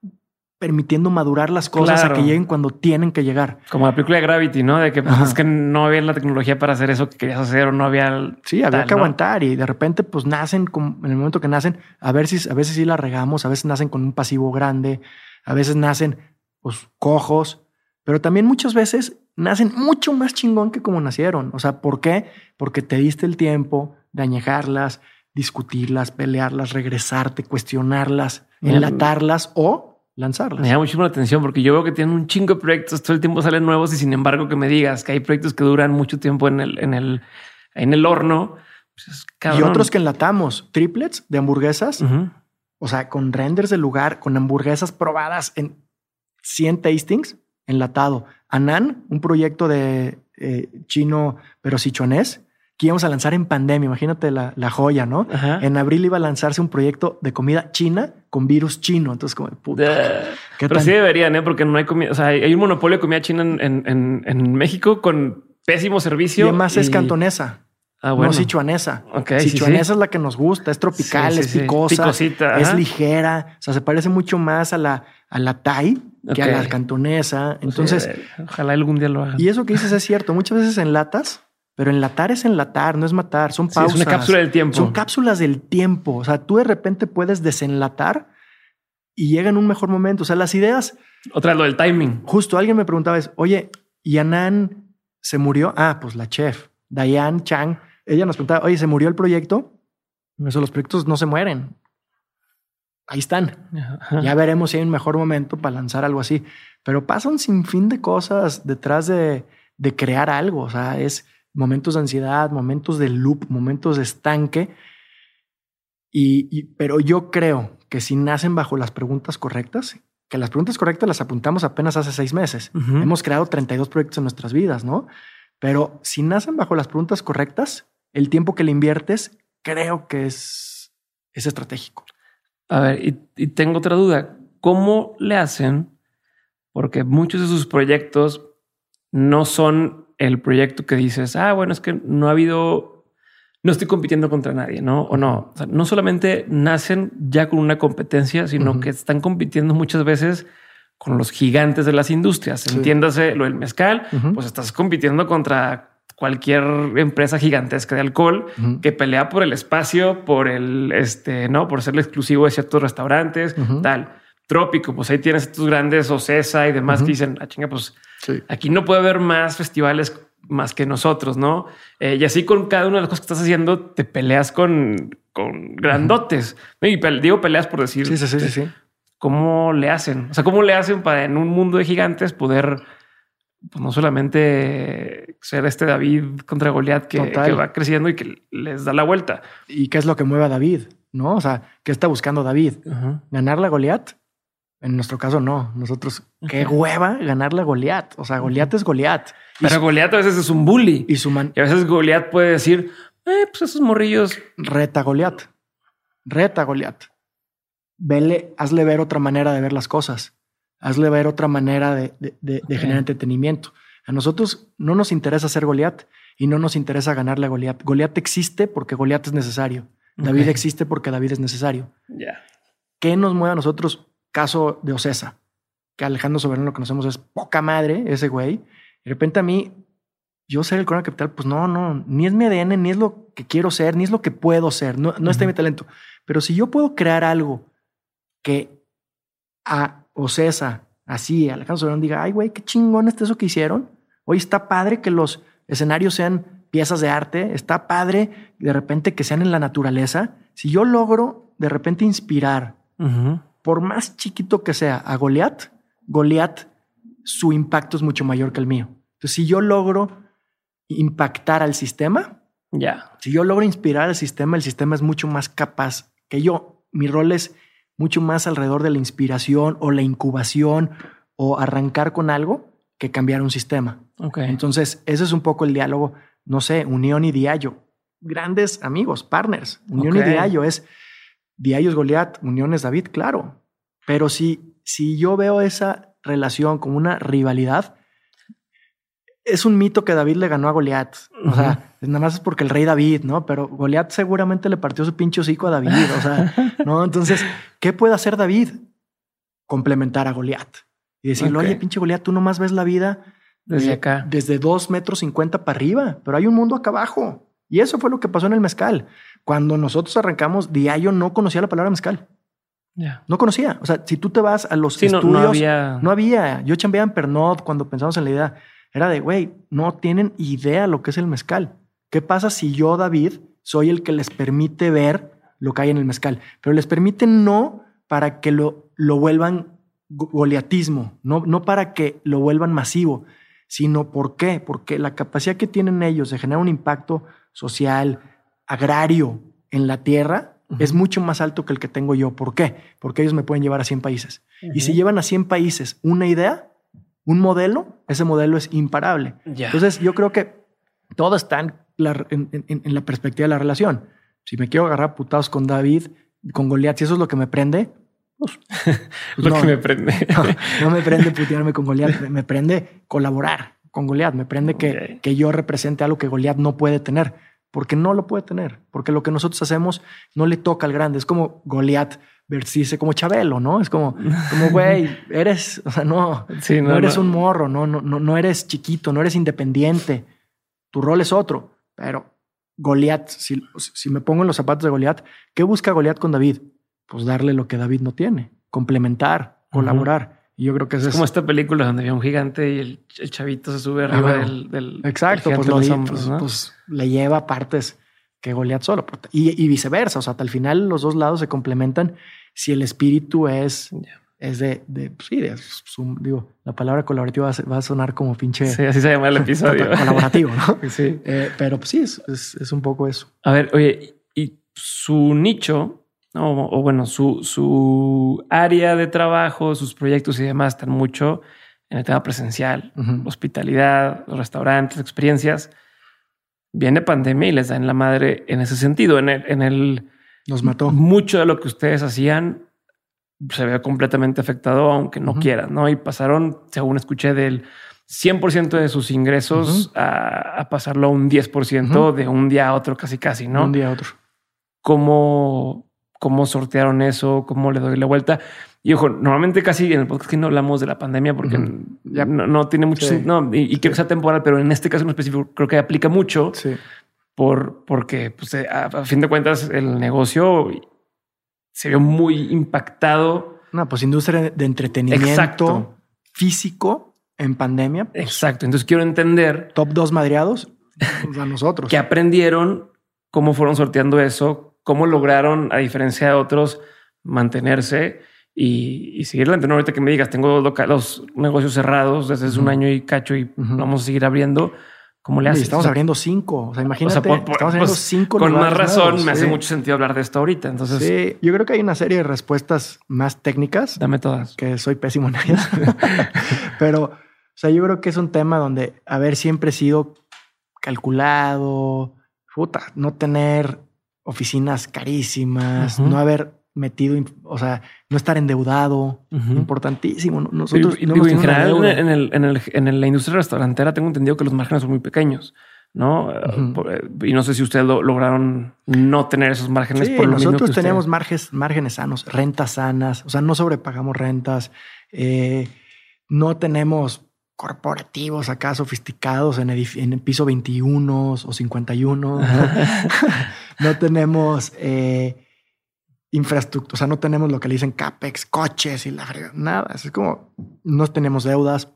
[0.59, 2.15] permitiendo madurar las cosas Claro.
[2.15, 3.59] a que lleguen cuando tienen que llegar.
[3.71, 4.79] Como la película de Gravity, ¿no?
[4.79, 7.69] De que pues, es que no había la tecnología para hacer eso que querías hacer
[7.69, 8.07] o no había.
[8.09, 8.99] el- Sí, había tal, que ¿no?
[9.01, 12.49] aguantar y de repente pues nacen como- en el momento que nacen, a ver si
[12.49, 15.03] a veces sí la regamos, a veces nacen con un pasivo grande,
[15.45, 16.17] a veces nacen
[16.63, 17.66] pues cojos,
[18.07, 21.51] pero también muchas veces nacen mucho más chingón que como nacieron.
[21.53, 22.31] O sea, ¿por qué?
[22.57, 25.01] Porque te diste el tiempo de añejarlas,
[25.35, 30.61] discutirlas, pelearlas, regresarte, cuestionarlas, Mira, enlatarlas o lanzarlas.
[30.61, 33.15] Me llama muchísimo la atención porque yo veo que tienen un chingo de proyectos, todo
[33.15, 35.91] el tiempo salen nuevos y sin embargo que me digas que hay proyectos que duran
[35.91, 37.23] mucho tiempo en el, en el,
[37.75, 38.55] en el horno.
[38.95, 39.27] pues es
[39.59, 42.05] Y otros que enlatamos, triplets de hamburguesas.
[42.79, 45.83] O sea, con renders del lugar, con hamburguesas probadas en
[46.45, 47.37] 100 tastings
[47.67, 48.27] enlatado.
[48.49, 52.43] Anan, un proyecto de eh, chino, pero sichuanés,
[52.77, 53.87] que íbamos a lanzar en pandemia.
[53.87, 55.27] Imagínate la, joya, ¿no?
[55.63, 59.13] En abril iba a lanzarse un proyecto de comida china con virus chino.
[59.13, 60.25] Entonces, como puta.
[60.59, 61.43] pero sí deberían, ¿eh?
[61.43, 62.11] Porque no hay comida.
[62.11, 66.47] O sea, hay un monopolio de comida china en, México con pésimo servicio.
[66.47, 67.61] Y además es cantonesa.
[68.03, 68.31] Ah, bueno.
[68.31, 69.05] No sichuanesa.
[69.39, 73.57] sichuanesa es la que nos gusta, es tropical, es picosa, es ligera.
[73.59, 75.99] O sea, se parece mucho más a la, a la Thai
[76.35, 77.59] que a la cantonesa.
[77.61, 78.09] Entonces,
[78.43, 79.37] ojalá algún día lo hagan.
[79.39, 80.35] Y eso que dices es cierto.
[80.35, 81.47] Muchas veces en latas
[81.77, 84.01] pero enlatar es enlatar, no es matar, son pausas.
[84.01, 84.75] es una cápsula del tiempo.
[84.75, 86.17] Son cápsulas del tiempo.
[86.17, 88.31] O sea, tú de repente puedes desenlatar
[89.15, 90.23] y llega en un mejor momento.
[90.23, 90.97] O sea, las ideas.
[91.35, 92.23] Otra lo del timing.
[92.25, 93.71] Justo alguien me preguntaba, es, oye,
[94.05, 95.75] Yanan se murió?
[95.77, 97.79] Ah, pues la chef, Diane Chang.
[98.07, 99.79] Ella nos preguntaba, oye, ¿se murió el proyecto?
[100.47, 101.77] Eso, los proyectos no se mueren.
[103.07, 103.69] Ahí están.
[104.23, 106.45] Ya veremos si hay un mejor momento para lanzar algo así.
[106.83, 109.45] Pero pasa un sinfín de cosas detrás de,
[109.77, 110.63] de crear algo.
[110.63, 114.75] O sea, es momentos de ansiedad, momentos de loop, momentos de estanque.
[116.11, 121.07] Y, pero yo creo que si nacen bajo las preguntas correctas, que las preguntas correctas
[121.07, 122.71] las apuntamos apenas hace seis meses.
[122.75, 125.07] Hemos creado 32 proyectos en nuestras vidas, ¿no?
[125.59, 130.93] Pero si nacen bajo las preguntas correctas, el tiempo que le inviertes creo que es,
[131.35, 132.07] es estratégico.
[132.69, 134.37] A ver, y, y tengo otra duda.
[134.61, 135.91] ¿Cómo le hacen?
[136.73, 138.43] Porque muchos de sus proyectos
[139.13, 143.07] no son el proyecto que dices, ah, bueno, es que no ha habido,
[143.63, 145.03] no estoy compitiendo contra nadie, ¿no?
[145.03, 150.47] O no, no solamente nacen ya con una competencia, sino que están compitiendo muchas veces
[150.99, 152.67] con los gigantes de las industrias.
[152.75, 156.65] Entiéndase lo del mezcal, pues estás compitiendo contra cualquier
[156.97, 158.47] empresa gigantesca de alcohol
[158.81, 162.83] que pelea por el espacio, por el este, no, por ser el exclusivo de ciertos
[162.83, 164.17] restaurantes, tal.
[164.47, 167.97] Trópico, pues ahí tienes estos grandes Ocesa y demás que dicen, ah, chinga, pues
[168.49, 171.67] Aquí no puede haber más festivales más que nosotros, ¿no?
[171.99, 175.19] Eh, y así con cada una de las cosas que estás haciendo, te peleas con,
[175.33, 176.57] con grandotes.
[176.81, 178.07] Y digo peleas por decir.
[178.07, 178.69] Sí, sí, sí, sí.
[179.19, 180.29] ¿Cómo le hacen?
[180.31, 182.83] O sea, ¿cómo le hacen para en un mundo de gigantes poder
[183.71, 188.93] pues, no solamente ser este David contra Goliat que, va creciendo y que les da
[188.93, 189.43] la vuelta?
[189.69, 190.83] ¿Y qué es lo que mueve a David?
[191.13, 191.35] ¿No?
[191.35, 192.75] O sea, ¿qué está buscando David?
[193.31, 194.13] ¿Ganar la Goliat?
[194.81, 195.73] En nuestro caso, no.
[195.75, 198.15] Nosotros, qué hueva ganarle a Goliat.
[198.19, 199.31] O sea, Goliat es Goliat.
[199.59, 201.07] Pero Goliat a veces es un bully.
[201.09, 202.93] Y, su man y a veces Goliat puede decir,
[203.25, 204.39] eh, pues esos morrillos.
[204.57, 205.43] Reta Goliat.
[206.27, 207.05] Reta Goliat.
[207.99, 210.36] Vele, hazle ver otra manera de ver las cosas.
[210.81, 212.13] Hazle ver otra manera de,
[212.69, 213.73] generar entretenimiento.
[214.07, 216.05] A nosotros no nos interesa ser Goliat
[216.37, 217.83] y no nos interesa ganarle a Goliat.
[217.83, 219.89] Goliat existe porque Goliat es necesario.
[220.17, 221.91] David existe porque David es necesario.
[222.09, 222.43] Ya.
[223.01, 225.39] ¿Qué nos mueve a nosotros caso de Ocesa,
[225.97, 228.59] que Alejandro Soberano lo conocemos es poca madre, ese güey.
[229.03, 229.73] De repente a mí,
[230.47, 233.33] yo ser el Corona Capital, pues no, no, ni es mi ADN, ni es lo
[233.35, 235.87] que quiero ser, ni es lo que puedo ser, no, no está en mi talento.
[236.27, 237.65] Pero si yo puedo crear algo
[238.43, 238.85] que
[239.65, 243.91] a Ocesa, así, Alejandro Soberano diga, ay, güey, qué chingón está eso que hicieron.
[244.25, 249.25] Hoy está padre que los escenarios sean piezas de arte, está padre de repente que
[249.25, 250.37] sean en la naturaleza.
[250.55, 252.75] Si yo logro de repente inspirar
[253.63, 255.65] por más chiquito que sea a Goliat,
[256.07, 256.61] Goliat,
[257.25, 258.89] su impacto es mucho mayor que el mío.
[259.15, 260.25] Entonces, si yo logro
[260.89, 263.13] impactar al sistema, ya.
[263.21, 266.85] Si yo logro inspirar al sistema, el sistema es mucho más capaz que yo.
[266.93, 267.55] Mi rol es
[267.99, 270.91] mucho más alrededor de la inspiración o la incubación
[271.37, 274.01] o arrancar con algo que cambiar un sistema.
[274.19, 274.49] Okay.
[274.49, 276.15] Entonces, ese es un poco el diálogo,
[276.45, 277.85] no sé, Unión y Diallo.
[278.21, 279.83] Grandes amigos, partners.
[279.89, 280.87] Unión y Diallo es
[281.57, 283.63] Diallo es Goliat, Unión es David, claro.
[284.07, 287.96] Pero si, si yo veo esa relación como una rivalidad,
[289.47, 291.17] es un mito que David le ganó a Goliat.
[291.45, 293.47] O sea, nada más es porque el rey David, ¿no?
[293.47, 295.93] Pero Goliat seguramente le partió su pinche hocico a David.
[296.19, 296.55] O sea,
[296.85, 297.05] ¿no?
[297.05, 297.45] Entonces,
[297.81, 298.71] ¿qué puede hacer David?
[299.67, 300.69] Complementar a Goliat
[301.23, 303.25] y decirle, oye, pinche Goliat, tú nomás ves la vida
[303.65, 307.51] desde, acá, desde dos metros cincuenta para arriba, pero hay un mundo acá abajo.
[307.69, 309.07] Y eso fue lo que pasó en el mezcal.
[309.45, 312.29] Cuando nosotros arrancamos, Diallo no conocía la palabra mezcal.
[313.27, 313.79] No conocía.
[313.83, 315.99] O sea, si tú te vas a los estudios, no, había...
[316.01, 316.63] no, había...
[316.63, 318.55] Yo chambeaba en Pernod cuando pensamos en la idea.
[318.97, 321.77] Era de, güey, no tienen idea lo que es el mezcal.
[322.09, 325.99] ¿Qué pasa si yo, David, soy el que les permite ver lo que hay en
[325.99, 326.41] el mezcal?
[326.63, 329.79] Pero les permite no para que lo, lo vuelvan
[330.09, 333.27] goliatismo, no, no para que lo vuelvan masivo,
[333.69, 334.61] sino ¿por qué?
[334.61, 338.21] Porque la capacidad que tienen ellos de generar un impacto social,
[338.67, 342.35] agrario en la tierra es mucho más alto que el que tengo yo.
[342.35, 342.77] ¿Por qué?
[342.99, 344.43] Porque ellos me pueden llevar a 100 países.
[344.75, 346.73] Y si llevan a 100 países una idea,
[347.27, 349.35] un modelo, ese modelo es imparable.
[349.45, 350.55] Entonces yo creo que
[351.15, 354.09] todo está en la, en, la, perspectiva de la relación.
[354.45, 356.09] Si me quiero agarrar putados con David,
[356.53, 357.91] con Goliat, si eso es lo que me prende,
[358.39, 358.59] pues,
[359.37, 360.13] lo que me prende.
[360.83, 365.37] No, me prende putearme con Goliat, me, prende colaborar con Goliat, me prende que, que
[365.37, 367.35] yo represente algo que Goliat no puede tener,
[367.77, 370.01] porque no lo puede tener, porque lo que nosotros hacemos
[370.35, 371.19] no le toca al grande.
[371.19, 373.83] Es como Goliat verse como Chabelo, ¿no?
[373.83, 378.19] Es como, como güey, eres, o sea, no, no, eres un morro, no, no, no,
[378.19, 380.25] no eres chiquito, no eres independiente.
[380.91, 382.39] Tu rol es otro, pero
[382.79, 385.23] Goliat, si, si me pongo en los zapatos de Goliat,
[385.53, 386.63] ¿qué busca Goliat con David?
[387.07, 390.36] Pues darle lo que David no tiene, complementar, colaborar.
[390.57, 393.31] Y yo creo que es, es como esta película donde había un gigante y el,
[393.31, 397.99] chavito se sube arriba del, Exacto, pues, pues, pues, le lleva partes
[398.41, 399.05] que Goliat solo.
[399.33, 400.19] Y, y, viceversa.
[400.19, 402.17] O sea, hasta el final los dos lados se complementan
[402.55, 403.91] si el espíritu es,
[404.39, 405.57] es de, de, pues sí, de,
[406.21, 408.67] digo, la palabra colaborativa va a, sonar como pinche.
[408.67, 409.91] Sí, así se llama el episodio.
[409.91, 410.79] colaborativo, ¿no?
[410.89, 411.21] sí.
[411.25, 413.29] Eh, pero pues sí, es, es, un poco eso.
[413.43, 416.06] A ver, oye, y su nicho,
[416.37, 421.43] o, bueno, su, su área de trabajo, sus proyectos y demás están mucho
[421.89, 422.93] en el tema presencial,
[423.25, 425.71] hospitalidad, restaurantes, experiencias.
[426.73, 430.11] Viene pandemia y les da en la madre en ese sentido, en el, en el
[430.47, 430.91] nos mató.
[430.91, 432.67] Mucho de lo que ustedes hacían
[433.51, 435.89] se ve completamente afectado, aunque no quieran, ¿no?
[435.89, 437.65] Y pasaron, según escuché, del
[438.09, 443.19] 100% de sus ingresos a, pasarlo a un 10% de un día a otro, casi
[443.19, 443.65] casi, ¿no?
[443.65, 444.09] Un día a otro.
[444.81, 445.86] ¿Cómo,
[446.19, 447.45] cómo sortearon eso?
[447.47, 448.41] ¿Cómo le doy la vuelta?
[448.83, 451.59] Y ojo, normalmente casi en el podcast que no hablamos de la pandemia porque
[452.05, 455.03] ya no, tiene mucho no, y, y quiero que sea temporal, pero en este caso
[455.03, 456.53] en específico creo que aplica mucho.
[456.55, 456.77] Sí
[457.37, 460.69] por, porque pues, eh, a, fin de cuentas el negocio
[461.71, 463.61] se vio muy impactado.
[463.73, 465.95] No, pues industria de entretenimiento
[466.33, 468.07] físico en pandemia.
[468.07, 468.65] Pues, Exacto.
[468.65, 469.71] Entonces quiero entender.
[469.75, 470.73] Top dos madreados
[471.25, 471.91] pues, a nosotros.
[471.91, 472.91] que aprendieron,
[473.31, 476.81] cómo fueron sorteando eso, cómo lograron, a diferencia de otros,
[477.25, 478.21] mantenerse
[478.55, 479.67] y, seguir adelante.
[479.69, 483.51] ahorita que me digas, tengo los negocios cerrados desde hace un año y cacho y
[483.57, 484.73] vamos a seguir abriendo
[485.23, 485.65] ¿Cómo le haces?
[485.65, 486.69] Estamos abriendo cinco.
[486.69, 488.39] O sea, imagínate, estamos abriendo pues, cinco.
[488.39, 490.69] Con más razón, me hace mucho sentido hablar de esto ahorita.
[490.69, 493.99] Entonces, sí, yo creo que hay una serie de respuestas más técnicas.
[493.99, 494.55] Dame todas.
[494.55, 495.69] Que soy pésimo en ellas.
[496.79, 497.19] Pero, o
[497.55, 500.15] sea, yo creo que es un tema donde haber siempre sido
[500.81, 502.15] calculado,
[502.55, 503.81] puta, no tener
[504.27, 507.81] oficinas carísimas, no haber metido, o sea,
[508.11, 510.41] no estar endeudado, importantísimo.
[510.41, 514.53] Nosotros en general en, el, en, el, en, la industria restaurantera tengo entendido que los
[514.53, 515.55] márgenes son muy pequeños.
[515.95, 516.31] ¿no?
[516.31, 520.11] Eh, y no sé si ustedes lograron no tener esos márgenes.
[520.11, 524.73] por nosotros teníamos márgenes, márgenes sanos, rentas sanas, o sea, no sobrepagamos rentas,
[525.13, 525.69] eh,
[526.29, 527.23] no tenemos
[527.55, 532.41] corporativos acá sofisticados en, en piso 21 o 51.
[533.79, 535.47] no tenemos eh,
[536.31, 539.95] infraestructura, o sea, no tenemos lo que le dicen CAPEX, coches y la nada.
[539.95, 540.55] Es como
[540.85, 541.89] no tenemos deudas,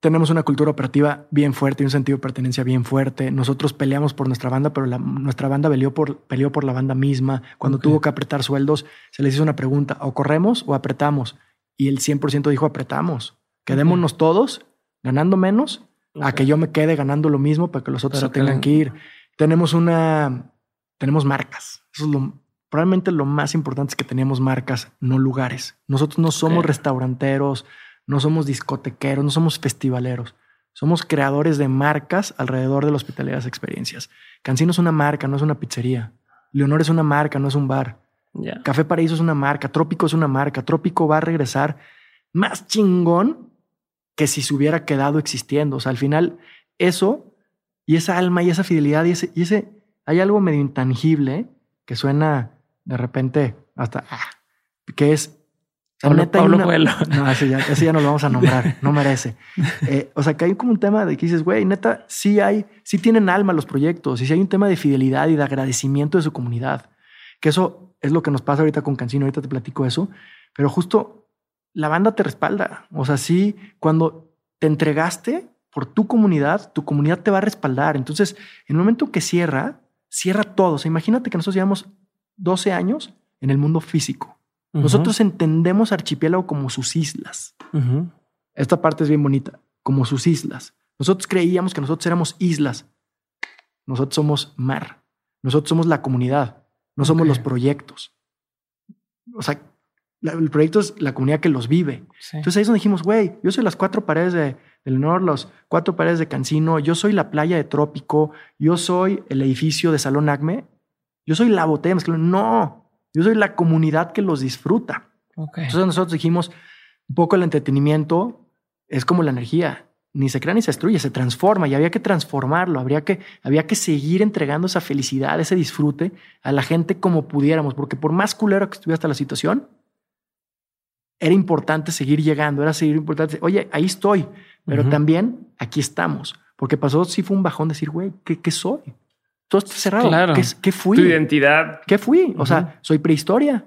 [0.00, 3.30] tenemos una cultura operativa bien fuerte y un sentido de pertenencia bien fuerte.
[3.32, 7.42] Nosotros peleamos por nuestra banda, pero nuestra banda peleó por, peleó por la banda misma.
[7.58, 11.36] Cuando tuvo que apretar sueldos, se les hizo una pregunta, o corremos o apretamos.
[11.76, 13.38] Y el 100% dijo apretamos.
[13.64, 14.64] Quedémonos todos
[15.02, 15.84] ganando menos
[16.20, 18.70] a que yo me quede ganando lo mismo para que los otros se tengan que
[18.70, 18.92] ir.
[19.36, 20.52] Tenemos una,
[20.98, 21.82] tenemos marcas.
[21.94, 22.34] Eso es lo,
[22.68, 25.78] probablemente lo más importante es que tenemos marcas, no lugares.
[25.86, 27.64] Nosotros no somos restauranteros,
[28.06, 30.34] no somos discotequeros, no somos festivaleros.
[30.72, 34.10] Somos creadores de marcas alrededor de la hospitalidad de las experiencias.
[34.42, 36.12] Cancino es una marca, no es una pizzería.
[36.52, 38.00] Leonor es una marca, no es un bar.
[38.62, 40.64] Café Paraíso es una marca, Trópico es una marca.
[40.64, 41.78] Trópico va a regresar
[42.32, 43.50] más chingón
[44.14, 45.76] que si se hubiera quedado existiendo.
[45.76, 46.38] O sea, al final,
[46.78, 47.34] eso
[47.84, 49.77] y esa alma y esa fidelidad y ese, y ese
[50.08, 51.50] hay algo medio intangible
[51.84, 52.52] que suena
[52.86, 54.30] de repente hasta ah,
[54.96, 55.38] que es
[56.00, 56.56] Pablo,
[57.10, 59.36] No, ese ya, ese ya nos lo vamos a nombrar, no merece.
[59.86, 62.64] Eh, o sea, que hay como un tema de que dices, güey, neta, sí hay,
[62.84, 66.16] sí tienen alma los proyectos y sí hay un tema de fidelidad y de agradecimiento
[66.16, 66.88] de su comunidad.
[67.40, 70.08] Que eso es lo que nos pasa ahorita con Cancino, ahorita te platico eso,
[70.54, 71.28] pero justo
[71.74, 72.86] la banda te respalda.
[72.94, 77.96] O sea, sí, cuando te entregaste por tu comunidad, tu comunidad te va a respaldar.
[77.96, 78.36] Entonces,
[78.68, 80.74] en el momento que cierra, cierra todo.
[80.74, 81.88] O sea, imagínate que nosotros llevamos
[82.36, 84.38] 12 años en el mundo físico.
[84.72, 87.56] Nosotros entendemos archipiélago como sus islas.
[88.54, 90.74] Esta parte es bien bonita, como sus islas.
[90.98, 92.86] Nosotros creíamos que nosotros éramos islas.
[93.86, 95.02] Nosotros somos mar.
[95.42, 96.64] Nosotros somos la comunidad.
[96.96, 98.14] No somos los proyectos.
[99.34, 99.60] O sea,
[100.22, 102.04] el proyecto es la comunidad que los vive.
[102.32, 105.48] Entonces ahí es donde dijimos, güey, yo soy las cuatro paredes de, de Leonor, los
[105.68, 109.98] cuatro paredes de Cancino, yo soy la playa de Trópico, yo soy el edificio de
[109.98, 110.64] Salón Acme,
[111.26, 115.10] yo soy la botella No, yo soy la comunidad que los disfruta.
[115.36, 116.50] Entonces nosotros dijimos,
[117.08, 118.48] un poco el entretenimiento
[118.88, 122.00] es como la energía, ni se crea ni se destruye, se transforma y había que
[122.00, 127.28] transformarlo, habría que, había que seguir entregando esa felicidad, ese disfrute a la gente como
[127.28, 129.68] pudiéramos, porque por más culero que estuviera hasta la situación,
[131.20, 134.26] era importante seguir llegando, era seguir importante, oye, ahí estoy,
[134.64, 138.80] pero también aquí estamos, porque pasó, sí fue un bajón decir, güey, ¿qué, ¿qué, soy?
[139.48, 140.34] Todo está cerrado, claro.
[140.34, 140.96] ¿Qué, fui?
[140.96, 141.80] Tu identidad.
[141.86, 142.34] ¿Qué fui?
[142.36, 143.64] O sea, soy prehistoria,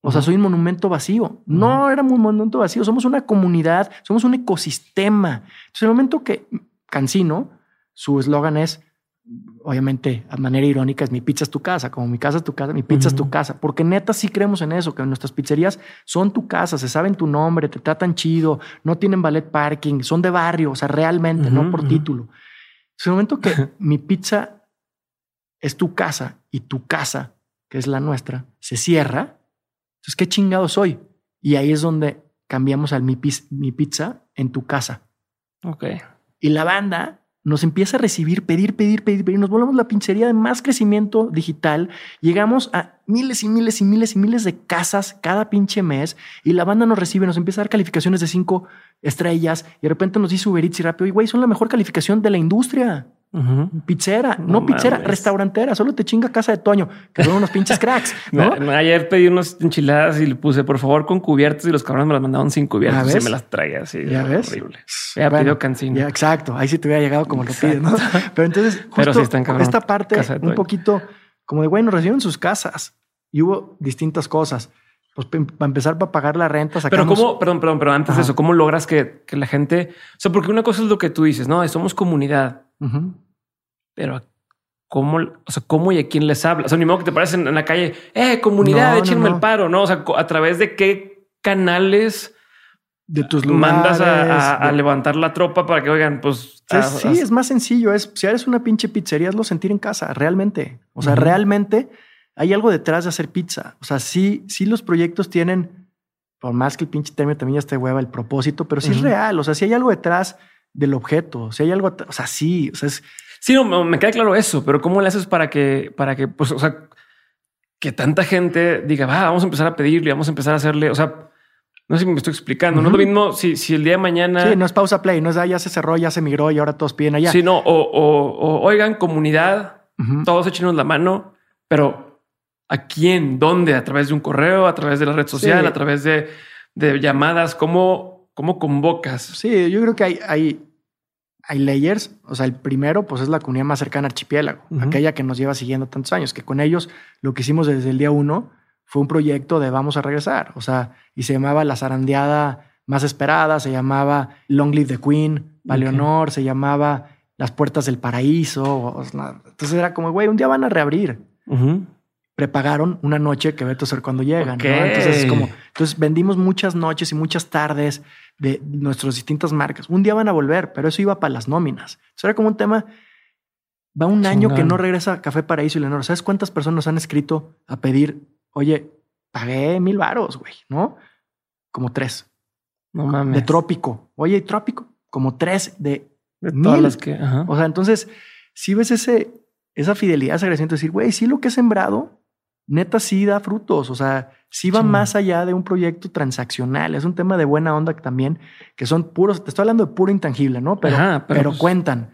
[0.00, 1.42] o sea, soy un monumento vacío.
[1.46, 5.44] No éramos un monumento vacío, somos una comunidad, somos un ecosistema.
[5.66, 6.46] Entonces, en el momento que
[6.86, 7.50] Cancino,
[7.94, 8.82] su eslogan es,
[9.64, 12.54] obviamente, a manera irónica, es mi pizza es tu casa, como mi casa es tu
[12.54, 15.78] casa, mi pizza es tu casa, porque neta sí creemos en eso, que nuestras pizzerías
[16.04, 20.22] son tu casa, se saben tu nombre, te tratan chido, no tienen ballet parking, son
[20.22, 22.24] de barrio, o sea, realmente, no por título.
[22.24, 24.62] En el momento que mi pizza
[25.60, 27.34] es tu casa y tu casa,
[27.68, 29.38] que es la nuestra, se cierra,
[30.02, 30.98] entonces, ¿qué chingado soy?
[31.40, 35.08] Y ahí es donde cambiamos al mi, pizza en tu casa.
[35.64, 35.84] Ok.
[36.40, 39.38] Y la banda nos empieza a recibir, pedir, pedir, pedir, pedir.
[39.38, 41.88] Nos volvemos la pincería de más crecimiento digital.
[42.20, 46.52] Llegamos a miles y miles y miles y miles de casas cada pinche mes y
[46.52, 48.64] la banda nos recibe, nos empieza a dar calificaciones de cinco
[49.02, 51.68] estrellas y de repente nos dice Uber Eats y rápido, y güey, son la mejor
[51.68, 53.06] calificación de la industria.
[53.86, 58.14] Pizzera, no, pizzera, restaurantera, solo te chinga casa de Toño, que son unos pinches cracks.
[58.76, 62.12] Ayer pedí unas enchiladas y le puse por favor con cubiertos y los cabrones me
[62.12, 64.04] las mandaron sin cubiertos y me las traía así.
[64.04, 64.48] ¿Ya ves?
[64.48, 64.80] Horrible.
[65.16, 65.96] Ya pidió cancino.
[65.96, 66.54] Ya, exacto.
[66.54, 67.94] Ahí sí te hubiera llegado como lo pides, ¿no?
[68.34, 71.00] Pero entonces, justo esta parte un poquito
[71.46, 72.98] como de güey, nos recibieron sus casas
[73.30, 74.70] y hubo distintas cosas.
[75.14, 77.06] Pues para empezar, para pagar la renta, sacamos...
[77.06, 79.90] Pero cómo, perdón, perdón, pero antes de eso, ¿cómo logras que, que, la gente...
[80.12, 81.66] O sea, porque una cosa es lo que tú dices, ¿no?
[81.68, 82.62] Somos comunidad.
[83.94, 84.22] Pero
[84.88, 86.66] ¿cómo, o sea, cómo y a quién les habla?
[86.66, 89.68] O sea, ni modo que te parecen en la calle, eh, comunidad, échenme el paro,
[89.70, 89.82] ¿no?
[89.82, 92.34] O sea, a través de qué canales
[93.06, 97.46] de tus lugares, mandas a, levantar la tropa para que oigan, pues sí, es más
[97.46, 97.92] sencillo.
[97.92, 100.80] Es si eres una pinche pizzería, hazlo sentir en casa, realmente.
[100.92, 101.90] O sea, realmente
[102.36, 103.76] hay algo detrás de hacer pizza.
[103.80, 105.88] O sea, sí, sí los proyectos tienen,
[106.38, 109.00] por más que el pinche término también ya esté hueva el propósito, pero sí es
[109.00, 109.38] real.
[109.38, 110.36] O sea, si hay algo detrás
[110.72, 113.02] del objeto, si hay algo, o sea, sí, o sea, es,
[113.42, 116.52] Sí, no, me queda claro eso, pero ¿cómo le haces para que, para que, pues,
[116.52, 116.86] o sea,
[117.80, 120.90] que tanta gente diga, va, vamos a empezar a pedirle, vamos a empezar a hacerle,
[120.90, 121.28] o sea,
[121.88, 122.80] no sé si me estoy explicando.
[122.80, 124.48] No es lo mismo si, si el día de mañana.
[124.48, 126.60] Sí, no es pausa play, no es ah, ya se cerró, ya se migró y
[126.60, 127.32] ahora todos piden allá.
[127.32, 129.86] Sí, no, o, o, oigan, comunidad,
[130.24, 131.34] todos echenos la mano,
[131.66, 132.11] pero
[132.72, 133.38] ¿a quién?
[133.38, 133.74] ¿Dónde?
[133.74, 134.66] ¿A través de un correo?
[134.66, 135.66] ¿A través de la red social?
[135.66, 136.28] ¿A través de,
[136.74, 137.54] de llamadas?
[137.54, 139.22] ¿Cómo, ¿Cómo convocas?
[139.22, 140.72] Sí, yo creo que hay, hay
[141.44, 142.14] hay layers.
[142.24, 145.38] O sea, el primero, pues es la comunidad más cercana al archipiélago, aquella que nos
[145.38, 146.88] lleva siguiendo tantos años, que con ellos
[147.20, 148.50] lo que hicimos desde el día uno
[148.84, 150.52] fue un proyecto de vamos a regresar.
[150.54, 155.60] O sea, y se llamaba La Zarandeada Más Esperada, se llamaba Long Live the Queen,
[155.66, 159.02] Paleonor, se llamaba Las Puertas del Paraíso.
[159.02, 161.18] Entonces era como, güey, un día van a reabrir.
[162.34, 164.58] Prepagaron una noche que vete a ser cuando llegan.
[164.60, 168.02] Entonces es como, entonces vendimos muchas noches y muchas tardes
[168.38, 169.88] de nuestras distintas marcas.
[169.90, 171.98] Un día van a volver, pero eso iba para las nóminas.
[172.16, 172.86] Eso era como un tema.
[174.00, 176.04] Va un año que no regresa Café Paraíso y Leonor.
[176.04, 178.90] ¿Sabes cuántas personas han escrito a pedir, oye,
[179.30, 180.96] pagué mil varos, güey, ¿no?
[181.70, 182.30] Como tres.
[182.94, 183.34] No mames.
[183.34, 184.10] De trópico.
[184.14, 184.86] Oye, trópico.
[185.10, 186.10] Como tres de,
[186.40, 187.18] de que.
[187.46, 188.08] O sea, entonces,
[188.54, 189.30] si ves ese,
[189.74, 192.21] esa fidelidad, ese agradecimiento, decir, güey, sí lo que he sembrado,
[192.66, 193.90] neta sí da frutos.
[193.90, 196.94] O sea, sí va más allá de un proyecto transaccional.
[196.94, 198.38] Es un tema de buena onda también,
[198.76, 200.78] que son puros, te estoy hablando de puro intangible, ¿no?
[200.78, 202.12] Pero, pero, pues cuentan.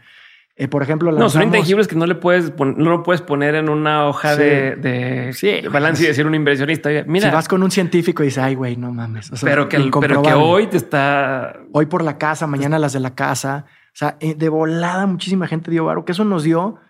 [0.61, 3.69] Eh, por ejemplo, no son intangibles que no le puedes no lo puedes poner en
[3.69, 6.91] una hoja de, de, balance y decir un inversionista.
[7.07, 9.31] Mira, si vas con un científico y dices, ay, güey, no mames.
[9.41, 13.15] pero, que pero que hoy te está hoy por la casa, mañana las de la
[13.15, 13.67] casa.
[13.69, 16.81] O sea, eh, de volada muchísima gente dio varo, que eso nos dio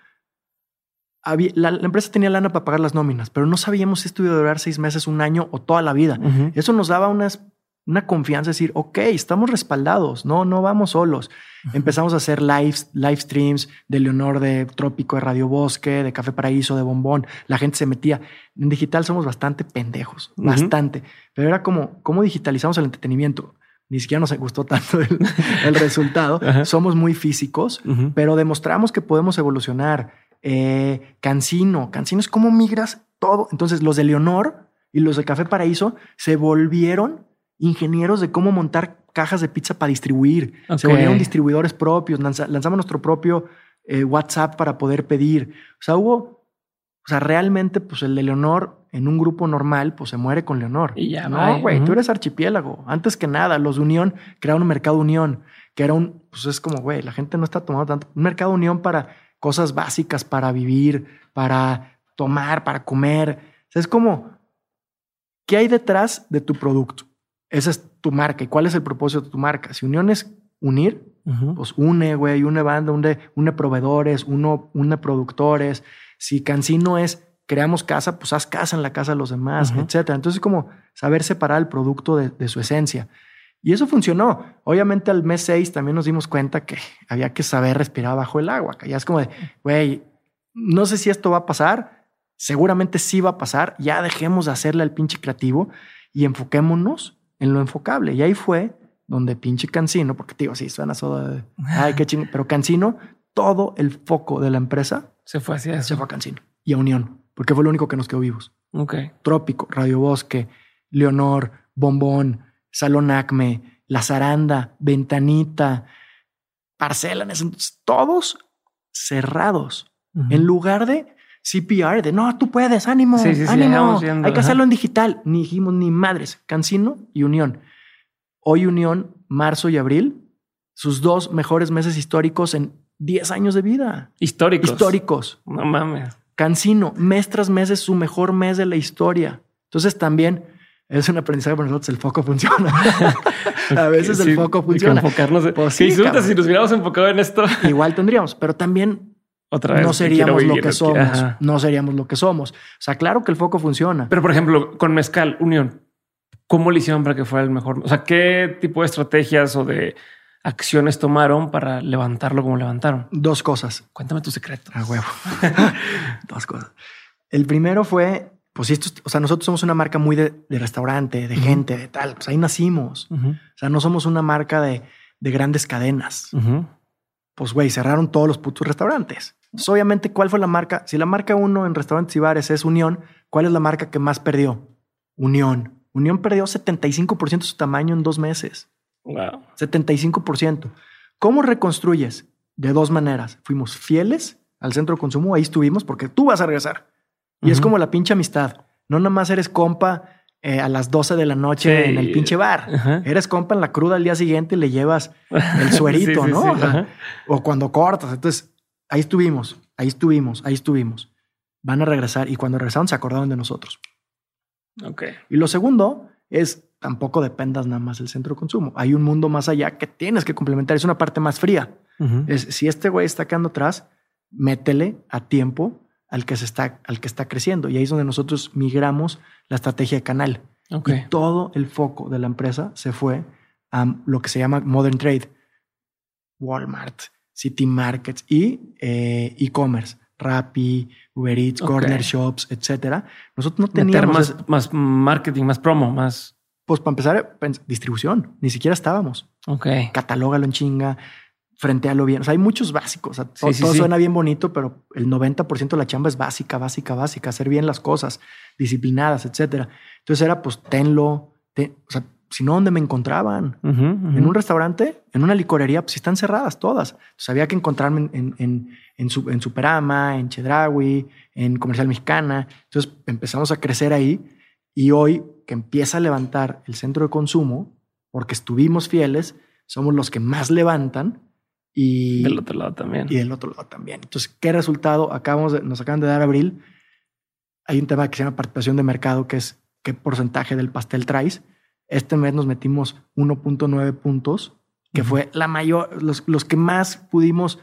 [1.54, 4.36] la, empresa tenía lana para pagar las nóminas, pero no sabíamos si esto iba a
[4.36, 6.18] durar seis meses, un año o toda la vida.
[6.54, 11.30] Eso nos daba una confianza, decir, ok, estamos respaldados, no, no vamos solos.
[11.72, 16.32] Empezamos a hacer live, live streams de Leonor de Trópico, de Radio Bosque, de Café
[16.32, 17.26] Paraíso, de Bombón.
[17.46, 18.20] La gente se metía.
[18.56, 21.02] En digital somos bastante pendejos, bastante.
[21.34, 23.54] Pero era como, ¿cómo digitalizamos el entretenimiento?
[23.90, 26.40] Ni siquiera nos gustó tanto el, resultado.
[26.64, 27.80] Somos muy físicos,
[28.14, 30.12] pero demostramos que podemos evolucionar
[30.42, 31.90] eh, Cancino.
[31.90, 33.48] Cancino es como migras todo.
[33.52, 37.26] Entonces, los de Leonor y los de Café Paraíso se volvieron
[37.58, 40.54] ingenieros de cómo montar cajas de pizza para distribuir.
[40.78, 43.46] Se volvieron distribuidores propios, lanza- lanzamos nuestro propio
[43.84, 45.54] eh, WhatsApp para poder pedir.
[45.74, 50.10] O sea, hubo, o sea, realmente, pues el de Leonor en un grupo normal, pues
[50.10, 50.92] se muere con Leonor.
[50.94, 52.84] Y ya, No, güey, tú eres archipiélago.
[52.86, 55.42] Antes que nada, los de Unión crearon un mercado Unión,
[55.74, 58.06] que era un, pues es como, güey, la gente no está tomando tanto.
[58.14, 59.08] Un mercado Unión para
[59.40, 63.38] cosas básicas, para vivir, para tomar, para comer.
[63.68, 64.30] O sea, es como,
[65.46, 67.04] ¿qué hay detrás de tu producto?
[67.50, 68.44] Esa es tu marca.
[68.44, 69.72] ¿Y cuál es el propósito de tu marca?
[69.74, 71.54] Si Unión es unir, Ujú.
[71.54, 75.84] pues une, güey, une banda, une, une proveedores, uno, une productores.
[76.18, 79.80] Si Cancino es creamos casa, pues haz casa en la casa de los demás, Ujú.
[79.80, 80.16] etcétera.
[80.16, 83.08] Entonces, como saber separar el producto de, de su esencia.
[83.62, 84.44] Y eso funcionó.
[84.64, 86.78] Obviamente, al mes 6 también nos dimos cuenta que
[87.08, 88.74] había que saber respirar bajo el agua.
[88.78, 89.28] Que ya es como de,
[89.62, 90.04] güey,
[90.54, 92.06] no sé si esto va a pasar.
[92.36, 93.74] Seguramente sí va a pasar.
[93.78, 95.70] Ya dejemos de hacerle al pinche creativo
[96.12, 98.14] y enfoquémonos en lo enfocable.
[98.14, 98.76] Y ahí fue
[99.06, 102.98] donde pinche Cancino, porque digo, sí, suena soda de, ay, qué chingo, pero Cancino,
[103.32, 105.96] todo el foco de la empresa Se fue hacia se eso.
[105.96, 108.52] fue a Cancino y a Unión, porque fue lo único que nos quedó vivos.
[108.72, 108.94] Ok.
[109.22, 110.48] Trópico, Radio Bosque,
[110.90, 115.86] Leonor, Bombón, Salón Acme, La Zaranda, Ventanita,
[116.76, 118.38] Parcela, en ese entonces, todos
[118.92, 119.92] cerrados.
[120.30, 124.32] En lugar de CPR, de no, tú puedes, ánimo, Sí, sí, sí, ánimo, viendo, hay
[124.32, 124.46] que ajá.
[124.46, 125.22] hacerlo en digital.
[125.24, 127.60] Ni dijimos ni madres, Cancino y Unión.
[128.40, 130.28] Hoy Unión, marzo y abril,
[130.74, 134.12] sus dos mejores meses históricos en 10 años de vida.
[134.18, 134.70] Históricos.
[134.70, 135.40] Históricos.
[135.46, 136.16] No mames.
[136.34, 139.42] Cancino, mes tras mes es su mejor mes de la historia.
[139.64, 140.44] Entonces también
[140.88, 142.72] es un aprendizaje para nosotros, el foco funciona.
[143.76, 145.00] a veces Sí, el foco funciona.
[145.00, 145.52] enfocarnos.
[145.54, 147.44] Pues sí, si nos hubiéramos enfocado en esto.
[147.64, 149.14] Igual tendríamos, pero también
[149.50, 149.86] Otra vez.
[149.86, 150.98] no seríamos lo que somos.
[150.98, 151.36] Ajá.
[151.40, 152.52] No seríamos lo que somos.
[152.52, 154.06] O sea, claro que el foco funciona.
[154.08, 155.82] Pero, por ejemplo, con Mezcal, Unión,
[156.46, 157.80] ¿cómo le hicieron para que fuera el mejor?
[157.84, 159.94] O sea, ¿qué tipo de estrategias o de
[160.42, 163.08] acciones tomaron para levantarlo como levantaron?
[163.10, 163.84] Dos cosas.
[163.92, 164.70] Cuéntame tu secreto.
[164.74, 165.04] A huevo.
[166.28, 166.70] Dos cosas.
[167.28, 170.58] El primero fue, pues esto, es- o sea, nosotros somos una marca muy de, de
[170.58, 172.14] restaurante, de gente, de tal.
[172.16, 173.06] Pues ahí nacimos.
[173.08, 173.16] O
[173.56, 174.82] sea, no somos una marca de,
[175.20, 176.30] de grandes cadenas.
[177.36, 179.36] Pues, güey, cerraron todos los putos restaurantes.
[179.44, 180.82] Entonces, obviamente, ¿cuál fue la marca?
[180.88, 182.98] Si la marca uno en restaurantes y bares es Unión,
[183.30, 184.68] ¿cuál es la marca que más perdió?
[185.16, 185.74] Unión.
[185.92, 188.68] Unión perdió 75% de su tamaño en dos meses.
[189.04, 189.40] Wow.
[189.56, 190.70] 75%.
[191.20, 192.26] ¿Cómo reconstruyes?
[192.56, 193.38] De dos maneras.
[193.44, 196.88] Fuimos fieles al centro de consumo, ahí estuvimos porque tú vas a regresar.
[197.42, 198.64] Y es como la pinche amistad.
[198.88, 200.02] No nada más eres compa
[200.42, 201.90] eh, a las 12 de la noche Sí.
[201.90, 202.68] en el pinche bar.
[202.74, 203.02] Ajá.
[203.04, 206.42] Eres compa en la cruda al día siguiente y le llevas el suerito, Sí, ¿no?
[206.42, 206.86] sí, O sea, ajá.
[207.26, 208.12] o cuando cortas.
[208.12, 208.54] Entonces,
[208.88, 211.12] ahí estuvimos, ahí estuvimos, ahí estuvimos.
[211.62, 213.80] Van a regresar y cuando regresaron se acordaron de nosotros.
[214.84, 215.02] Ok.
[215.28, 218.72] Y lo segundo es tampoco dependas nada más del centro de consumo.
[218.76, 220.76] Hay un mundo más allá que tienes que complementar.
[220.76, 221.74] Es una parte más fría.
[222.28, 223.88] Es si este güey está quedando atrás,
[224.30, 227.68] métele a tiempo al que se está, al que está creciendo.
[227.68, 230.42] Y ahí es donde nosotros migramos la estrategia de canal.
[230.70, 230.88] Ok.
[230.90, 233.24] Y todo el foco de la empresa se fue
[233.70, 235.30] a lo que se llama Modern Trade,
[236.40, 237.02] Walmart,
[237.32, 241.60] City Markets y eh, e-commerce, Rappi, Uber Eats.
[241.60, 243.04] Corner Shops, etcétera.
[243.36, 246.36] Nosotros no teníamos, más, más marketing, más promo, más.
[246.64, 249.28] pues para empezar, distribución, ni siquiera estábamos.
[249.46, 249.66] Ok.
[249.92, 250.98] Catalógalo en chinga,
[251.58, 252.20] frentealo bien.
[252.22, 253.18] O sea, hay muchos básicos.
[253.18, 253.78] O sea, todo, Sí, sí, todo sí.
[253.78, 257.66] suena bien bonito, pero el 90% de la chamba es básica, básica, básica, hacer bien
[257.66, 258.20] las cosas,
[258.58, 259.68] disciplinadas, etcétera.
[260.00, 261.34] Entonces era, pues, tenlo.
[261.54, 263.58] ten- o sea, si no, ¿dónde me encontraban?
[263.62, 264.18] Ujú, ujú.
[264.18, 266.90] En un restaurante, en una licorería, pues están cerradas todas.
[266.92, 271.88] Entonces había que encontrarme en, en, en, en, Su- en Superama, en Chedraui, en Comercial
[271.88, 272.46] Mexicana.
[272.64, 274.20] Entonces empezamos a crecer ahí
[274.74, 277.76] y hoy que empieza a levantar el centro de consumo,
[278.12, 279.34] porque estuvimos fieles,
[279.66, 281.22] somos los que más levantan
[281.80, 283.06] y, Del otro lado también.
[283.08, 284.00] y del otro lado también.
[284.02, 285.12] Entonces, ¿qué resultado?
[285.12, 286.60] Acabamos de- nos acaban de dar abril.
[287.66, 291.06] Hay un tema que se llama participación de mercado, que es qué porcentaje del pastel
[291.06, 291.42] traes.
[291.86, 294.56] Este mes nos metimos 1.9 puntos,
[294.92, 297.60] que fue la mayor, los, los que más pudimos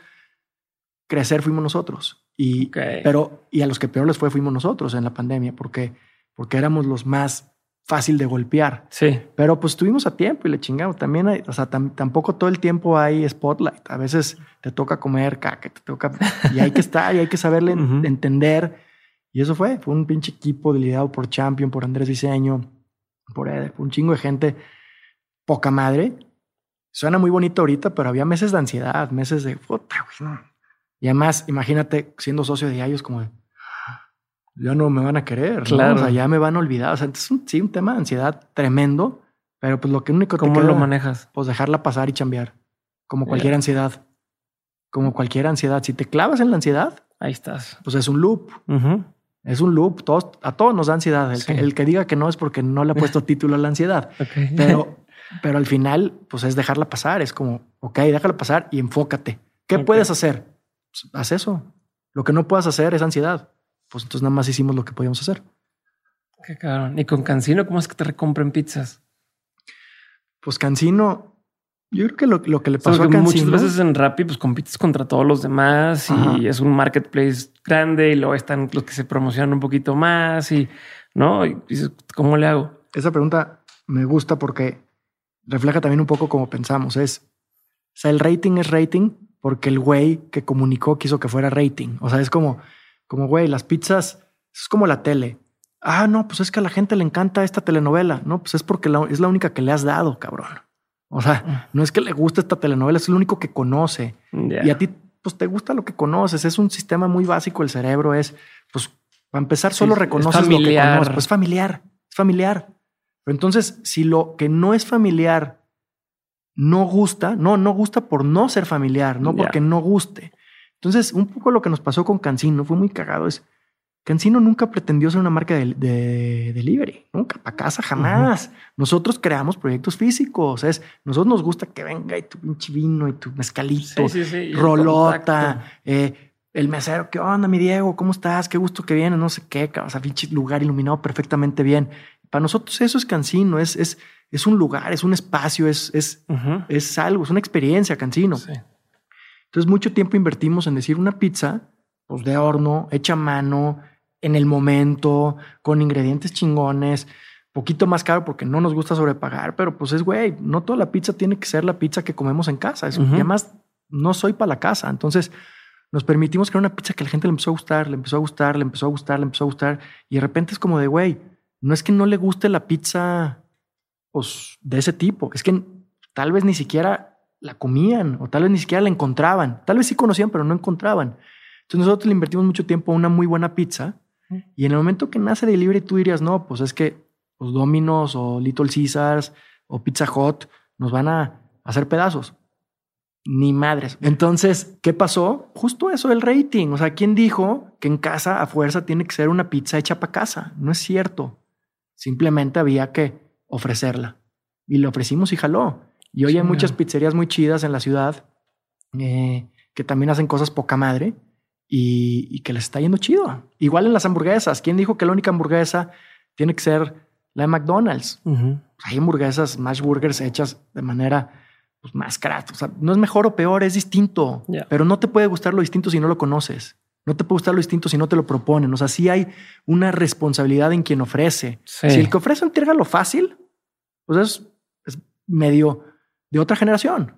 [1.07, 2.25] crecer fuimos nosotros.
[2.37, 2.77] Y, Ok.
[3.03, 5.93] pero, y a los que peor les fue fuimos nosotros en la pandemia, porque,
[6.35, 7.54] porque éramos los más
[7.87, 8.87] fácil de golpear.
[8.89, 9.21] Sí.
[9.35, 10.95] Pero pues estuvimos a tiempo y le chingamos.
[10.97, 13.89] También hay, o sea, tam- tampoco todo el tiempo hay spotlight.
[13.89, 16.11] A veces te toca comer caca, te toca
[16.53, 18.83] y hay que estar y hay que saberle entender.
[19.31, 22.61] Y eso fue, fue un pinche equipo liderado por Champion, por Andrés Diseño,
[23.33, 24.55] por Eder, por un chingo de gente
[25.45, 26.17] poca madre.
[26.91, 30.39] Suena muy bonito ahorita, pero había meses de ansiedad, meses de puta, güey, no.
[31.01, 33.29] Y además, imagínate siendo socio de ellos como de,
[34.55, 35.63] ya no me van a querer, ¿no?
[35.63, 35.95] Claro.
[35.95, 36.93] O sea, ya me van a olvidar.
[36.93, 39.21] O sea, es un, sí, un tema de ansiedad tremendo,
[39.59, 41.29] Pero pues lo que único ¿Cómo lo manejas?
[41.33, 42.53] Pues dejarla pasar y chambear.
[43.07, 44.05] Como cualquier ansiedad.
[44.89, 45.83] Como cualquier ansiedad.
[45.83, 47.77] Si te clavas en la ansiedad, ahí estás.
[47.83, 48.51] Pues es un loop.
[49.43, 50.03] Es un loop.
[50.03, 51.31] Todos, a todos nos da ansiedad.
[51.33, 54.09] El, que, diga que no es porque no le ha puesto título a la ansiedad.
[54.55, 55.05] Pero,
[55.41, 57.21] pero al final, pues es dejarla pasar.
[57.21, 59.39] Es como, ok, déjala pasar y enfócate.
[59.67, 60.45] ¿Qué puedes hacer?
[60.91, 61.63] Pues, haz eso.
[62.13, 63.49] Lo que no puedas hacer es ansiedad.
[63.89, 65.43] Pues entonces nada más hicimos lo que podíamos hacer.
[66.45, 66.97] Qué cabrón.
[66.99, 69.01] ¿Y con Cancino cómo es que te recompren pizzas?
[70.41, 71.35] Pues Cancino,
[71.91, 73.45] yo creo que lo, que le pasó a Cancino...
[73.45, 78.11] Muchas veces en Rappi pues compites contra todos los demás y es un marketplace grande
[78.11, 80.67] y luego están los que se promocionan un poquito más y,
[81.13, 81.45] ¿no?
[81.45, 82.81] Y dices, ¿cómo le hago?
[82.93, 84.83] Esa pregunta me gusta porque
[85.47, 86.95] refleja también un poco cómo pensamos.
[86.97, 91.49] Es, o sea, el rating es rating porque el güey que comunicó quiso que fuera
[91.49, 91.97] rating.
[92.01, 92.59] O sea, es como,
[93.07, 94.19] como güey, las pizzas
[94.53, 95.37] es como la tele.
[95.81, 98.21] Ah, no, pues es que a la gente le encanta esta telenovela.
[98.25, 100.47] No, pues es porque es la única que le has dado, cabrón.
[101.09, 104.15] O sea, no es que le guste esta telenovela, es lo único que conoce.
[104.31, 104.89] Y a ti,
[105.21, 106.43] pues te gusta lo que conoces.
[106.45, 107.61] Es un sistema muy básico.
[107.61, 108.35] El cerebro es,
[108.73, 108.89] pues,
[109.29, 111.13] para empezar, solo reconoces lo que conoces.
[111.13, 112.67] Pues familiar, es familiar.
[113.23, 115.63] Pero entonces, si lo que no es familiar
[116.55, 120.31] no gusta, no, no gusta por no ser familiar, no porque no guste.
[120.85, 123.25] Entonces, un poco lo que nos pasó con Cancino fue muy cagado.
[123.25, 123.43] Es
[124.03, 128.51] Cancino nunca pretendió ser una marca de, delivery, nunca para casa, jamás.
[128.77, 130.63] Nosotros creamos proyectos físicos.
[130.63, 134.05] Es nosotros nos gusta que venga y tu pinche vino y tu mezcalito,
[134.53, 137.95] rolota, eh, el mesero, ¿qué onda, mi Diego?
[137.95, 138.47] ¿Cómo estás?
[138.47, 141.89] Qué gusto que vienes, no sé qué, o sea, pinche lugar iluminado perfectamente bien.
[142.29, 143.97] Para nosotros eso es Cancino, es, es,
[144.29, 146.23] es un lugar, es un espacio, es, es,
[146.69, 148.37] es algo, es una experiencia, Cancino.
[149.55, 151.61] Entonces, mucho tiempo invertimos en decir una pizza,
[152.07, 153.79] pues de horno, hecha a mano,
[154.19, 157.07] en el momento, con ingredientes chingones,
[157.53, 160.91] poquito más caro porque no nos gusta sobrepagar, pero pues es, güey, no toda la
[160.91, 162.89] pizza tiene que ser la pizza que comemos en casa.
[162.89, 163.55] Es, además,
[163.87, 164.89] no soy para la casa.
[164.89, 165.31] Entonces,
[165.89, 168.17] nos permitimos crear una pizza que a la gente le empezó a gustar, le empezó
[168.17, 169.79] a gustar, le empezó a gustar, le empezó a gustar.
[170.09, 171.17] Y de repente es como de, güey,
[171.61, 173.41] no es que no le guste la pizza
[174.11, 175.63] pues, de ese tipo, es que
[176.13, 179.61] tal vez ni siquiera la comían o tal vez ni siquiera la encontraban.
[179.65, 181.17] Tal vez sí conocían, pero no encontraban.
[181.63, 183.99] Entonces nosotros le invertimos mucho tiempo a una muy buena pizza
[184.55, 186.97] y en el momento que nace Delivery tú dirías, no, pues es que
[187.39, 189.33] los Domino's o Little Caesars
[189.67, 190.45] o Pizza Hut
[190.77, 192.33] nos van a hacer pedazos.
[193.27, 193.97] Ni madres.
[194.01, 195.51] Entonces, ¿qué pasó?
[195.55, 196.67] Justo eso, el rating.
[196.69, 199.99] O sea, ¿quién dijo que en casa a fuerza tiene que ser una pizza hecha
[199.99, 200.53] para casa?
[200.57, 201.39] No es cierto.
[201.95, 204.17] Simplemente había que ofrecerla.
[204.67, 205.81] Y le ofrecimos y jaló.
[206.15, 208.23] Y hoy hay muchas pizzerías muy chidas en la ciudad
[208.97, 211.13] eh, que también hacen cosas poca madre
[211.67, 213.51] y, que les está yendo chido.
[213.59, 214.61] Igual en las hamburguesas.
[214.61, 215.91] ¿Quién dijo que la única hamburguesa
[216.35, 216.95] tiene que ser
[217.33, 218.21] la de McDonald's?
[218.83, 221.43] Hay hamburguesas, más burgers hechas de manera
[221.81, 222.51] pues, más craft.
[222.51, 224.45] O sea, no es mejor o peor, es distinto.
[224.69, 226.77] Pero no te puede gustar lo distinto si no lo conoces.
[227.05, 228.73] No te puede gustar lo distinto si no te lo proponen.
[228.73, 229.27] O sea, sí hay
[229.65, 231.59] una responsabilidad en quien ofrece.
[231.65, 233.35] Si el que ofrece entrega lo fácil,
[234.05, 234.47] pues es,
[234.85, 234.97] es
[235.27, 235.83] medio
[236.35, 237.13] de otra generación.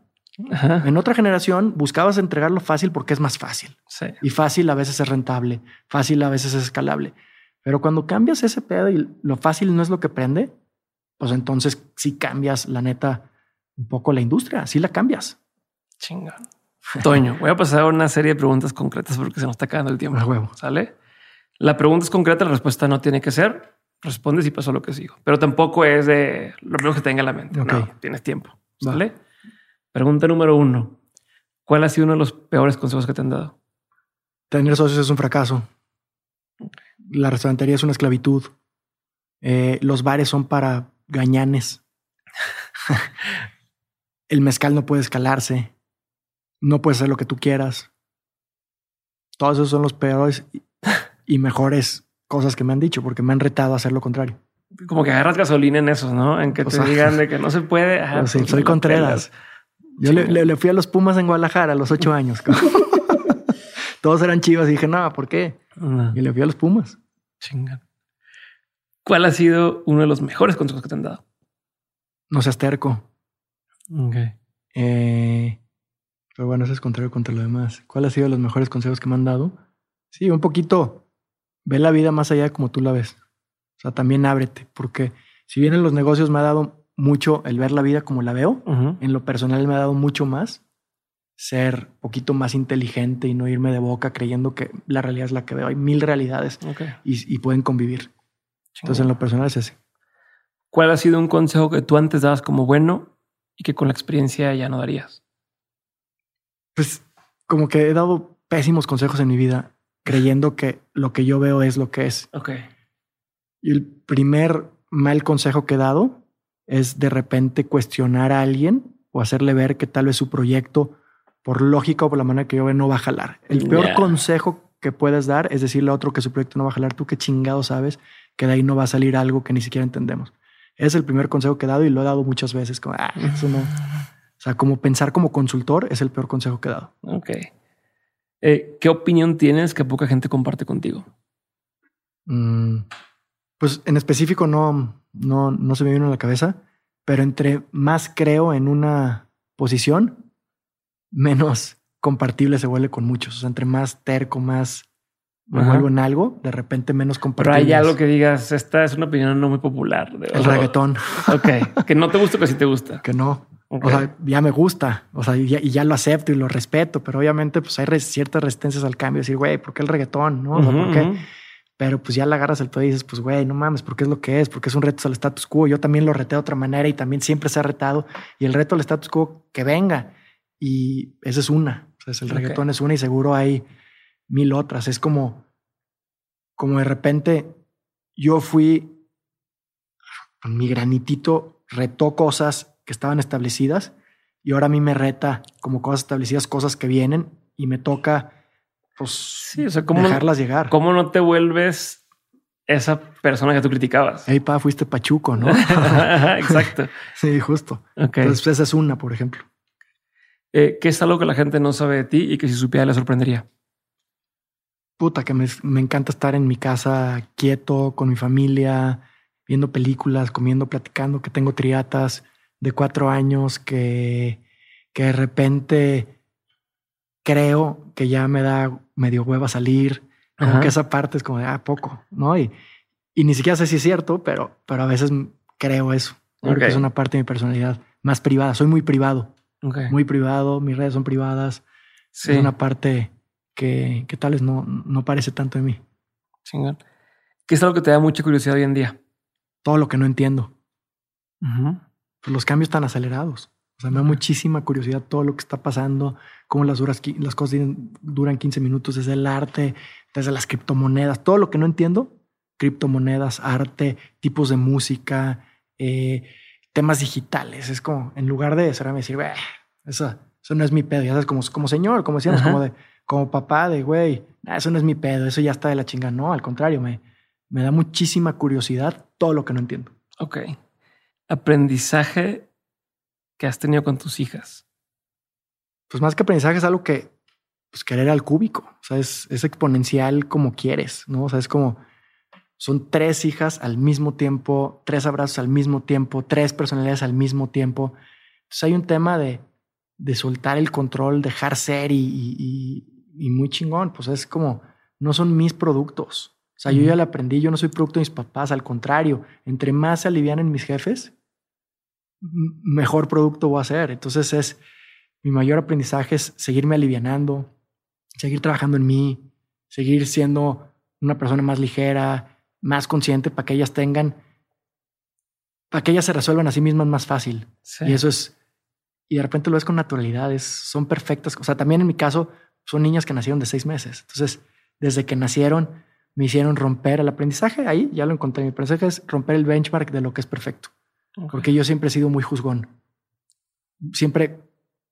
[0.86, 3.76] En otra generación buscabas entregarlo fácil porque es más fácil.
[4.22, 7.16] Y fácil a veces es rentable, fácil a veces es escalable.
[7.64, 10.54] Pero cuando cambias ese pedo y lo fácil no es lo que prende,
[11.18, 13.32] pues entonces sí cambias la neta
[13.76, 15.40] un poco la industria, sí la cambias.
[15.98, 16.36] Chinga.
[17.02, 19.92] Toño, voy a pasar a una serie de preguntas concretas porque se nos está acabando
[19.92, 20.24] el tiempo.
[20.24, 20.52] huevo.
[20.54, 20.96] ¿Sale?
[21.58, 23.74] La pregunta es concreta, la respuesta no tiene que ser.
[24.02, 25.16] Respondes y pasó lo que sigo.
[25.24, 27.60] Pero tampoco es de lo primero que tenga en la mente.
[27.60, 28.52] No, tienes tiempo.
[28.80, 29.14] ¿Sale?
[29.92, 31.00] Pregunta número uno.
[31.64, 33.60] ¿Cuál ha sido uno de los peores consejos que te han dado?
[34.50, 35.68] Tener socios es un fracaso.
[37.10, 38.44] La restaurantería es una esclavitud.
[39.42, 41.84] Eh, los bares son para gañanes.
[44.30, 45.74] El mezcal no puede escalarse.
[46.62, 47.92] No puede hacer lo que tú quieras.
[49.38, 50.46] Todos esos son los peores
[51.26, 54.40] y mejores cosas que me han dicho porque me han retado a hacer lo contrario.
[54.88, 56.42] Como que agarras gasolina en esos, ¿no?
[56.42, 58.02] En que te digan de que no se puede.
[58.20, 59.32] Pues soy Contreras.
[60.00, 62.44] Yo le, fui a los Pumas en Guadalajara a los ocho años.
[64.02, 65.60] Todos eran chivas y dije, no, ¿por qué?
[66.14, 67.00] Y le fui a los Pumas.
[67.40, 67.82] Chinga.
[69.04, 71.26] ¿Cuál ha sido uno de los mejores consejos que te han dado?
[72.30, 73.10] No seas terco.
[73.92, 74.16] Ok.
[74.76, 75.60] Eh,
[76.36, 77.84] pero bueno, eso es contrario contra lo demás.
[77.88, 79.58] ¿Cuál ha sido los mejores consejos que me han dado?
[80.12, 81.08] Sí, un poquito.
[81.64, 83.18] Ve la vida más allá de como tú la ves.
[83.78, 85.12] O sea, también ábrete, porque
[85.46, 88.34] si bien en los negocios me ha dado mucho el ver la vida como la
[88.34, 88.64] veo.
[89.02, 90.66] En lo personal me ha dado mucho más
[91.36, 95.46] ser poquito más inteligente y no irme de boca creyendo que la realidad es la
[95.46, 95.68] que veo.
[95.68, 96.60] Hay mil realidades
[97.04, 98.12] y, pueden convivir.
[98.82, 99.78] Entonces, en lo personal es ese.
[100.70, 103.18] ¿cuál ha sido un consejo que tú antes dabas como bueno
[103.56, 105.24] y que con la experiencia ya no darías?
[106.76, 107.04] Pues
[107.48, 111.64] como que he dado pésimos consejos en mi vida, creyendo que lo que yo veo
[111.64, 112.30] es lo que es.
[112.34, 112.52] Ok.
[113.68, 116.24] Y el primer mal consejo que he dado
[116.68, 120.98] es de repente cuestionar a alguien o hacerle ver que tal vez su proyecto,
[121.44, 123.42] por lógica o por la manera que yo veo, no va a jalar.
[123.50, 126.70] El peor consejo que puedes dar es decirle a otro que su proyecto no va
[126.70, 126.94] a jalar.
[126.94, 128.00] Tú qué chingado sabes
[128.38, 130.32] que de ahí no va a salir algo que ni siquiera entendemos.
[130.78, 132.80] Es el primer consejo que he dado y lo he dado muchas veces.
[132.80, 133.58] Como, ah, eso no.
[133.58, 136.94] O sea, como pensar como consultor es el peor consejo que he dado.
[137.02, 137.32] Ok.
[138.40, 141.04] Eh, ¿Qué opinión tienes que poca gente comparte contigo?
[142.24, 142.78] Mm,
[143.58, 146.58] pues en específico no, no, no se me vino a la cabeza,
[147.06, 150.32] pero entre más creo en una posición,
[151.12, 153.38] menos compartible se vuelve con muchos.
[153.38, 154.84] O sea, entre más terco, más
[155.50, 155.70] me Ajá.
[155.72, 157.60] vuelvo en algo, de repente menos Pero compartible.
[157.60, 160.18] hay algo que digas, esta es una opinión no muy popular.
[160.18, 160.98] de- El reggaetón,
[161.34, 161.86] Ok.
[161.86, 163.02] Que no te gusta, que sí te gusta.
[163.02, 163.46] que no.
[163.70, 166.48] O sea, ya me gusta, o sea, y ya, y ya lo acepto y lo
[166.48, 169.20] respeto, pero obviamente pues hay res- ciertas resistencias al cambio.
[169.22, 170.42] Decir, güey, ¿por qué el reggaetón?
[170.44, 170.52] ¿No?
[170.58, 171.18] O sea, ¿por qué?
[171.78, 174.10] Pero pues ya le agarras el pedo y dices, pues güey, no mames, porque es
[174.10, 175.68] lo que es, porque es un reto al status quo.
[175.68, 178.08] Yo también lo reté de otra manera y también siempre se ha retado.
[178.40, 180.16] Y el reto al status quo, que venga.
[180.60, 181.94] Y esa es una.
[182.00, 183.64] O sea, es el reggaetón es una y seguro hay
[184.28, 184.88] mil otras.
[184.88, 185.46] Es como,
[186.56, 187.56] como de repente
[188.16, 189.08] yo fui
[190.42, 193.94] con mi granitito, retó cosas que estaban establecidas
[194.44, 198.37] y ahora a mí me reta como cosas establecidas, cosas que vienen y me toca
[198.98, 200.70] pues Sí, o sea, ¿cómo, dejarlas llegar.
[200.70, 202.06] ¿cómo no te vuelves
[202.66, 204.28] esa persona que tú criticabas?
[204.28, 205.50] Ey, pa, fuiste pachuco, ¿no?
[206.38, 206.90] Exacto.
[207.16, 207.82] sí, justo.
[207.96, 209.44] Entonces, esa es una, por ejemplo.
[210.52, 212.86] Eh, ¿Qué es algo que la gente no sabe de ti y que si supiera
[212.86, 213.48] le sorprendería?
[214.98, 219.02] Puta, que me, me encanta estar en mi casa quieto, con mi familia,
[219.48, 222.26] viendo películas, comiendo, platicando, que tengo triatas
[222.60, 224.44] de cuatro años, que,
[224.94, 226.17] que de repente
[227.28, 230.02] creo que ya me da medio hueva salir.
[230.38, 230.60] Como Ajá.
[230.62, 232.38] que esa parte es como de, ah, poco, ¿no?
[232.38, 232.52] Y,
[233.14, 235.12] y ni siquiera sé si es cierto, pero, pero a veces
[235.58, 236.16] creo eso.
[236.42, 238.54] Creo que es una parte de mi personalidad más privada.
[238.54, 239.36] Soy muy privado.
[239.92, 241.64] Muy privado, mis redes son privadas.
[242.12, 242.32] Sí.
[242.32, 243.12] Es una parte
[243.56, 245.82] que, que tal vez no, no parece tanto de mí.
[246.44, 246.78] Chingón.
[247.46, 249.02] ¿Qué es algo que te da mucha curiosidad hoy en día?
[249.64, 250.54] Todo lo que no entiendo.
[251.42, 253.52] Pues los cambios están acelerados.
[253.78, 256.16] O sea, me da muchísima curiosidad todo lo que está pasando,
[256.48, 259.76] cómo las, duras, las cosas duran- duran 15 minutos, desde el arte,
[260.16, 262.12] desde las criptomonedas, todo lo que no entiendo,
[262.58, 265.46] criptomonedas, arte, tipos de música,
[265.78, 266.24] eh,
[266.74, 267.70] temas digitales.
[267.70, 269.34] Es como, en lugar de cerrarme y decir, "Bah,
[269.86, 272.50] eso, eso no es mi pedo, ya sabes, como, como señor, como decíamos, Ajá.
[272.52, 272.72] como de,
[273.06, 275.86] como papá de, güey, "Nah, eso no es mi pedo, eso ya está de la
[275.86, 276.10] chinga.
[276.10, 277.00] No, al contrario, me,
[277.50, 279.92] me da muchísima curiosidad todo lo que no entiendo.
[280.18, 280.38] Ok.
[281.30, 282.47] Aprendizaje
[283.38, 284.68] que has tenido con tus hijas.
[285.90, 287.10] Pues más que aprendizaje es algo que,
[287.72, 291.24] pues querer al cúbico, o sea, es, es exponencial como quieres, ¿no?
[291.26, 291.78] O sea, es como,
[292.58, 297.50] son tres hijas al mismo tiempo, tres abrazos al mismo tiempo, tres personalidades al mismo
[297.50, 297.94] tiempo.
[298.44, 299.40] Entonces hay un tema de,
[299.98, 304.62] de soltar el control, dejar ser y, y- y- y muy chingón, pues es como,
[305.00, 306.36] no son mis productos.
[306.56, 309.24] O sea, yo ya lo aprendí, yo no soy producto de mis papás, al contrario,
[309.46, 311.14] entre más se alivianen mis jefes,
[312.22, 313.92] mejor producto voy a hacer.
[313.92, 314.60] Entonces es,
[315.24, 317.54] mi mayor aprendizaje es seguirme alivianando,
[318.18, 319.32] seguir trabajando en mí,
[319.68, 324.16] seguir siendo una persona más ligera, más consciente para que ellas tengan,
[325.70, 327.48] para que ellas se resuelvan a sí mismas más fácil.
[327.62, 327.86] Sí.
[327.86, 328.38] Y eso es,
[329.10, 331.36] y de repente lo ves con naturalidad, es- son perfectas.
[331.40, 332.32] O sea, también en mi caso
[332.66, 334.02] son niñas que nacieron de seis meses.
[334.02, 334.40] Entonces,
[334.80, 335.84] desde que nacieron,
[336.16, 337.68] me hicieron romper el aprendizaje.
[337.68, 338.44] Ahí ya lo encontré.
[338.44, 340.70] Mi aprendizaje es romper el benchmark de lo que es perfecto.
[341.18, 341.32] Ok.
[341.32, 342.68] Porque yo siempre he sido muy juzgón.
[343.94, 344.40] Siempre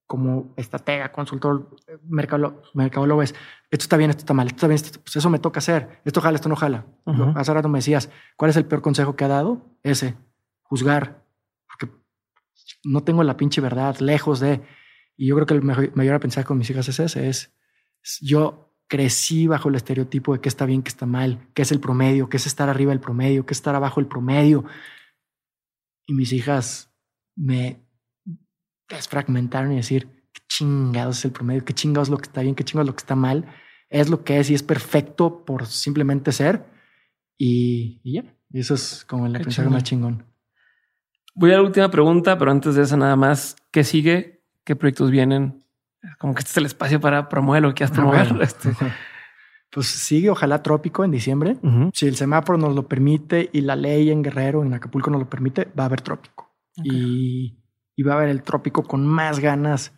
[0.07, 1.75] como estratega, consultor,
[2.07, 3.33] mercadólogo, mercadólogo es,
[3.71, 5.99] esto está bien, esto está mal, esto está bien, esto, pues eso me toca hacer,
[6.05, 6.85] esto jala, esto no jala.
[7.07, 7.39] Lo- Ujú.
[7.39, 9.65] hace rato me decías, ¿cuál es el peor consejo que ha dado?
[9.81, 10.15] Ese,
[10.61, 11.23] juzgar,
[11.67, 11.91] porque
[12.83, 14.61] no tengo la pinche verdad, lejos de,
[15.17, 17.51] y yo creo que el mejor, mayor aprendizaje con mis hijas es ese, es,
[18.03, 21.71] es yo crecí bajo el estereotipo de qué está bien, qué está mal, qué es
[21.71, 24.65] el promedio, qué es estar arriba del promedio, qué es estar abajo del promedio.
[26.05, 26.93] Y mis hijas
[27.35, 27.85] me
[28.89, 32.55] desfragmentaron y decir, qué chingados es el promedio, qué chingados es lo que está bien,
[32.55, 33.45] qué chingados es lo que está mal,
[33.89, 36.65] es lo que es y es perfecto por simplemente ser.
[37.37, 40.25] Y, y ya, y eso es como el aprendizaje más chingón.
[41.33, 44.43] Voy a la última pregunta, pero antes de esa nada más, ¿qué sigue?
[44.63, 45.65] ¿Qué proyectos vienen?
[46.17, 48.29] Como que este es el espacio para promover lo que quieras promover.
[48.29, 48.43] bueno.
[48.43, 48.69] Este,
[49.71, 51.57] pues sigue ojalá trópico en diciembre.
[51.93, 55.29] Si el semáforo nos lo permite y la ley en Guerrero, en Acapulco nos lo
[55.29, 56.55] permite, va a haber trópico.
[56.81, 57.57] Y,
[58.05, 59.93] va a haber el trópico con más ganas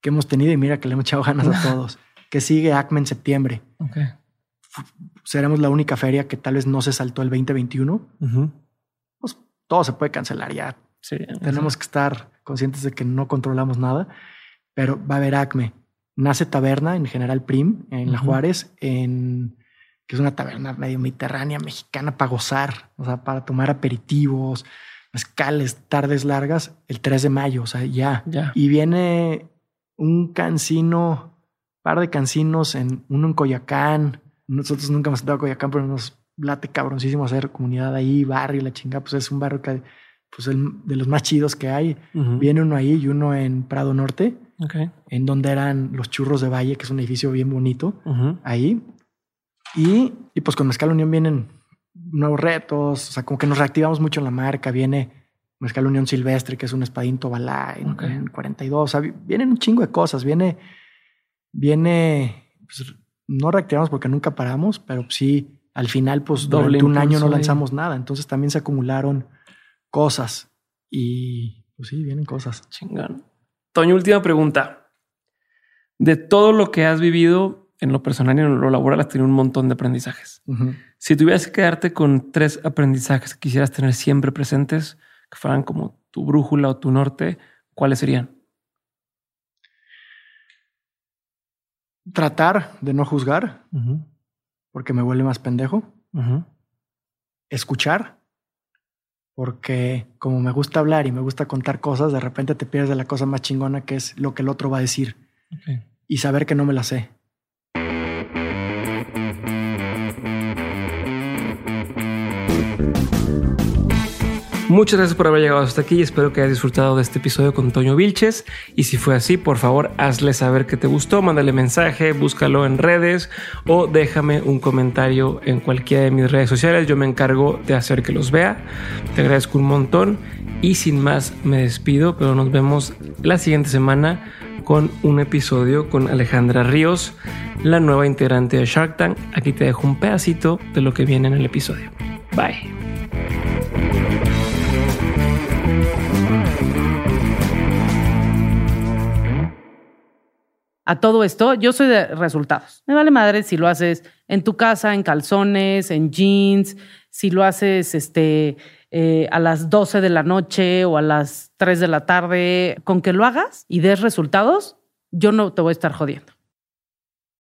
[0.00, 0.52] que hemos tenido.
[0.52, 1.98] Y mira que le hemos echado ganas a todos.
[2.30, 3.62] que sigue ACME en septiembre.
[5.24, 8.06] Seremos la única feria que tal vez no se saltó el 2021.
[9.18, 10.76] Pues todo se puede cancelar ya.
[11.40, 14.08] Tenemos que estar conscientes de que no controlamos nada,
[14.74, 15.72] pero va a haber ACME
[16.16, 19.56] nace taberna en General Prim, en La Juárez, en
[20.06, 24.64] que es una taberna medio mediterránea mexicana para gozar, o sea, para tomar aperitivos,
[25.12, 28.24] mezcales, tardes largas, el 3 de mayo, o sea, ya.
[28.54, 29.46] Y viene
[29.96, 31.38] un cancino,
[31.82, 34.20] par de cancinos, en, uno en Coyacán.
[34.46, 38.72] Nosotros nunca hemos estado a Coyacán, pero nos late cabroncísimo hacer comunidad ahí, barrio, la
[38.72, 39.82] chingada, pues es un barrio que,
[40.34, 41.96] pues de los más chidos que hay.
[42.12, 44.36] Viene uno ahí y uno en Prado Norte
[45.08, 48.00] en donde eran los churros de Valle, que es un edificio bien bonito
[48.44, 48.82] ahí.
[49.74, 51.48] Y, y, pues con Mezcal Unión vienen
[51.94, 55.28] nuevos retos, o sea, como que nos reactivamos mucho en la marca, viene
[55.60, 59.80] Mezcal Unión Silvestre, que es un espadín Tobalá en, 42, o sea, vienen un chingo
[59.82, 60.58] de cosas, viene,
[61.52, 62.94] viene, pues,
[63.28, 67.28] no reactivamos porque nunca paramos, pero sí, al final, pues Doble durante un año no
[67.28, 69.26] lanzamos nada, entonces también se acumularon
[69.88, 70.50] cosas.
[70.90, 72.68] Y pues sí, vienen cosas.
[72.68, 73.24] Chingón.
[73.72, 74.90] Toño, última pregunta.
[75.98, 79.26] De todo lo que has vivido en lo personal y en lo laboral, has tenido
[79.26, 80.42] un montón de aprendizajes.
[80.98, 84.98] Si tuvieras que quedarte con tres aprendizajes que quisieras tener siempre presentes,
[85.30, 87.38] que fueran como tu brújula o tu norte,
[87.74, 88.30] ¿cuáles serían?
[92.12, 93.64] Tratar de no juzgar,
[94.70, 95.92] porque me vuelve más pendejo.
[97.48, 98.21] Escuchar
[99.34, 102.96] porque como me gusta hablar y me gusta contar cosas, de repente te pierdes de
[102.96, 105.16] la cosa más chingona que es lo que el otro va a decir
[106.08, 107.10] y saber que no me la sé.
[114.72, 117.52] Muchas gracias por haber llegado hasta aquí y espero que hayas disfrutado de este episodio
[117.52, 118.46] con Toño Vilches.
[118.74, 122.78] Y si fue así, por favor, hazle saber que te gustó, mándale mensaje, búscalo en
[122.78, 123.28] redes
[123.66, 126.86] o déjame un comentario en cualquiera de mis redes sociales.
[126.86, 128.64] Yo me encargo de hacer que los vea.
[129.14, 130.16] Te agradezco un montón
[130.62, 134.32] y sin más me despido, pero nos vemos la siguiente semana
[134.64, 137.12] con un episodio con Alejandra Ríos,
[137.62, 139.18] la nueva integrante de Shark Tank.
[139.34, 141.90] Aquí te dejo un pedacito de lo que viene en el episodio.
[142.34, 142.81] Bye.
[150.84, 152.82] A todo esto, yo soy de resultados.
[152.86, 156.76] Me vale madre si lo haces en tu casa, en calzones, en jeans,
[157.10, 158.56] si lo haces este,
[158.90, 163.00] eh, a las 12 de la noche o a las 3 de la tarde, con
[163.00, 164.76] que lo hagas y des resultados,
[165.10, 166.32] yo no te voy a estar jodiendo.